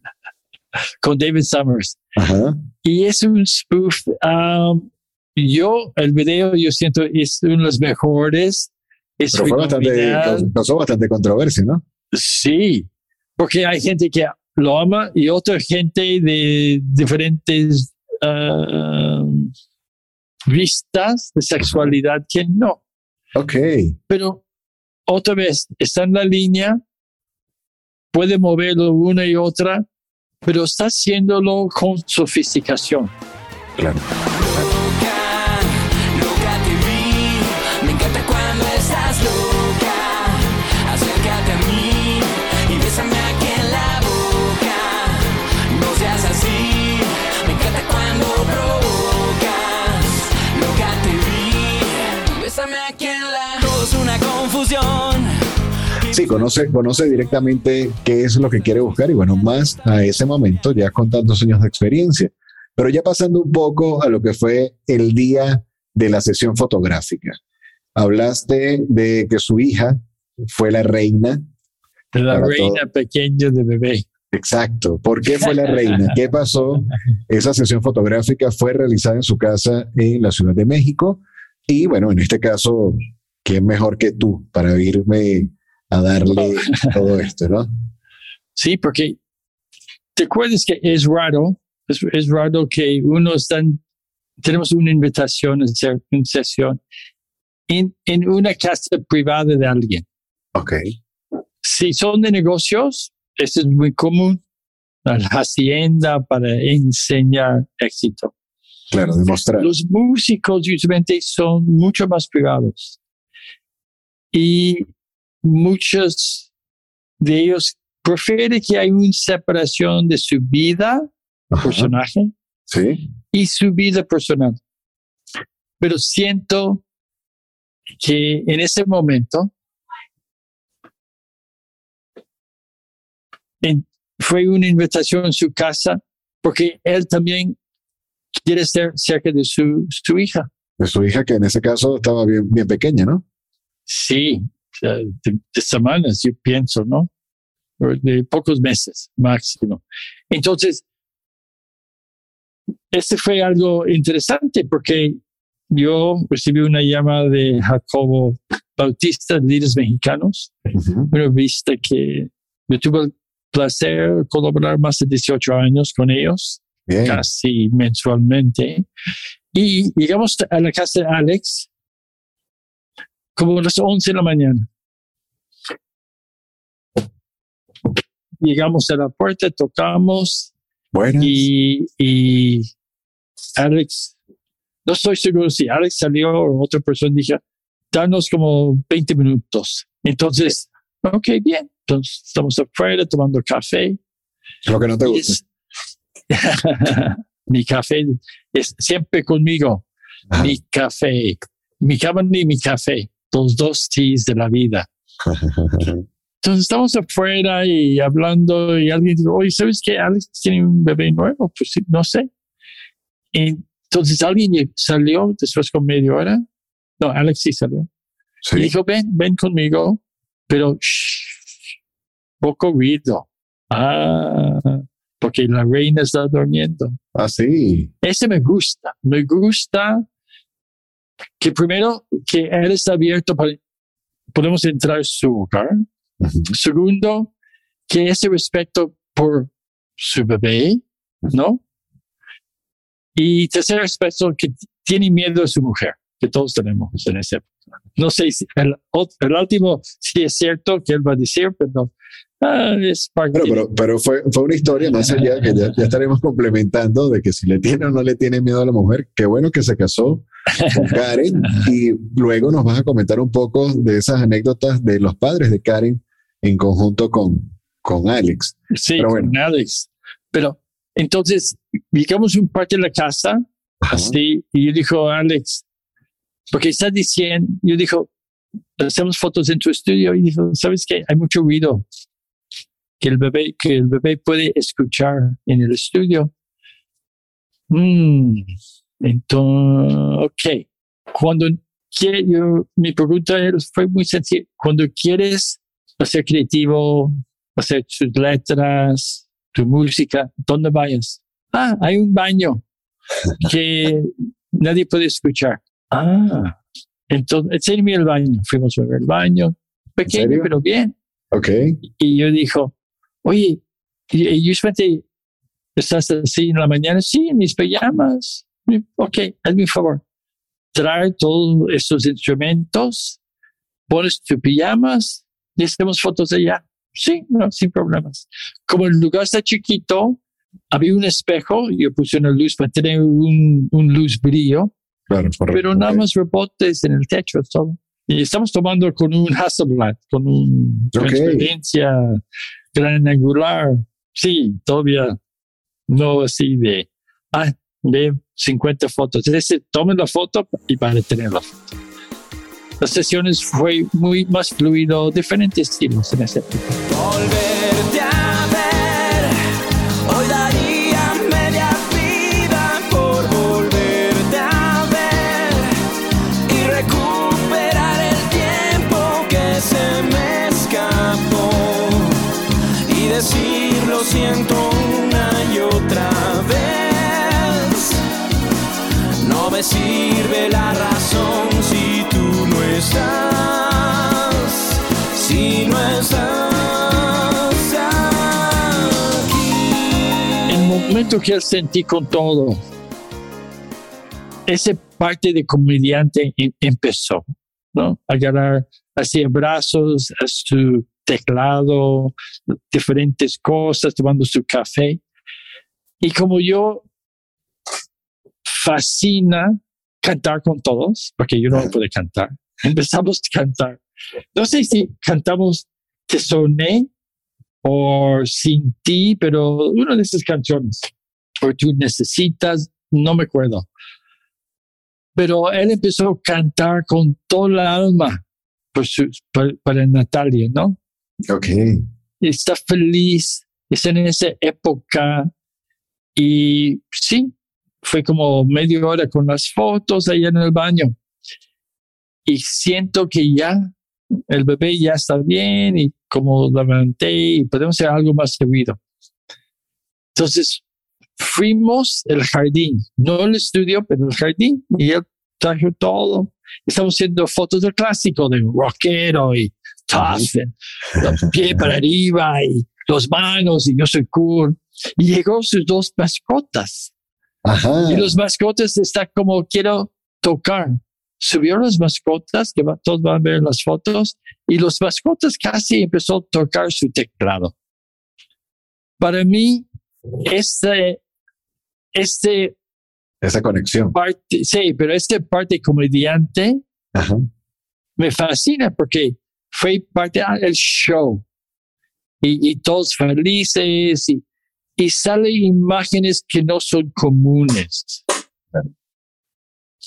con 1.01 1.17
David 1.17 1.43
Summers. 1.43 1.97
Ajá. 2.15 2.55
Y 2.85 3.05
es 3.05 3.23
un 3.23 3.45
spoof. 3.45 4.07
um, 4.23 4.89
yo, 5.35 5.91
el 5.95 6.13
video, 6.13 6.55
yo 6.55 6.71
siento 6.71 7.01
es 7.03 7.39
uno 7.41 7.57
de 7.57 7.63
los 7.63 7.79
mejores. 7.79 8.71
Es 9.17 9.31
Pero 9.33 9.47
fue 9.47 9.57
bastante, 9.57 10.51
causó 10.53 10.75
bastante 10.77 11.09
controversia, 11.09 11.63
¿no? 11.65 11.83
Sí, 12.13 12.87
porque 13.35 13.65
hay 13.65 13.81
gente 13.81 14.09
que 14.09 14.27
lo 14.55 14.77
ama 14.77 15.11
y 15.15 15.29
otra 15.29 15.59
gente 15.59 16.21
de 16.21 16.79
diferentes 16.83 17.93
ah, 18.21 19.25
vistas 20.45 21.31
de 21.33 21.41
sexualidad 21.41 22.25
que 22.29 22.45
no. 22.45 22.83
Ok. 23.33 23.55
Pero 24.07 24.45
otra 25.07 25.33
vez, 25.33 25.67
está 25.79 26.03
en 26.03 26.13
la 26.13 26.23
línea, 26.23 26.77
puede 28.11 28.37
moverlo 28.37 28.93
una 28.93 29.25
y 29.25 29.35
otra, 29.35 29.85
pero 30.39 30.63
está 30.63 30.85
haciéndolo 30.85 31.67
con 31.73 31.97
sofisticación. 32.05 33.09
Sí, 56.15 56.27
conoce, 56.27 56.71
conoce 56.71 57.09
directamente 57.09 57.91
qué 58.05 58.23
es 58.23 58.37
lo 58.37 58.49
que 58.49 58.61
quiere 58.61 58.79
buscar 58.79 59.09
y 59.09 59.13
bueno, 59.13 59.35
más 59.35 59.77
a 59.83 60.01
ese 60.01 60.25
momento, 60.25 60.71
ya 60.71 60.89
con 60.89 61.09
tantos 61.09 61.43
años 61.43 61.59
de 61.59 61.67
experiencia. 61.67 62.31
Pero 62.73 62.87
ya 62.87 63.01
pasando 63.01 63.41
un 63.41 63.51
poco 63.51 64.01
a 64.01 64.07
lo 64.07 64.21
que 64.21 64.33
fue 64.33 64.77
el 64.87 65.13
día 65.13 65.61
de 65.93 66.09
la 66.09 66.21
sesión 66.21 66.55
fotográfica. 66.55 67.33
Hablaste 67.93 68.85
de 68.87 69.27
que 69.29 69.39
su 69.39 69.59
hija 69.59 69.99
fue 70.47 70.71
la 70.71 70.83
reina. 70.83 71.41
La 72.13 72.39
reina 72.39 72.85
pequeña 72.93 73.49
de 73.49 73.63
bebé. 73.65 74.05
Exacto. 74.31 74.97
¿Por 74.97 75.19
qué 75.19 75.37
fue 75.37 75.53
la 75.53 75.65
reina? 75.65 76.07
¿Qué 76.15 76.29
pasó? 76.29 76.81
Esa 77.27 77.53
sesión 77.53 77.81
fotográfica 77.81 78.51
fue 78.51 78.71
realizada 78.71 79.17
en 79.17 79.23
su 79.23 79.37
casa 79.37 79.91
en 79.97 80.21
la 80.21 80.31
Ciudad 80.31 80.55
de 80.55 80.65
México. 80.65 81.19
Y 81.67 81.87
bueno, 81.87 82.09
en 82.09 82.19
este 82.19 82.39
caso, 82.39 82.93
¿quién 83.43 83.65
mejor 83.65 83.97
que 83.97 84.13
tú 84.13 84.47
para 84.53 84.81
irme 84.81 85.49
a 85.89 86.01
darle 86.01 86.55
todo 86.93 87.19
esto, 87.19 87.47
no? 87.49 87.67
Sí, 88.53 88.77
porque 88.77 89.17
te 90.13 90.23
acuerdas 90.23 90.63
que 90.65 90.79
es 90.81 91.05
raro, 91.05 91.59
es, 91.87 91.99
es 92.13 92.27
raro 92.27 92.67
que 92.69 93.01
uno 93.03 93.33
está, 93.33 93.59
en- 93.59 93.83
tenemos 94.41 94.71
una 94.71 94.91
invitación 94.91 95.61
a 95.61 95.65
hacer 95.65 96.01
una 96.11 96.25
sesión 96.25 96.81
en, 97.67 97.95
en 98.05 98.27
una 98.29 98.53
casa 98.53 98.97
privada 99.09 99.55
de 99.55 99.65
alguien. 99.65 100.05
Ok. 100.53 100.73
Si 101.63 101.93
son 101.93 102.21
de 102.21 102.31
negocios, 102.31 103.11
eso 103.37 103.59
es 103.61 103.65
muy 103.67 103.93
común. 103.93 104.41
La 105.03 105.15
hacienda 105.17 106.19
para 106.23 106.51
enseñar 106.59 107.67
éxito. 107.77 108.35
Claro, 108.89 109.15
demostrar. 109.15 109.61
Los 109.63 109.85
músicos 109.89 110.67
usualmente 110.67 111.19
son 111.21 111.65
mucho 111.65 112.07
más 112.07 112.27
privados. 112.27 112.99
Y 114.31 114.79
muchos 115.45 116.51
de 117.19 117.39
ellos 117.43 117.77
prefieren 118.03 118.59
que 118.61 118.77
haya 118.77 118.93
una 118.93 119.07
separación 119.11 120.07
de 120.07 120.17
su 120.17 120.37
vida, 120.41 121.01
Ajá. 121.49 121.63
personaje, 121.63 122.31
Sí. 122.65 123.11
y 123.31 123.45
su 123.45 123.71
vida 123.73 124.03
personal. 124.03 124.53
Pero 125.79 125.97
siento 125.97 126.83
que 127.99 128.43
en 128.47 128.59
ese 128.59 128.85
momento 128.85 129.51
en- 133.61 133.85
fue 134.19 134.47
una 134.47 134.67
invitación 134.67 135.25
en 135.25 135.33
su 135.33 135.51
casa 135.53 135.99
porque 136.41 136.79
él 136.83 137.07
también 137.07 137.57
quiere 138.43 138.61
estar 138.61 138.91
cerca 138.95 139.31
de 139.31 139.43
su, 139.43 139.85
su 139.89 140.17
hija. 140.19 140.49
De 140.77 140.87
su 140.87 141.03
hija, 141.03 141.23
que 141.23 141.33
en 141.35 141.43
ese 141.43 141.59
caso 141.61 141.95
estaba 141.97 142.25
bien, 142.25 142.49
bien 142.49 142.67
pequeña, 142.67 143.05
¿no? 143.05 143.25
Sí, 143.83 144.41
de, 144.81 145.11
de 145.23 145.61
semanas, 145.61 146.21
yo 146.23 146.31
pienso, 146.41 146.83
¿no? 146.85 147.09
De 147.79 148.23
pocos 148.23 148.59
meses 148.61 149.09
máximo. 149.17 149.83
Entonces, 150.29 150.83
este 152.91 153.17
fue 153.17 153.41
algo 153.41 153.87
interesante 153.87 154.65
porque 154.65 155.15
yo 155.69 156.15
recibí 156.29 156.61
una 156.61 156.81
llamada 156.81 157.27
de 157.29 157.59
Jacobo 157.61 158.37
Bautista, 158.77 159.39
de 159.39 159.47
líderes 159.47 159.75
mexicanos, 159.75 160.53
Ujú. 160.73 161.09
una 161.11 161.23
revista 161.23 161.73
que 161.77 162.27
yo 162.69 162.79
tuve 162.79 163.03
el 163.05 163.13
placer 163.51 164.15
de 164.15 164.27
colaborar 164.29 164.77
más 164.79 164.97
de 164.99 165.07
18 165.07 165.53
años 165.55 165.93
con 165.93 166.09
ellos 166.11 166.61
Bien. 166.87 167.05
casi 167.07 167.69
mensualmente. 167.69 168.85
Y 169.53 169.91
llegamos 169.99 170.37
a 170.49 170.59
la 170.59 170.71
casa 170.71 171.01
de 171.01 171.05
Alex 171.07 171.69
como 173.35 173.61
las 173.61 173.77
11 173.77 174.11
de 174.11 174.15
la 174.15 174.21
mañana. 174.23 174.67
Llegamos 178.39 178.89
a 178.89 178.95
la 178.97 179.09
puerta, 179.09 179.49
tocamos 179.49 180.53
Buenas. 180.91 181.23
y, 181.25 181.85
y 181.97 182.61
Alex, 183.55 184.17
no 184.85 184.93
estoy 184.93 185.15
seguro 185.15 185.49
si 185.49 185.67
Alex 185.67 185.97
salió 185.97 186.29
o 186.31 186.63
otra 186.63 186.79
persona 186.79 187.13
dijo, 187.15 187.37
danos 187.91 188.29
como 188.29 188.77
20 188.89 189.15
minutos. 189.15 189.87
Entonces, 190.03 190.69
ok, 191.01 191.27
bien. 191.41 191.69
Entonces, 191.87 192.23
estamos 192.25 192.57
afuera 192.59 193.05
tomando 193.05 193.41
café. 193.45 193.97
Lo 194.67 194.79
que 194.79 194.87
no 194.87 194.97
te 194.97 195.05
Y 195.05 195.11
gusta. 195.11 195.31
es- 195.33 195.45
mi 197.47 197.63
café 197.63 198.03
es 198.53 198.75
siempre 198.79 199.23
conmigo. 199.23 199.85
Ajá. 200.29 200.43
Mi 200.43 200.59
café. 200.69 201.37
Mi 201.79 201.97
cama 201.97 202.21
ni 202.23 202.45
mi 202.45 202.59
café. 202.59 203.09
Los 203.33 203.55
dos 203.55 203.89
T's 203.89 204.25
de 204.25 204.35
la 204.35 204.49
vida. 204.49 204.85
Entonces 205.25 206.61
estamos 206.61 206.95
afuera 206.95 207.65
y 207.65 207.99
hablando 207.99 208.77
y 208.77 208.91
alguien 208.91 209.15
dijo, 209.15 209.35
oye, 209.35 209.49
¿sabes 209.51 209.81
que 209.83 209.97
Alex 209.97 210.29
tiene 210.41 210.65
un 210.65 210.83
bebé 210.83 211.11
nuevo? 211.11 211.51
Pues 211.57 211.73
no 211.87 212.03
sé. 212.03 212.29
Y 213.31 213.55
entonces 213.91 214.21
alguien 214.21 214.71
salió 214.75 215.33
después 215.39 215.71
con 215.71 215.85
media 215.85 216.13
hora. 216.13 216.39
No, 216.99 217.09
Alex 217.09 217.39
sí 217.39 217.51
salió. 217.51 217.81
Y 217.81 217.87
Sí. 218.41 218.59
dijo, 218.61 218.83
ven, 218.83 219.05
ven 219.17 219.35
conmigo, 219.35 219.99
pero 220.47 220.77
shh, 220.79 221.79
poco 222.39 222.71
ruido. 222.71 223.27
Ah, 223.69 224.59
porque 225.19 225.47
la 225.47 225.63
reina 225.63 226.03
está 226.03 226.27
durmiendo. 226.27 226.91
Ah, 227.13 227.27
sí. 227.27 227.91
Ese 228.01 228.27
me 228.27 228.39
gusta. 228.39 228.93
Me 229.01 229.23
gusta 229.23 229.99
que 231.39 231.51
primero 231.51 232.05
que 232.25 232.47
él 232.47 232.71
está 232.71 232.93
abierto 232.93 233.35
para 233.35 233.51
podemos 234.35 234.63
entrar 234.65 234.99
a 234.99 235.03
su 235.03 235.41
hogar. 235.41 235.69
Ujú. 236.19 236.43
Segundo, 236.53 237.33
que 237.87 238.09
ese 238.09 238.29
respeto 238.29 238.95
por 239.13 239.49
su 239.95 240.25
bebé, 240.25 240.81
¿no? 241.21 241.61
Y 243.15 243.47
tercer 243.47 243.79
respeto, 243.79 244.33
que 244.37 244.49
tiene 244.83 245.09
miedo 245.09 245.43
a 245.43 245.47
su 245.47 245.61
mujer, 245.61 245.93
que 246.19 246.27
todos 246.27 246.53
tenemos 246.53 246.89
en 247.07 247.17
ese. 247.17 247.39
No 247.95 248.09
sé 248.09 248.29
si 248.31 248.45
el, 248.55 248.75
último, 249.39 249.81
si 249.83 250.23
es 250.23 250.35
cierto 250.35 250.83
que 250.83 250.93
él 250.93 251.07
va 251.07 251.13
a 251.13 251.15
decir, 251.15 251.49
pero 251.57 251.91
ah, 252.41 252.75
es 252.79 253.09
parte. 253.13 253.39
Pero, 253.39 253.53
pero, 253.53 253.73
pero 253.73 253.99
fue, 253.99 254.21
fue 254.31 254.43
una 254.43 254.55
historia 254.55 254.91
más 254.91 255.09
allá 255.11 255.39
que 255.41 255.55
ya, 255.55 255.71
ya 255.75 255.83
estaremos 255.83 256.19
complementando 256.19 257.09
de 257.09 257.21
que 257.21 257.31
si 257.31 257.47
le 257.47 257.59
tiene 257.59 257.85
o 257.85 257.89
no 257.89 258.03
le 258.03 258.15
tiene 258.15 258.41
miedo 258.41 258.61
a 258.61 258.65
la 258.65 258.73
mujer. 258.73 259.09
Qué 259.15 259.25
bueno 259.25 259.49
que 259.49 259.63
se 259.63 259.77
casó 259.77 260.23
con 260.75 260.87
Karen 260.87 261.41
y 261.67 261.91
luego 262.15 262.51
nos 262.51 262.63
vas 262.63 262.79
a 262.79 262.83
comentar 262.83 263.19
un 263.19 263.31
poco 263.31 263.73
de 263.73 263.97
esas 263.97 264.21
anécdotas 264.21 264.83
de 264.83 264.99
los 264.99 265.15
padres 265.15 265.51
de 265.51 265.61
Karen 265.61 266.03
en 266.41 266.57
conjunto 266.57 267.09
con, 267.09 267.51
con 267.81 268.09
Alex. 268.09 268.55
Sí, 268.75 268.97
Pero 268.97 269.09
bueno. 269.09 269.27
con 269.27 269.37
Alex. 269.37 269.89
Pero 270.31 270.61
entonces, 270.95 271.57
llegamos 271.91 272.35
un 272.35 272.47
parte 272.47 272.77
de 272.77 272.83
la 272.83 272.91
casa, 272.91 273.37
Ajá. 273.79 273.95
así, 273.95 274.45
y 274.53 274.65
yo 274.67 274.71
dijo, 274.71 275.09
Alex, 275.09 275.65
porque 276.51 276.69
está 276.69 276.89
diciendo, 276.89 277.51
yo 277.61 277.75
dijo, 277.75 278.09
hacemos 278.77 279.17
fotos 279.17 279.49
en 279.49 279.59
tu 279.59 279.69
estudio, 279.69 280.13
y 280.13 280.21
dijo, 280.21 280.51
¿sabes 280.53 280.85
qué? 280.85 281.03
Hay 281.07 281.15
mucho 281.15 281.41
ruido 281.41 281.85
que 282.99 283.09
el 283.09 283.17
bebé, 283.17 283.55
que 283.57 283.75
el 283.75 283.87
bebé 283.87 284.17
puede 284.17 284.51
escuchar 284.55 285.37
en 285.45 285.61
el 285.61 285.71
estudio. 285.71 286.31
Mm, 287.67 288.41
entonces, 288.99 289.97
ok. 290.19 290.67
Cuando 291.13 291.47
quiere, 291.95 292.25
yo, 292.27 292.67
mi 292.75 292.91
pregunta 292.93 293.35
fue 293.73 293.87
muy 293.87 294.05
sencilla. 294.05 294.45
Cuando 294.55 294.85
quieres 294.89 295.59
ser 296.03 296.25
creativo, 296.25 297.11
hacer 297.55 297.85
tus 297.85 298.09
letras, 298.15 299.29
tu 299.53 299.65
música, 299.65 300.31
donde 300.35 300.69
vayas. 300.69 301.21
Ah, 301.53 301.77
hay 301.81 301.97
un 301.97 302.13
baño 302.13 302.63
que 303.51 304.01
nadie 304.51 304.85
puede 304.85 305.05
escuchar. 305.05 305.61
Ah, 305.91 306.61
entonces, 307.07 307.51
enséñame 307.53 307.93
el 307.93 308.05
baño. 308.05 308.41
Fuimos 308.49 308.77
a 308.77 308.81
ver 308.81 309.01
el 309.01 309.05
baño, 309.05 309.55
pequeño, 309.93 310.39
pero 310.41 310.59
bien. 310.59 310.95
Ok. 311.29 311.49
Y 311.99 312.17
yo 312.17 312.31
dijo, 312.31 312.75
oye, 313.21 313.61
y, 314.11 314.27
y 314.27 314.51
usualmente 314.51 315.05
estás 315.75 316.09
así 316.11 316.49
en 316.49 316.57
la 316.57 316.67
mañana, 316.67 317.01
sí, 317.01 317.29
en 317.29 317.37
mis 317.37 317.55
pijamas. 317.55 318.45
Ok, 318.95 319.17
hazme 319.43 319.63
un 319.63 319.67
favor. 319.67 320.05
Trae 320.73 321.13
todos 321.17 321.67
estos 321.73 322.05
instrumentos, 322.05 323.21
pones 323.87 324.21
tus 324.21 324.39
pijamas 324.39 325.25
y 325.55 325.63
hacemos 325.63 326.01
fotos 326.01 326.31
allá. 326.33 326.65
Sí, 326.93 327.25
no, 327.29 327.51
sin 327.51 327.71
problemas. 327.71 328.27
Como 328.65 328.85
el 328.87 328.99
lugar 328.99 329.23
está 329.23 329.41
chiquito, 329.41 330.19
había 330.69 330.95
un 330.95 331.03
espejo, 331.03 331.67
yo 331.69 331.93
puse 331.93 332.17
una 332.17 332.31
luz 332.31 332.55
para 332.55 332.69
tener 332.69 333.01
un, 333.01 333.67
un 333.71 333.93
luz 333.93 334.19
brillo, 334.21 334.73
Claro, 335.07 335.29
pero 335.45 335.75
nada 335.75 335.93
más 335.93 336.13
rebotes 336.13 336.83
en 336.83 336.93
el 336.93 337.05
techo, 337.07 337.39
todo. 337.51 337.77
Y 338.07 338.21
estamos 338.21 338.51
tomando 338.51 338.91
con 338.93 339.13
un 339.13 339.27
Hasselblad, 339.35 339.95
con 340.09 340.27
un 340.27 340.89
Ok. 340.95 341.07
transparencia 341.07 341.91
gran 342.73 343.07
angular. 343.07 343.67
Sí, 344.13 344.59
todavía 344.63 345.17
no 345.87 346.21
así 346.21 346.55
de, 346.55 346.89
ah, 347.33 347.53
de 347.91 348.13
50 348.35 348.89
fotos. 348.89 349.27
Ese, 349.27 349.63
tomen 349.71 349.97
la 349.97 350.07
foto 350.07 350.47
y 350.67 350.77
para 350.77 351.01
tener 351.01 351.31
la 351.31 351.41
foto. 351.41 351.77
Las 352.79 352.89
sesiones 352.89 353.43
fue 353.43 353.85
muy 353.93 354.25
más 354.25 354.49
fluido, 354.49 355.09
diferentes 355.09 355.69
estilos 355.69 356.11
en 356.13 356.23
ese 356.23 356.39
época. 356.39 357.64
Sirve 379.69 380.49
la 380.49 380.73
razón 380.73 381.49
si 381.63 382.03
tú 382.11 382.23
no 382.47 382.61
estás, 382.63 384.35
si 385.15 385.65
no 385.65 385.77
estás 385.99 387.73
aquí. 389.23 389.51
El 390.53 390.63
momento 390.67 391.19
que 391.19 391.33
él 391.33 391.41
sentí 391.41 391.83
con 391.83 392.07
todo, 392.07 392.55
esa 394.45 394.71
parte 394.97 395.33
de 395.33 395.45
comediante 395.45 396.33
em- 396.37 396.53
empezó, 396.59 397.25
¿no? 397.73 397.99
A 398.07 398.13
agarrar 398.13 398.67
así 398.95 399.25
brazos 399.25 400.11
a 400.21 400.25
su 400.27 400.85
teclado, 401.03 402.13
diferentes 402.71 403.37
cosas, 403.39 403.93
tomando 403.95 404.25
su 404.25 404.43
café. 404.43 404.99
Y 405.99 406.11
como 406.11 406.39
yo 406.39 406.83
fascina 408.65 409.57
cantar 410.01 410.41
con 410.43 410.59
todos, 410.61 411.13
porque 411.17 411.39
yo 411.41 411.49
no 411.49 411.61
puedo 411.71 411.85
cantar, 411.93 412.29
empezamos 412.63 413.19
a 413.19 413.39
cantar. 413.39 413.79
No 414.35 414.45
sé 414.45 414.63
si 414.63 414.89
cantamos 414.99 415.67
Te 416.07 416.19
soné 416.19 416.87
o 417.63 418.19
Sin 418.25 418.75
ti, 418.83 419.15
pero 419.15 419.69
una 419.69 419.95
de 419.95 420.01
esas 420.03 420.23
canciones. 420.23 420.81
O 421.41 421.51
tú 421.53 421.73
necesitas, 421.75 422.69
no 422.91 423.15
me 423.15 423.23
acuerdo. 423.23 423.67
Pero 425.15 425.51
él 425.51 425.71
empezó 425.71 426.09
a 426.09 426.21
cantar 426.21 426.85
con 426.85 427.17
toda 427.27 427.49
la 427.49 427.75
alma 427.75 428.23
por 428.73 428.85
su- 428.85 429.09
por- 429.33 429.57
para 429.61 429.85
Natalia, 429.87 430.47
¿no? 430.53 430.77
Ok. 431.29 431.47
está 432.19 432.53
feliz, 432.67 433.45
está 433.69 433.89
en 433.89 433.97
esa 433.97 434.27
época 434.41 435.31
y 436.15 436.81
sí, 436.91 437.33
fue 437.85 438.03
como 438.03 438.43
media 438.45 438.85
hora 438.85 439.07
con 439.07 439.27
las 439.27 439.51
fotos 439.53 440.09
allá 440.09 440.29
en 440.29 440.37
el 440.37 440.51
baño 440.51 440.95
y 442.25 442.37
siento 442.39 443.07
que 443.07 443.33
ya 443.33 443.55
el 444.27 444.43
bebé 444.43 444.77
ya 444.77 444.93
está 444.93 445.17
bien 445.17 445.77
y 445.77 445.93
como 446.07 446.49
levanté 446.51 447.11
y 447.11 447.45
podemos 447.45 447.79
hacer 447.79 447.89
algo 447.89 448.13
más 448.13 448.35
seguido. 448.35 448.79
Entonces 450.15 450.63
fuimos 451.17 452.03
al 452.09 452.23
jardín, 452.23 452.79
no 452.97 453.25
el 453.25 453.35
estudio, 453.35 453.85
pero 453.87 454.07
el 454.09 454.15
jardín 454.15 454.65
y 454.77 454.91
él 454.91 455.03
trajo 455.37 455.71
todo. 455.77 456.33
Estamos 456.65 456.95
haciendo 456.95 457.27
fotos 457.27 457.61
del 457.61 457.75
clásico 457.75 458.27
de 458.29 458.41
rockero 458.41 459.35
y 459.35 459.53
tough, 459.85 460.43
los 461.03 461.31
pies 461.31 461.53
para 461.55 461.75
arriba 461.77 462.43
y 462.43 462.65
los 462.87 463.09
manos 463.09 463.67
y 463.67 463.77
yo 463.77 463.85
soy 463.85 464.05
cool. 464.07 464.57
Y 464.97 465.15
llegó 465.15 465.41
sus 465.41 465.65
dos 465.65 465.93
mascotas. 465.95 466.94
Ajá. 467.45 467.91
Y 467.91 467.97
los 467.97 468.15
mascotas 468.15 468.77
está 468.77 469.05
como 469.05 469.45
quiero 469.45 469.91
tocar. 470.21 470.69
Subió 471.17 471.57
las 471.57 471.79
mascotas, 471.79 472.51
que 472.53 472.61
va- 472.63 472.77
todos 472.83 473.01
van 473.01 473.15
a 473.15 473.19
ver 473.19 473.41
las 473.41 473.63
fotos, 473.63 474.17
y 474.47 474.57
los 474.57 474.81
mascotas 474.81 475.37
casi 475.37 475.83
empezó 475.83 476.17
a 476.17 476.25
tocar 476.29 476.71
su 476.71 476.89
teclado. 476.91 477.55
Para 478.99 479.23
mí, 479.23 479.65
este, 480.25 481.01
este 481.93 482.57
Esa 483.21 483.41
conexión. 483.41 483.91
parte, 483.91 484.43
sí, 484.43 484.73
pero 484.73 484.93
este 484.93 485.19
parte 485.21 485.59
comediante 485.61 486.61
Ajá. 486.93 487.15
me 487.97 488.11
fascina 488.11 488.71
porque 488.73 489.15
fue 489.51 489.85
parte 489.93 490.21
del 490.41 490.53
show 490.53 491.23
y, 492.21 492.51
y 492.51 492.55
todos 492.57 492.95
felices 492.95 494.09
y, 494.09 494.23
y 494.75 494.89
salen 494.89 495.31
imágenes 495.31 496.23
que 496.27 496.43
no 496.43 496.59
son 496.59 496.91
comunes, 496.95 498.05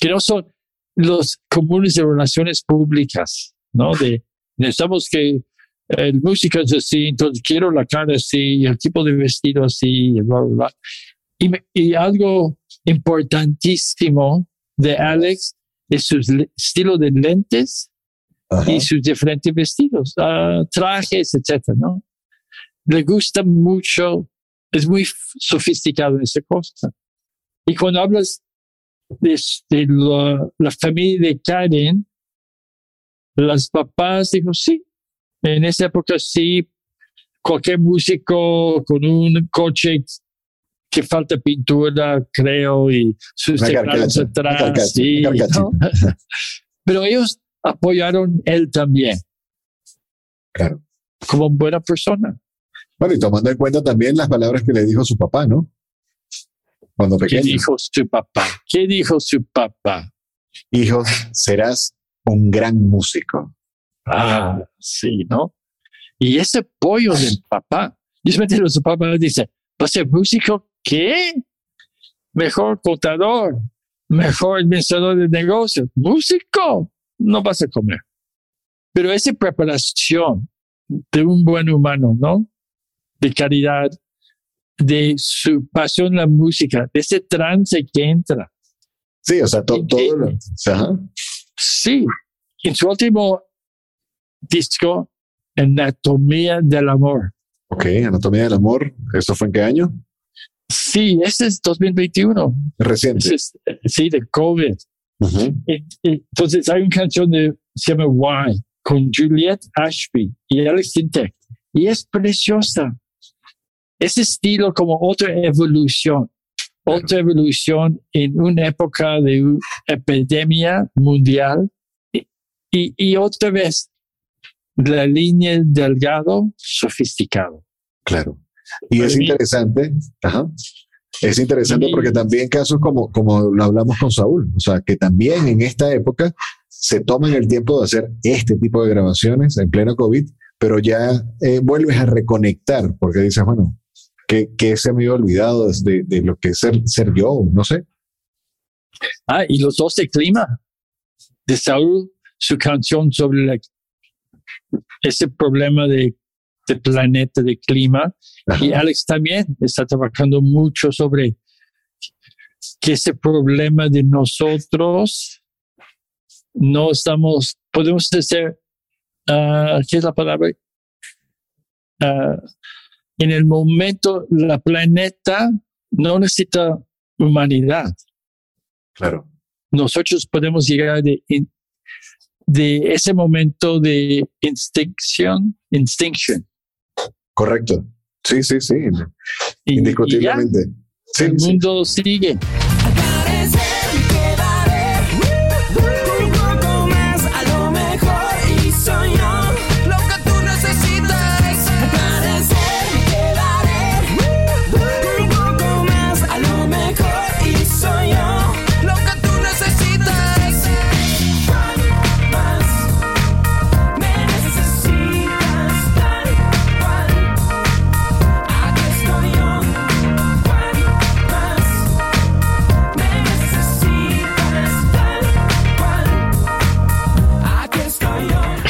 que 0.01 0.09
no 0.09 0.20
son 0.20 0.51
los 0.97 1.39
comunes 1.49 1.95
de 1.95 2.05
relaciones 2.05 2.62
públicas, 2.62 3.55
¿no? 3.72 3.95
De 3.95 4.24
necesitamos 4.57 5.09
que 5.11 5.41
el 5.89 6.20
músico 6.20 6.61
es 6.61 6.72
así, 6.74 7.09
entonces 7.09 7.43
quiero 7.43 7.70
la 7.70 7.86
cara 7.86 8.14
así, 8.14 8.64
el 8.64 8.76
tipo 8.78 9.05
de 9.05 9.12
vestido 9.12 9.64
así, 9.64 10.12
bla, 10.20 10.41
bla, 10.41 10.57
bla. 10.57 10.72
Y, 11.39 11.51
y 11.72 11.95
algo 11.95 12.59
importantísimo 12.84 14.47
de 14.76 14.97
Alex 14.97 15.55
es 15.89 16.07
su 16.07 16.18
estilo 16.57 16.99
de 16.99 17.11
lentes 17.11 17.91
Ajá. 18.51 18.70
y 18.70 18.80
sus 18.80 19.01
diferentes 19.03 19.53
vestidos, 19.55 20.14
ah, 20.18 20.62
trajes, 20.70 21.34
etcétera, 21.34 21.76
¿no? 21.78 22.03
Le 22.86 23.03
gusta 23.03 23.43
mucho, 23.43 24.28
es 24.73 24.87
muy 24.89 25.05
sofisticado 25.39 26.21
esa 26.21 26.41
cosa. 26.43 26.91
Y 27.66 27.75
cuando 27.75 28.01
hablas 28.01 28.43
de, 29.21 29.39
la, 29.89 30.49
la 30.59 30.71
familia 30.71 31.29
de 31.29 31.41
Karen, 31.41 32.07
las 33.37 33.69
papás 33.69 34.31
dijo, 34.33 34.53
sí, 34.53 34.85
en 35.43 35.64
esa 35.64 35.87
época 35.87 36.19
sí, 36.19 36.69
cualquier 37.43 37.79
músico 37.79 38.85
con 38.85 39.05
un 39.05 39.49
coche 39.51 40.05
que 40.91 41.03
falta 41.03 41.37
pintura, 41.39 42.27
creo, 42.33 42.91
y 42.91 43.16
sus 43.35 43.61
teclados 43.61 44.19
atrás, 44.19 44.57
carcacha, 44.59 44.81
sí. 44.87 45.23
Pero 46.85 47.05
ellos 47.05 47.39
apoyaron 47.62 48.41
él 48.45 48.71
también, 48.71 49.19
Claro. 50.53 50.83
como 51.27 51.51
buena 51.51 51.81
persona. 51.81 52.39
Bueno, 52.99 53.14
y 53.14 53.18
tomando 53.18 53.51
en 53.51 53.57
cuenta 53.57 53.82
también 53.82 54.16
las 54.16 54.28
palabras 54.28 54.62
que 54.62 54.72
le 54.72 54.84
dijo 54.84 55.05
su 55.05 55.16
papá, 55.16 55.46
¿no? 55.46 55.70
Cuando 56.96 57.16
¿Qué 57.16 57.26
pequeño. 57.26 57.42
dijo 57.44 57.74
su 57.78 58.09
papá? 58.09 58.44
¿Qué 58.66 58.86
dijo 58.88 59.20
su 59.20 59.44
papá? 59.44 60.12
Hijo, 60.72 61.05
serás 61.32 61.94
un 62.26 62.51
gran 62.51 62.76
músico. 62.76 63.55
Ah, 64.05 64.64
sí, 64.78 65.24
¿no? 65.30 65.55
Y 66.18 66.38
ese 66.38 66.59
apoyo 66.59 67.12
del 67.14 67.40
papá, 67.49 67.96
entero, 68.24 68.68
su 68.68 68.82
papá 68.82 69.16
dice, 69.16 69.49
¿va 69.80 69.84
a 69.84 69.88
ser 69.88 70.09
músico? 70.09 70.68
¿Qué? 70.82 71.34
Mejor 72.32 72.80
contador, 72.82 73.61
mejor 74.09 74.59
administrador 74.59 75.16
de 75.16 75.28
negocios, 75.28 75.88
músico, 75.94 76.90
no 77.18 77.42
vas 77.42 77.62
a 77.62 77.68
comer. 77.68 78.01
Pero 78.92 79.12
esa 79.12 79.32
preparación 79.32 80.49
de 80.88 81.22
un 81.24 81.44
buen 81.44 81.70
humano, 81.70 82.16
¿no? 82.18 82.49
De 83.21 83.33
calidad, 83.33 83.91
de 84.79 85.14
su 85.16 85.66
pasión 85.69 86.14
la 86.14 86.27
música, 86.27 86.89
de 86.93 87.01
ese 87.01 87.21
trance 87.21 87.85
que 87.93 88.05
entra. 88.05 88.51
Sí, 89.23 89.41
o 89.41 89.47
sea, 89.47 89.64
to- 89.64 89.77
¿Y 89.77 89.87
todo 89.87 90.16
lo- 90.16 90.39
ajá. 90.66 90.99
Sí, 91.57 92.05
en 92.62 92.75
su 92.75 92.89
último 92.89 93.43
disco, 94.41 95.11
Anatomía 95.57 96.61
del 96.62 96.89
Amor. 96.89 97.33
Ok, 97.69 97.87
Anatomía 98.07 98.45
del 98.45 98.55
Amor. 98.55 98.95
¿Eso 99.12 99.35
fue 99.35 99.49
en 99.49 99.53
qué 99.53 99.62
año? 99.62 99.93
Sí, 100.71 101.19
ese 101.25 101.47
es 101.47 101.61
2021. 101.61 102.55
Reciente. 102.79 103.35
Es, 103.35 103.59
eh, 103.66 103.81
sí, 103.85 104.09
de 104.09 104.25
COVID. 104.29 104.75
Ujú. 105.21 105.55
Y- 105.66 105.85
y 106.03 106.12
Entonces 106.33 106.69
hay 106.69 106.83
una 106.83 106.91
canción 106.91 107.31
de, 107.31 107.55
se 107.75 107.93
llama 107.93 108.07
Why, 108.07 108.62
con 108.83 109.11
Juliette 109.12 109.66
Ashby 109.75 110.33
y 110.49 110.66
Alex 110.66 110.93
Sintek. 110.93 111.35
Y 111.73 111.87
es 111.89 112.07
preciosa. 112.07 112.97
Ese 113.99 114.22
estilo 114.22 114.72
como 114.72 114.99
otra 115.01 115.32
evolución. 115.44 116.30
Otra 116.84 117.18
evolución 117.18 118.01
en 118.12 118.40
una 118.40 118.66
época 118.68 119.20
de 119.20 119.44
u- 119.44 119.59
epidemia 119.86 120.90
mundial. 120.94 121.70
Y, 122.12 122.26
y, 122.70 122.94
y 122.96 123.16
otra 123.16 123.51
vez, 123.51 123.90
la 124.76 125.07
línea 125.07 125.61
delgado, 125.64 126.51
sofisticado. 126.57 127.64
Claro. 128.05 128.38
Y 128.90 128.99
Para 128.99 129.09
es 129.09 129.16
mí- 129.18 129.26
interesante, 129.26 129.92
ajá. 130.22 130.49
Es 131.20 131.38
interesante 131.38 131.86
mí- 131.86 131.92
porque 131.92 132.12
también 132.12 132.49
casos 132.49 132.78
como, 132.80 133.11
como 133.11 133.51
lo 133.51 133.64
hablamos 133.64 133.99
con 133.99 134.11
Saúl, 134.11 134.51
o 134.57 134.61
sea, 134.61 134.80
que 134.80 134.96
también 134.96 135.49
en 135.49 135.61
esta 135.62 135.92
época 135.92 136.32
se 136.68 137.01
toman 137.01 137.34
el 137.34 137.49
tiempo 137.49 137.78
de 137.80 137.84
hacer 137.86 138.11
este 138.22 138.57
tipo 138.57 138.82
de 138.84 138.90
grabaciones 138.90 139.59
en 139.59 139.68
pleno 139.70 139.96
COVID, 139.96 140.26
pero 140.59 140.78
ya 140.78 141.11
eh, 141.40 141.61
vuelves 141.62 141.96
a 141.99 142.07
reconectar 142.07 142.96
porque 142.99 143.20
dices, 143.20 143.44
bueno, 143.44 143.76
que, 144.29 144.55
que 144.57 144.76
se 144.76 144.93
me 144.93 144.99
había 145.05 145.14
olvidado 145.14 145.68
de, 145.83 146.05
de 146.05 146.22
lo 146.22 146.37
que 146.37 146.51
es 146.51 146.59
ser, 146.61 146.81
ser 146.87 147.12
yo, 147.14 147.41
no 147.53 147.64
sé. 147.64 147.85
Ah, 149.26 149.45
y 149.49 149.59
los 149.61 149.76
dos 149.76 149.95
de 149.97 150.09
clima. 150.09 150.61
De 151.47 151.57
Saúl, 151.57 152.12
su 152.37 152.59
canción 152.59 153.11
sobre 153.11 153.47
la- 153.47 153.59
ese 155.03 155.29
problema 155.29 155.87
de, 155.89 156.14
de 156.68 156.76
planeta, 156.76 157.43
de 157.43 157.59
clima. 157.59 158.14
Ajá. 158.47 158.64
Y 158.64 158.72
Alex 158.72 159.05
también 159.07 159.57
está 159.61 159.87
trabajando 159.87 160.43
mucho 160.43 160.93
sobre 160.93 161.37
que 162.81 162.93
ese 162.93 163.14
problema 163.14 163.89
de 163.89 164.03
nosotros 164.03 165.43
no 166.53 166.91
estamos, 166.91 167.57
podemos 167.72 168.12
hacer, 168.12 168.61
ah, 169.29 169.81
¿qué 169.89 169.97
es 169.99 170.05
la 170.05 170.12
palabra? 170.12 170.51
Ah, 172.03 172.37
en 173.19 173.31
el 173.33 173.45
momento 173.45 174.27
la 174.31 174.59
planeta 174.59 175.51
no 175.91 176.19
necesita 176.19 176.79
humanidad. 177.19 177.95
Claro. 178.95 179.29
Nosotros 179.71 180.27
podemos 180.27 180.66
llegar 180.66 181.03
de, 181.03 181.23
ese 182.93 183.12
momento 183.12 183.81
de 183.81 184.25
instinction, 184.41 185.57
instinction. 185.71 186.47
Correcto. 187.35 187.85
Sí, 188.25 188.43
sí, 188.43 188.61
sí. 188.61 188.75
Y- 188.75 189.73
y 189.73 189.77
ya, 189.77 189.79
Indiscutiblemente. 189.81 190.66
Sí, 191.07 191.25
el 191.25 191.39
sí. 191.39 191.47
mundo 191.47 191.85
sigue. 191.85 192.39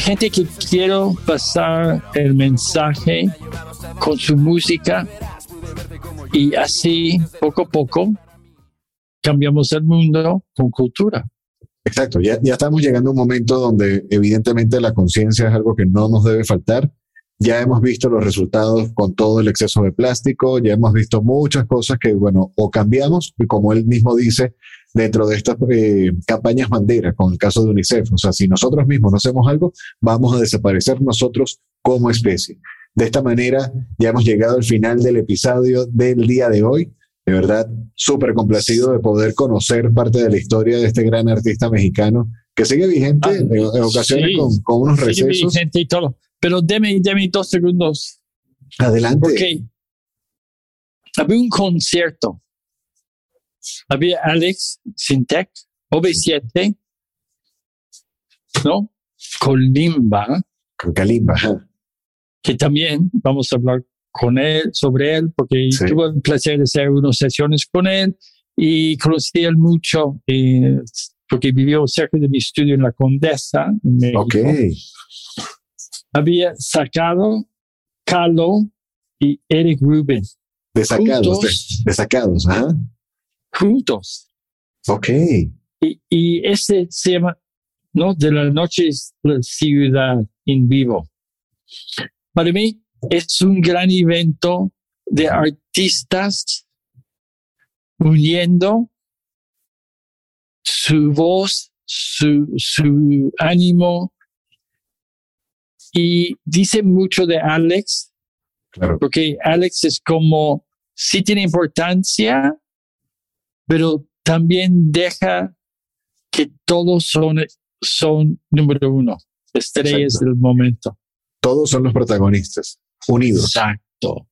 Gente 0.09 0.31
que 0.31 0.47
quiero 0.67 1.13
pasar 1.23 2.03
el 2.15 2.33
mensaje 2.33 3.29
con 3.99 4.17
su 4.17 4.35
música 4.35 5.07
y 6.33 6.55
así 6.55 7.19
poco 7.39 7.61
a 7.61 7.69
poco 7.69 8.11
cambiamos 9.21 9.71
el 9.71 9.83
mundo 9.83 10.43
con 10.55 10.71
cultura. 10.71 11.29
Exacto, 11.85 12.19
ya, 12.19 12.39
ya 12.41 12.53
estamos 12.53 12.81
llegando 12.81 13.11
a 13.11 13.13
un 13.13 13.19
momento 13.19 13.59
donde 13.59 14.07
evidentemente 14.09 14.81
la 14.81 14.95
conciencia 14.95 15.47
es 15.47 15.53
algo 15.53 15.75
que 15.75 15.85
no 15.85 16.09
nos 16.09 16.23
debe 16.23 16.43
faltar. 16.43 16.91
Ya 17.37 17.61
hemos 17.61 17.79
visto 17.79 18.09
los 18.09 18.23
resultados 18.23 18.89
con 18.95 19.13
todo 19.13 19.41
el 19.41 19.47
exceso 19.47 19.83
de 19.83 19.91
plástico, 19.91 20.57
ya 20.57 20.73
hemos 20.73 20.91
visto 20.91 21.21
muchas 21.21 21.67
cosas 21.67 21.99
que, 21.99 22.15
bueno, 22.15 22.51
o 22.55 22.71
cambiamos, 22.71 23.35
y 23.37 23.45
como 23.45 23.73
él 23.73 23.85
mismo 23.85 24.15
dice, 24.15 24.55
dentro 24.93 25.27
de 25.27 25.35
estas 25.37 25.57
eh, 25.69 26.11
campañas 26.25 26.69
bandera, 26.69 27.13
con 27.13 27.31
el 27.33 27.37
caso 27.37 27.63
de 27.63 27.71
UNICEF. 27.71 28.11
O 28.13 28.17
sea, 28.17 28.33
si 28.33 28.47
nosotros 28.47 28.85
mismos 28.87 29.11
no 29.11 29.17
hacemos 29.17 29.47
algo, 29.47 29.73
vamos 30.01 30.35
a 30.35 30.39
desaparecer 30.39 31.01
nosotros 31.01 31.59
como 31.81 32.09
especie. 32.09 32.57
De 32.95 33.05
esta 33.05 33.21
manera, 33.21 33.71
ya 33.97 34.09
hemos 34.09 34.25
llegado 34.25 34.57
al 34.57 34.63
final 34.63 35.01
del 35.01 35.17
episodio 35.17 35.85
del 35.85 36.25
día 36.27 36.49
de 36.49 36.63
hoy. 36.63 36.93
De 37.25 37.33
verdad, 37.33 37.69
súper 37.93 38.33
complacido 38.33 38.91
de 38.91 38.99
poder 38.99 39.35
conocer 39.35 39.93
parte 39.93 40.21
de 40.23 40.29
la 40.31 40.37
historia 40.37 40.77
de 40.79 40.87
este 40.87 41.03
gran 41.03 41.29
artista 41.29 41.69
mexicano 41.69 42.31
que 42.55 42.65
sigue 42.65 42.87
vigente 42.87 43.29
Ah, 43.29 43.35
en, 43.35 43.53
en 43.55 43.83
ocasiones 43.83 44.29
sí. 44.31 44.35
con, 44.37 44.59
con 44.63 44.81
unos 44.81 44.99
Sigue 44.99 45.07
recesos. 45.27 45.53
vigente 45.53 45.79
y 45.81 45.87
todo. 45.87 46.17
Pero 46.39 46.61
deme, 46.61 46.99
deme 46.99 47.29
dos 47.31 47.49
segundos. 47.49 48.19
Adelante. 48.79 49.19
Porque 49.21 49.63
había 51.17 51.37
un 51.39 51.49
concierto. 51.49 52.41
Había 53.87 54.19
Alex 54.23 54.79
Sintek, 54.95 55.49
OV7, 55.91 56.75
¿no? 58.65 58.91
Colimba, 59.39 60.41
Con 60.77 60.93
Kalimba. 60.93 61.35
que 62.41 62.55
también 62.55 63.09
vamos 63.13 63.51
a 63.51 63.55
hablar 63.57 63.83
con 64.11 64.37
él, 64.37 64.69
sobre 64.73 65.15
él, 65.17 65.31
porque 65.35 65.69
Sí. 65.71 65.85
tuve 65.85 66.07
el 66.15 66.21
placer 66.21 66.57
de 66.57 66.63
hacer 66.63 66.89
unas 66.89 67.17
sesiones 67.17 67.65
con 67.71 67.87
él 67.87 68.17
y 68.55 68.97
conocí 68.97 69.39
él 69.43 69.55
mucho, 69.57 70.21
eh, 70.27 70.79
porque 71.29 71.51
vivió 71.51 71.85
cerca 71.85 72.17
de 72.17 72.27
mi 72.27 72.39
estudio 72.39 72.75
en 72.75 72.81
la 72.81 72.91
Condesa, 72.91 73.67
en 73.83 73.97
México. 73.97 74.21
Ok. 74.21 74.35
Había 76.13 76.53
sacado 76.55 77.47
Carlo 78.05 78.61
y 79.19 79.39
Eric 79.47 79.79
Rubin 79.81 80.23
Desacados. 80.73 81.21
de- 81.21 81.31
juntos, 81.33 81.81
desacados. 81.85 82.47
Ajá. 82.47 82.75
Juntos. 83.53 84.29
Ok. 84.87 85.09
Y, 85.81 86.01
y 86.09 86.47
ese 86.47 86.87
se 86.89 87.13
llama, 87.13 87.37
¿no? 87.93 88.13
De 88.13 88.31
la 88.31 88.49
noche 88.49 88.87
es 88.87 89.13
la 89.23 89.41
ciudad 89.41 90.17
en 90.45 90.67
vivo. 90.67 91.09
Para 92.33 92.51
mí 92.51 92.81
es 93.09 93.41
un 93.41 93.61
gran 93.61 93.89
evento 93.89 94.71
de 95.05 95.27
artistas 95.29 96.65
uniendo 97.97 98.89
su 100.63 101.11
voz, 101.11 101.71
su, 101.85 102.47
su 102.57 103.31
ánimo. 103.39 104.13
Y 105.91 106.35
dice 106.45 106.83
mucho 106.83 107.25
de 107.25 107.39
Alex, 107.39 108.13
Claro. 108.71 108.99
porque 108.99 109.35
Alex 109.43 109.83
es 109.85 109.99
como, 109.99 110.63
sí 110.93 111.23
tiene 111.23 111.41
importancia, 111.41 112.55
pero 113.69 114.03
también 114.23 114.91
deja 114.91 115.55
que 116.31 116.51
todos 116.65 117.05
son, 117.05 117.37
son 117.81 118.41
número 118.49 118.91
uno, 118.91 119.17
estrellas 119.53 120.15
Exacto. 120.15 120.25
del 120.25 120.35
momento. 120.35 120.97
Todos 121.39 121.69
son 121.69 121.83
los 121.83 121.93
protagonistas. 121.93 122.79
Unidos. 123.07 123.45
Exacto. 123.45 124.27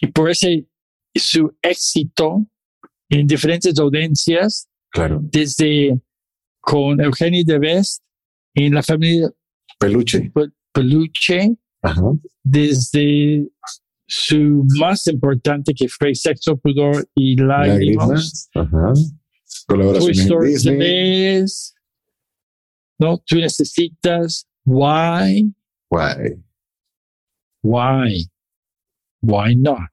Y 0.00 0.06
por 0.08 0.30
ese, 0.30 0.66
su 1.14 1.56
éxito 1.62 2.46
en 3.08 3.26
diferentes 3.26 3.78
audiencias, 3.78 4.68
Claro. 4.90 5.20
desde 5.22 5.98
con 6.60 7.00
Eugenio 7.00 7.42
Derbez 7.44 8.00
en 8.54 8.74
la 8.74 8.82
familia 8.82 9.30
Peluche. 9.78 10.30
Pe- 10.34 10.50
Peluche, 10.72 11.56
Ajá. 11.82 12.02
desde 12.44 13.48
su 14.14 14.66
más 14.78 15.06
importante 15.06 15.72
que 15.72 15.88
fue 15.88 16.14
Sexo, 16.14 16.58
Pudor 16.58 17.08
y 17.14 17.36
Lágrimas. 17.36 18.50
Ajá. 18.54 18.92
3. 20.62 21.74
No, 22.98 23.22
tú 23.26 23.36
necesitas. 23.36 24.46
Why? 24.66 25.54
Guay. 25.90 26.42
Why? 27.62 28.28
Why 29.22 29.54
not? 29.56 29.88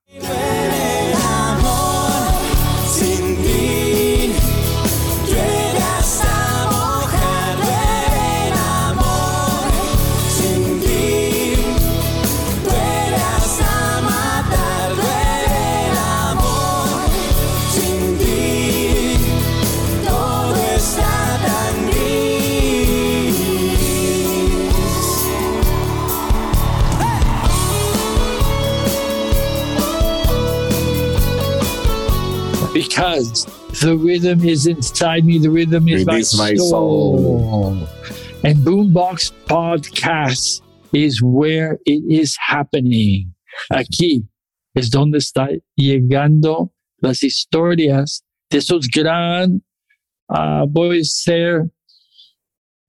Because 33.00 33.46
the 33.80 33.96
rhythm 33.96 34.44
is 34.44 34.68
inside 34.68 35.24
me, 35.24 35.40
the 35.40 35.50
rhythm 35.50 35.88
is 35.88 36.06
my, 36.06 36.18
my 36.38 36.56
soul. 36.56 37.88
And 38.44 38.58
Boombox 38.58 39.32
Podcast 39.46 40.62
is 40.92 41.22
where 41.24 41.80
it 41.86 42.04
is 42.10 42.36
happening. 42.46 43.34
Aquí 43.72 44.28
es 44.76 44.90
donde 44.90 45.20
está 45.20 45.48
llegando 45.80 46.72
las 47.02 47.24
historias 47.24 48.22
de 48.50 48.58
esos 48.58 48.90
gran, 48.90 49.62
ah, 50.30 50.66
voy 50.68 51.00
a 51.00 51.04
ser 51.06 51.72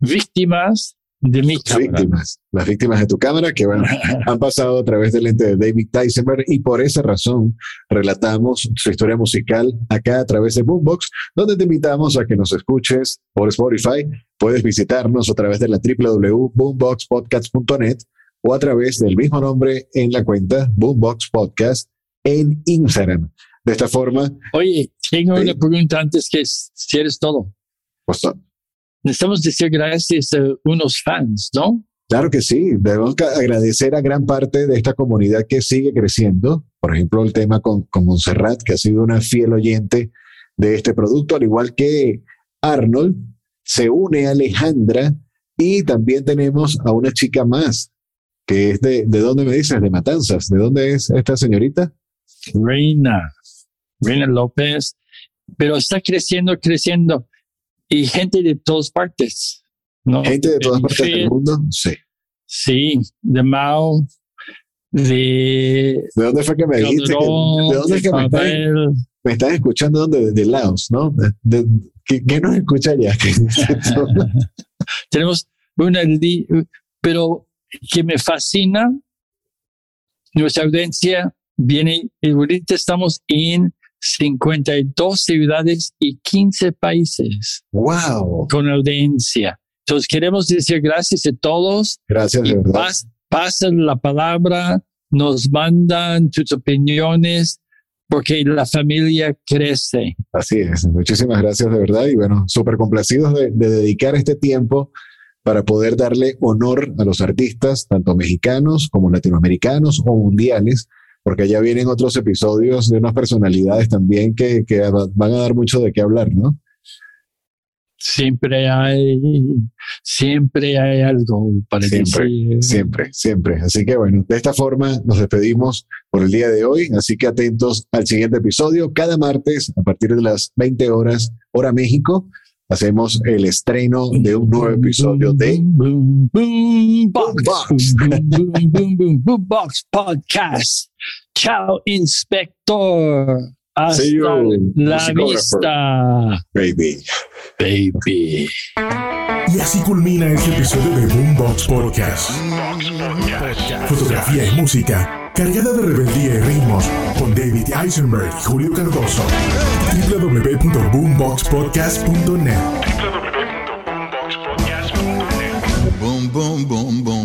víctimas 0.01 0.97
de 1.21 1.43
mi 1.43 1.61
cámara. 1.61 1.91
Víctimas. 1.91 2.39
Las 2.53 2.67
víctimas 2.67 3.01
de 3.01 3.07
tu 3.07 3.19
cámara 3.19 3.53
que 3.53 3.67
bueno, 3.67 3.85
han 4.27 4.39
pasado 4.39 4.79
a 4.79 4.85
través 4.85 5.13
del 5.13 5.25
lente 5.25 5.45
de 5.45 5.57
David 5.57 5.89
Tysenberg 5.91 6.45
y 6.47 6.61
por 6.61 6.81
esa 6.81 7.03
razón 7.03 7.59
relatamos 7.89 8.71
su 8.75 8.91
historia 8.91 9.17
musical 9.17 9.77
acá 9.89 10.21
a 10.21 10.25
través 10.25 10.55
de 10.55 10.63
Boombox, 10.63 11.11
donde 11.35 11.57
te 11.57 11.65
invitamos 11.65 12.17
a 12.17 12.25
que 12.25 12.37
nos 12.37 12.53
escuches 12.53 13.21
por 13.35 13.49
Spotify. 13.49 14.07
Puedes 14.39 14.63
visitarnos 14.63 15.29
a 15.29 15.35
través 15.35 15.59
de 15.61 15.69
la 15.69 15.79
www.boomboxpodcast.net 15.79 17.99
o 18.43 18.55
a 18.55 18.59
través 18.59 18.99
del 18.99 19.17
mismo 19.17 19.39
nombre 19.41 19.89
en 19.93 20.13
la 20.13 20.25
cuenta 20.25 20.71
Boombox 20.75 21.29
Podcast 21.31 21.91
en 22.25 22.63
Instagram. 22.65 23.31
De 23.63 23.73
esta 23.73 23.89
forma, 23.89 24.31
Oye, 24.55 24.91
tengo 25.11 25.35
una 25.35 25.55
pregunta 25.55 26.01
antes 26.01 26.31
que 26.31 26.43
si 26.45 26.99
eres 26.99 27.19
todo. 27.19 27.53
pues, 28.07 28.23
Necesitamos 29.03 29.43
decir 29.43 29.71
gracias 29.71 30.33
a 30.35 30.41
unos 30.65 31.01
fans, 31.03 31.51
¿no? 31.55 31.85
Claro 32.09 32.29
que 32.29 32.43
sí, 32.43 32.73
debemos 32.79 33.15
agradecer 33.37 33.95
a 33.95 34.01
gran 34.01 34.27
parte 34.27 34.67
de 34.67 34.77
esta 34.77 34.95
comunidad 34.95 35.47
que 35.49 35.63
sigue 35.63 35.93
creciendo. 35.93 36.65
Por 36.81 36.95
ejemplo, 36.95 37.23
el 37.23 37.33
tema 37.33 37.61
con, 37.61 37.83
con 37.83 38.05
Montserrat, 38.05 38.63
que 38.63 38.73
ha 38.73 38.77
sido 38.77 39.05
una 39.05 39.21
fiel 39.21 39.53
oyente 39.53 40.11
de 40.57 40.75
este 40.75 40.93
producto, 40.93 41.37
al 41.37 41.45
igual 41.45 41.75
que 41.75 42.25
Arnold, 42.63 43.17
se 43.65 43.89
une 43.89 44.27
a 44.27 44.33
Alejandra 44.33 45.15
y 45.57 45.85
también 45.85 46.25
tenemos 46.25 46.79
a 46.85 46.91
una 46.91 47.13
chica 47.13 47.45
más, 47.45 47.93
que 48.45 48.71
es 48.73 48.81
de, 48.81 49.05
¿de 49.07 49.21
dónde 49.21 49.45
me 49.45 49.55
dices? 49.55 49.81
De 49.81 49.91
Matanzas. 49.91 50.49
¿De 50.49 50.59
dónde 50.59 50.95
es 50.95 51.11
esta 51.11 51.37
señorita? 51.37 51.93
Reina, 52.55 53.33
Reina 54.01 54.27
López, 54.27 54.97
pero 55.57 55.77
está 55.77 56.01
creciendo, 56.01 56.59
creciendo. 56.59 57.29
Y 57.91 58.07
gente 58.07 58.43
de 58.43 58.55
todas 58.55 58.91
partes. 58.91 59.63
¿no? 60.05 60.25
Gente 60.25 60.49
de 60.49 60.59
todas 60.61 60.81
partes 60.81 61.07
del 61.07 61.29
mundo. 61.29 61.59
Sí. 61.71 61.91
Sí, 62.47 62.99
de 63.21 63.43
Mao, 63.43 64.07
de 64.91 66.03
¿De 66.17 66.25
dónde 66.25 66.43
fue 66.43 66.57
que 66.57 66.67
me 66.67 66.79
dijiste? 66.79 67.13
que- 67.13 67.15
¿De 67.15 67.77
dónde 67.77 67.97
es 67.97 68.03
que 68.03 68.13
me 68.13 68.25
estás, 68.25 68.43
me 69.23 69.33
estás 69.33 69.53
escuchando? 69.53 70.01
¿Dónde? 70.01 70.33
De, 70.33 70.47
Laos, 70.47 70.89
¿no? 70.91 71.11
De- 71.11 71.33
de- 71.43 71.67
¿qué, 72.05 72.25
qué 72.25 72.41
nos 72.41 72.57
escucha 72.57 72.93
allá? 72.93 73.13
Tenemos 75.11 75.47
una, 75.77 76.01
pero 77.01 77.47
que 77.93 78.03
me 78.03 78.19
fascina, 78.19 78.91
nuestra 80.35 80.65
audiencia 80.65 81.35
viene, 81.57 82.11
y 82.21 82.31
ahorita 82.31 82.75
estamos 82.75 83.23
en 83.29 83.73
52 84.01 85.21
ciudades 85.23 85.93
y 85.99 86.17
15 86.19 86.73
países 86.73 87.63
¡Wow! 87.73 88.49
con 88.51 88.69
audiencia. 88.69 89.59
Entonces 89.87 90.07
queremos 90.09 90.47
decir 90.47 90.81
gracias 90.81 91.27
a 91.27 91.33
todos 91.41 91.99
Gracias, 92.09 92.43
de 92.43 92.57
verdad. 92.57 92.73
pas- 92.73 93.07
pasan 93.29 93.85
la 93.87 93.97
palabra, 93.97 94.83
nos 95.11 95.49
mandan 95.51 96.31
tus 96.31 96.51
opiniones, 96.53 97.61
porque 98.09 98.43
la 98.45 98.67
familia 98.67 99.37
crece. 99.47 100.17
Así 100.33 100.59
es. 100.61 100.85
Muchísimas 100.89 101.41
gracias, 101.41 101.71
de 101.71 101.79
verdad. 101.79 102.07
Y 102.07 102.17
bueno, 102.17 102.45
súper 102.49 102.77
complacidos 102.77 103.35
de, 103.35 103.51
de 103.53 103.71
dedicar 103.71 104.17
este 104.17 104.35
tiempo 104.35 104.91
para 105.45 105.65
poder 105.65 105.97
darle 105.97 106.37
honor 106.41 106.93
a 106.99 107.05
los 107.05 107.21
artistas, 107.21 107.87
tanto 107.89 108.15
mexicanos 108.17 108.89
como 108.91 109.11
latinoamericanos 109.11 110.03
o 110.05 110.17
mundiales, 110.17 110.89
porque 111.23 111.49
ya 111.49 111.61
vienen 111.61 111.89
otros 111.89 112.17
episodios 112.17 112.89
de 112.89 112.99
unas 112.99 113.13
personalidades 113.13 113.89
también 113.89 114.35
que, 114.35 114.65
que 114.67 114.81
van 115.15 115.33
a 115.33 115.39
dar 115.39 115.55
mucho 115.55 115.81
de 115.81 115.93
qué 115.93 116.01
hablar, 116.01 116.33
¿no? 116.33 116.59
Siempre 118.03 118.67
hay, 118.67 119.21
siempre 120.03 120.79
hay 120.79 121.03
algo 121.03 121.53
para 121.69 121.87
Siempre, 121.87 122.25
decir. 122.25 122.63
Siempre, 122.63 123.09
siempre. 123.13 123.61
Así 123.61 123.85
que 123.85 123.95
bueno, 123.95 124.25
de 124.27 124.37
esta 124.37 124.55
forma 124.55 124.99
nos 125.05 125.19
despedimos 125.19 125.87
por 126.09 126.23
el 126.23 126.31
día 126.31 126.49
de 126.49 126.65
hoy. 126.65 126.89
Así 126.97 127.19
que 127.19 127.27
atentos 127.27 127.87
al 127.93 128.07
siguiente 128.07 128.39
episodio. 128.39 128.91
Cada 128.95 129.19
martes, 129.19 129.71
a 129.77 129.83
partir 129.83 130.17
de 130.17 130.23
las 130.23 130.51
20 130.57 130.89
horas, 130.91 131.31
hora 131.53 131.75
México, 131.75 132.27
hacemos 132.71 133.21
el 133.25 133.45
estreno 133.45 134.09
de 134.11 134.37
un 134.37 134.49
nuevo 134.49 134.71
episodio 134.71 135.33
de 135.33 135.59
Boom, 135.61 136.31
boom, 136.33 137.13
box. 137.13 137.95
Boombox. 137.97 139.25
Boombox 139.25 139.87
Podcast. 139.91 140.91
Chao, 141.35 141.83
inspector. 141.85 143.39
Hasta 143.75 144.03
la 144.75 145.13
vista, 145.15 146.45
Baby. 146.53 147.03
baby. 147.59 148.49
Y 149.49 149.61
así 149.61 149.81
culmina 149.81 150.27
este 150.33 150.53
episodio 150.53 150.97
de 150.97 151.07
Boombox 151.07 151.67
Podcast. 151.67 152.31
Fotografía 153.89 154.47
y 154.47 154.61
música 154.61 155.30
cargada 155.35 155.73
de 155.73 155.83
rebeldía 155.83 156.35
y 156.35 156.41
ritmos 156.41 156.85
con 157.19 157.35
David 157.35 157.67
Eisenberg 157.83 158.31
y 158.39 158.43
Julio 158.45 158.71
Cardoso. 158.73 159.23
www.boomboxpodcast.net 160.09 162.59
Boom, 166.01 166.29
boom, 166.33 166.65
boom, 166.67 167.05
boom. 167.05 167.20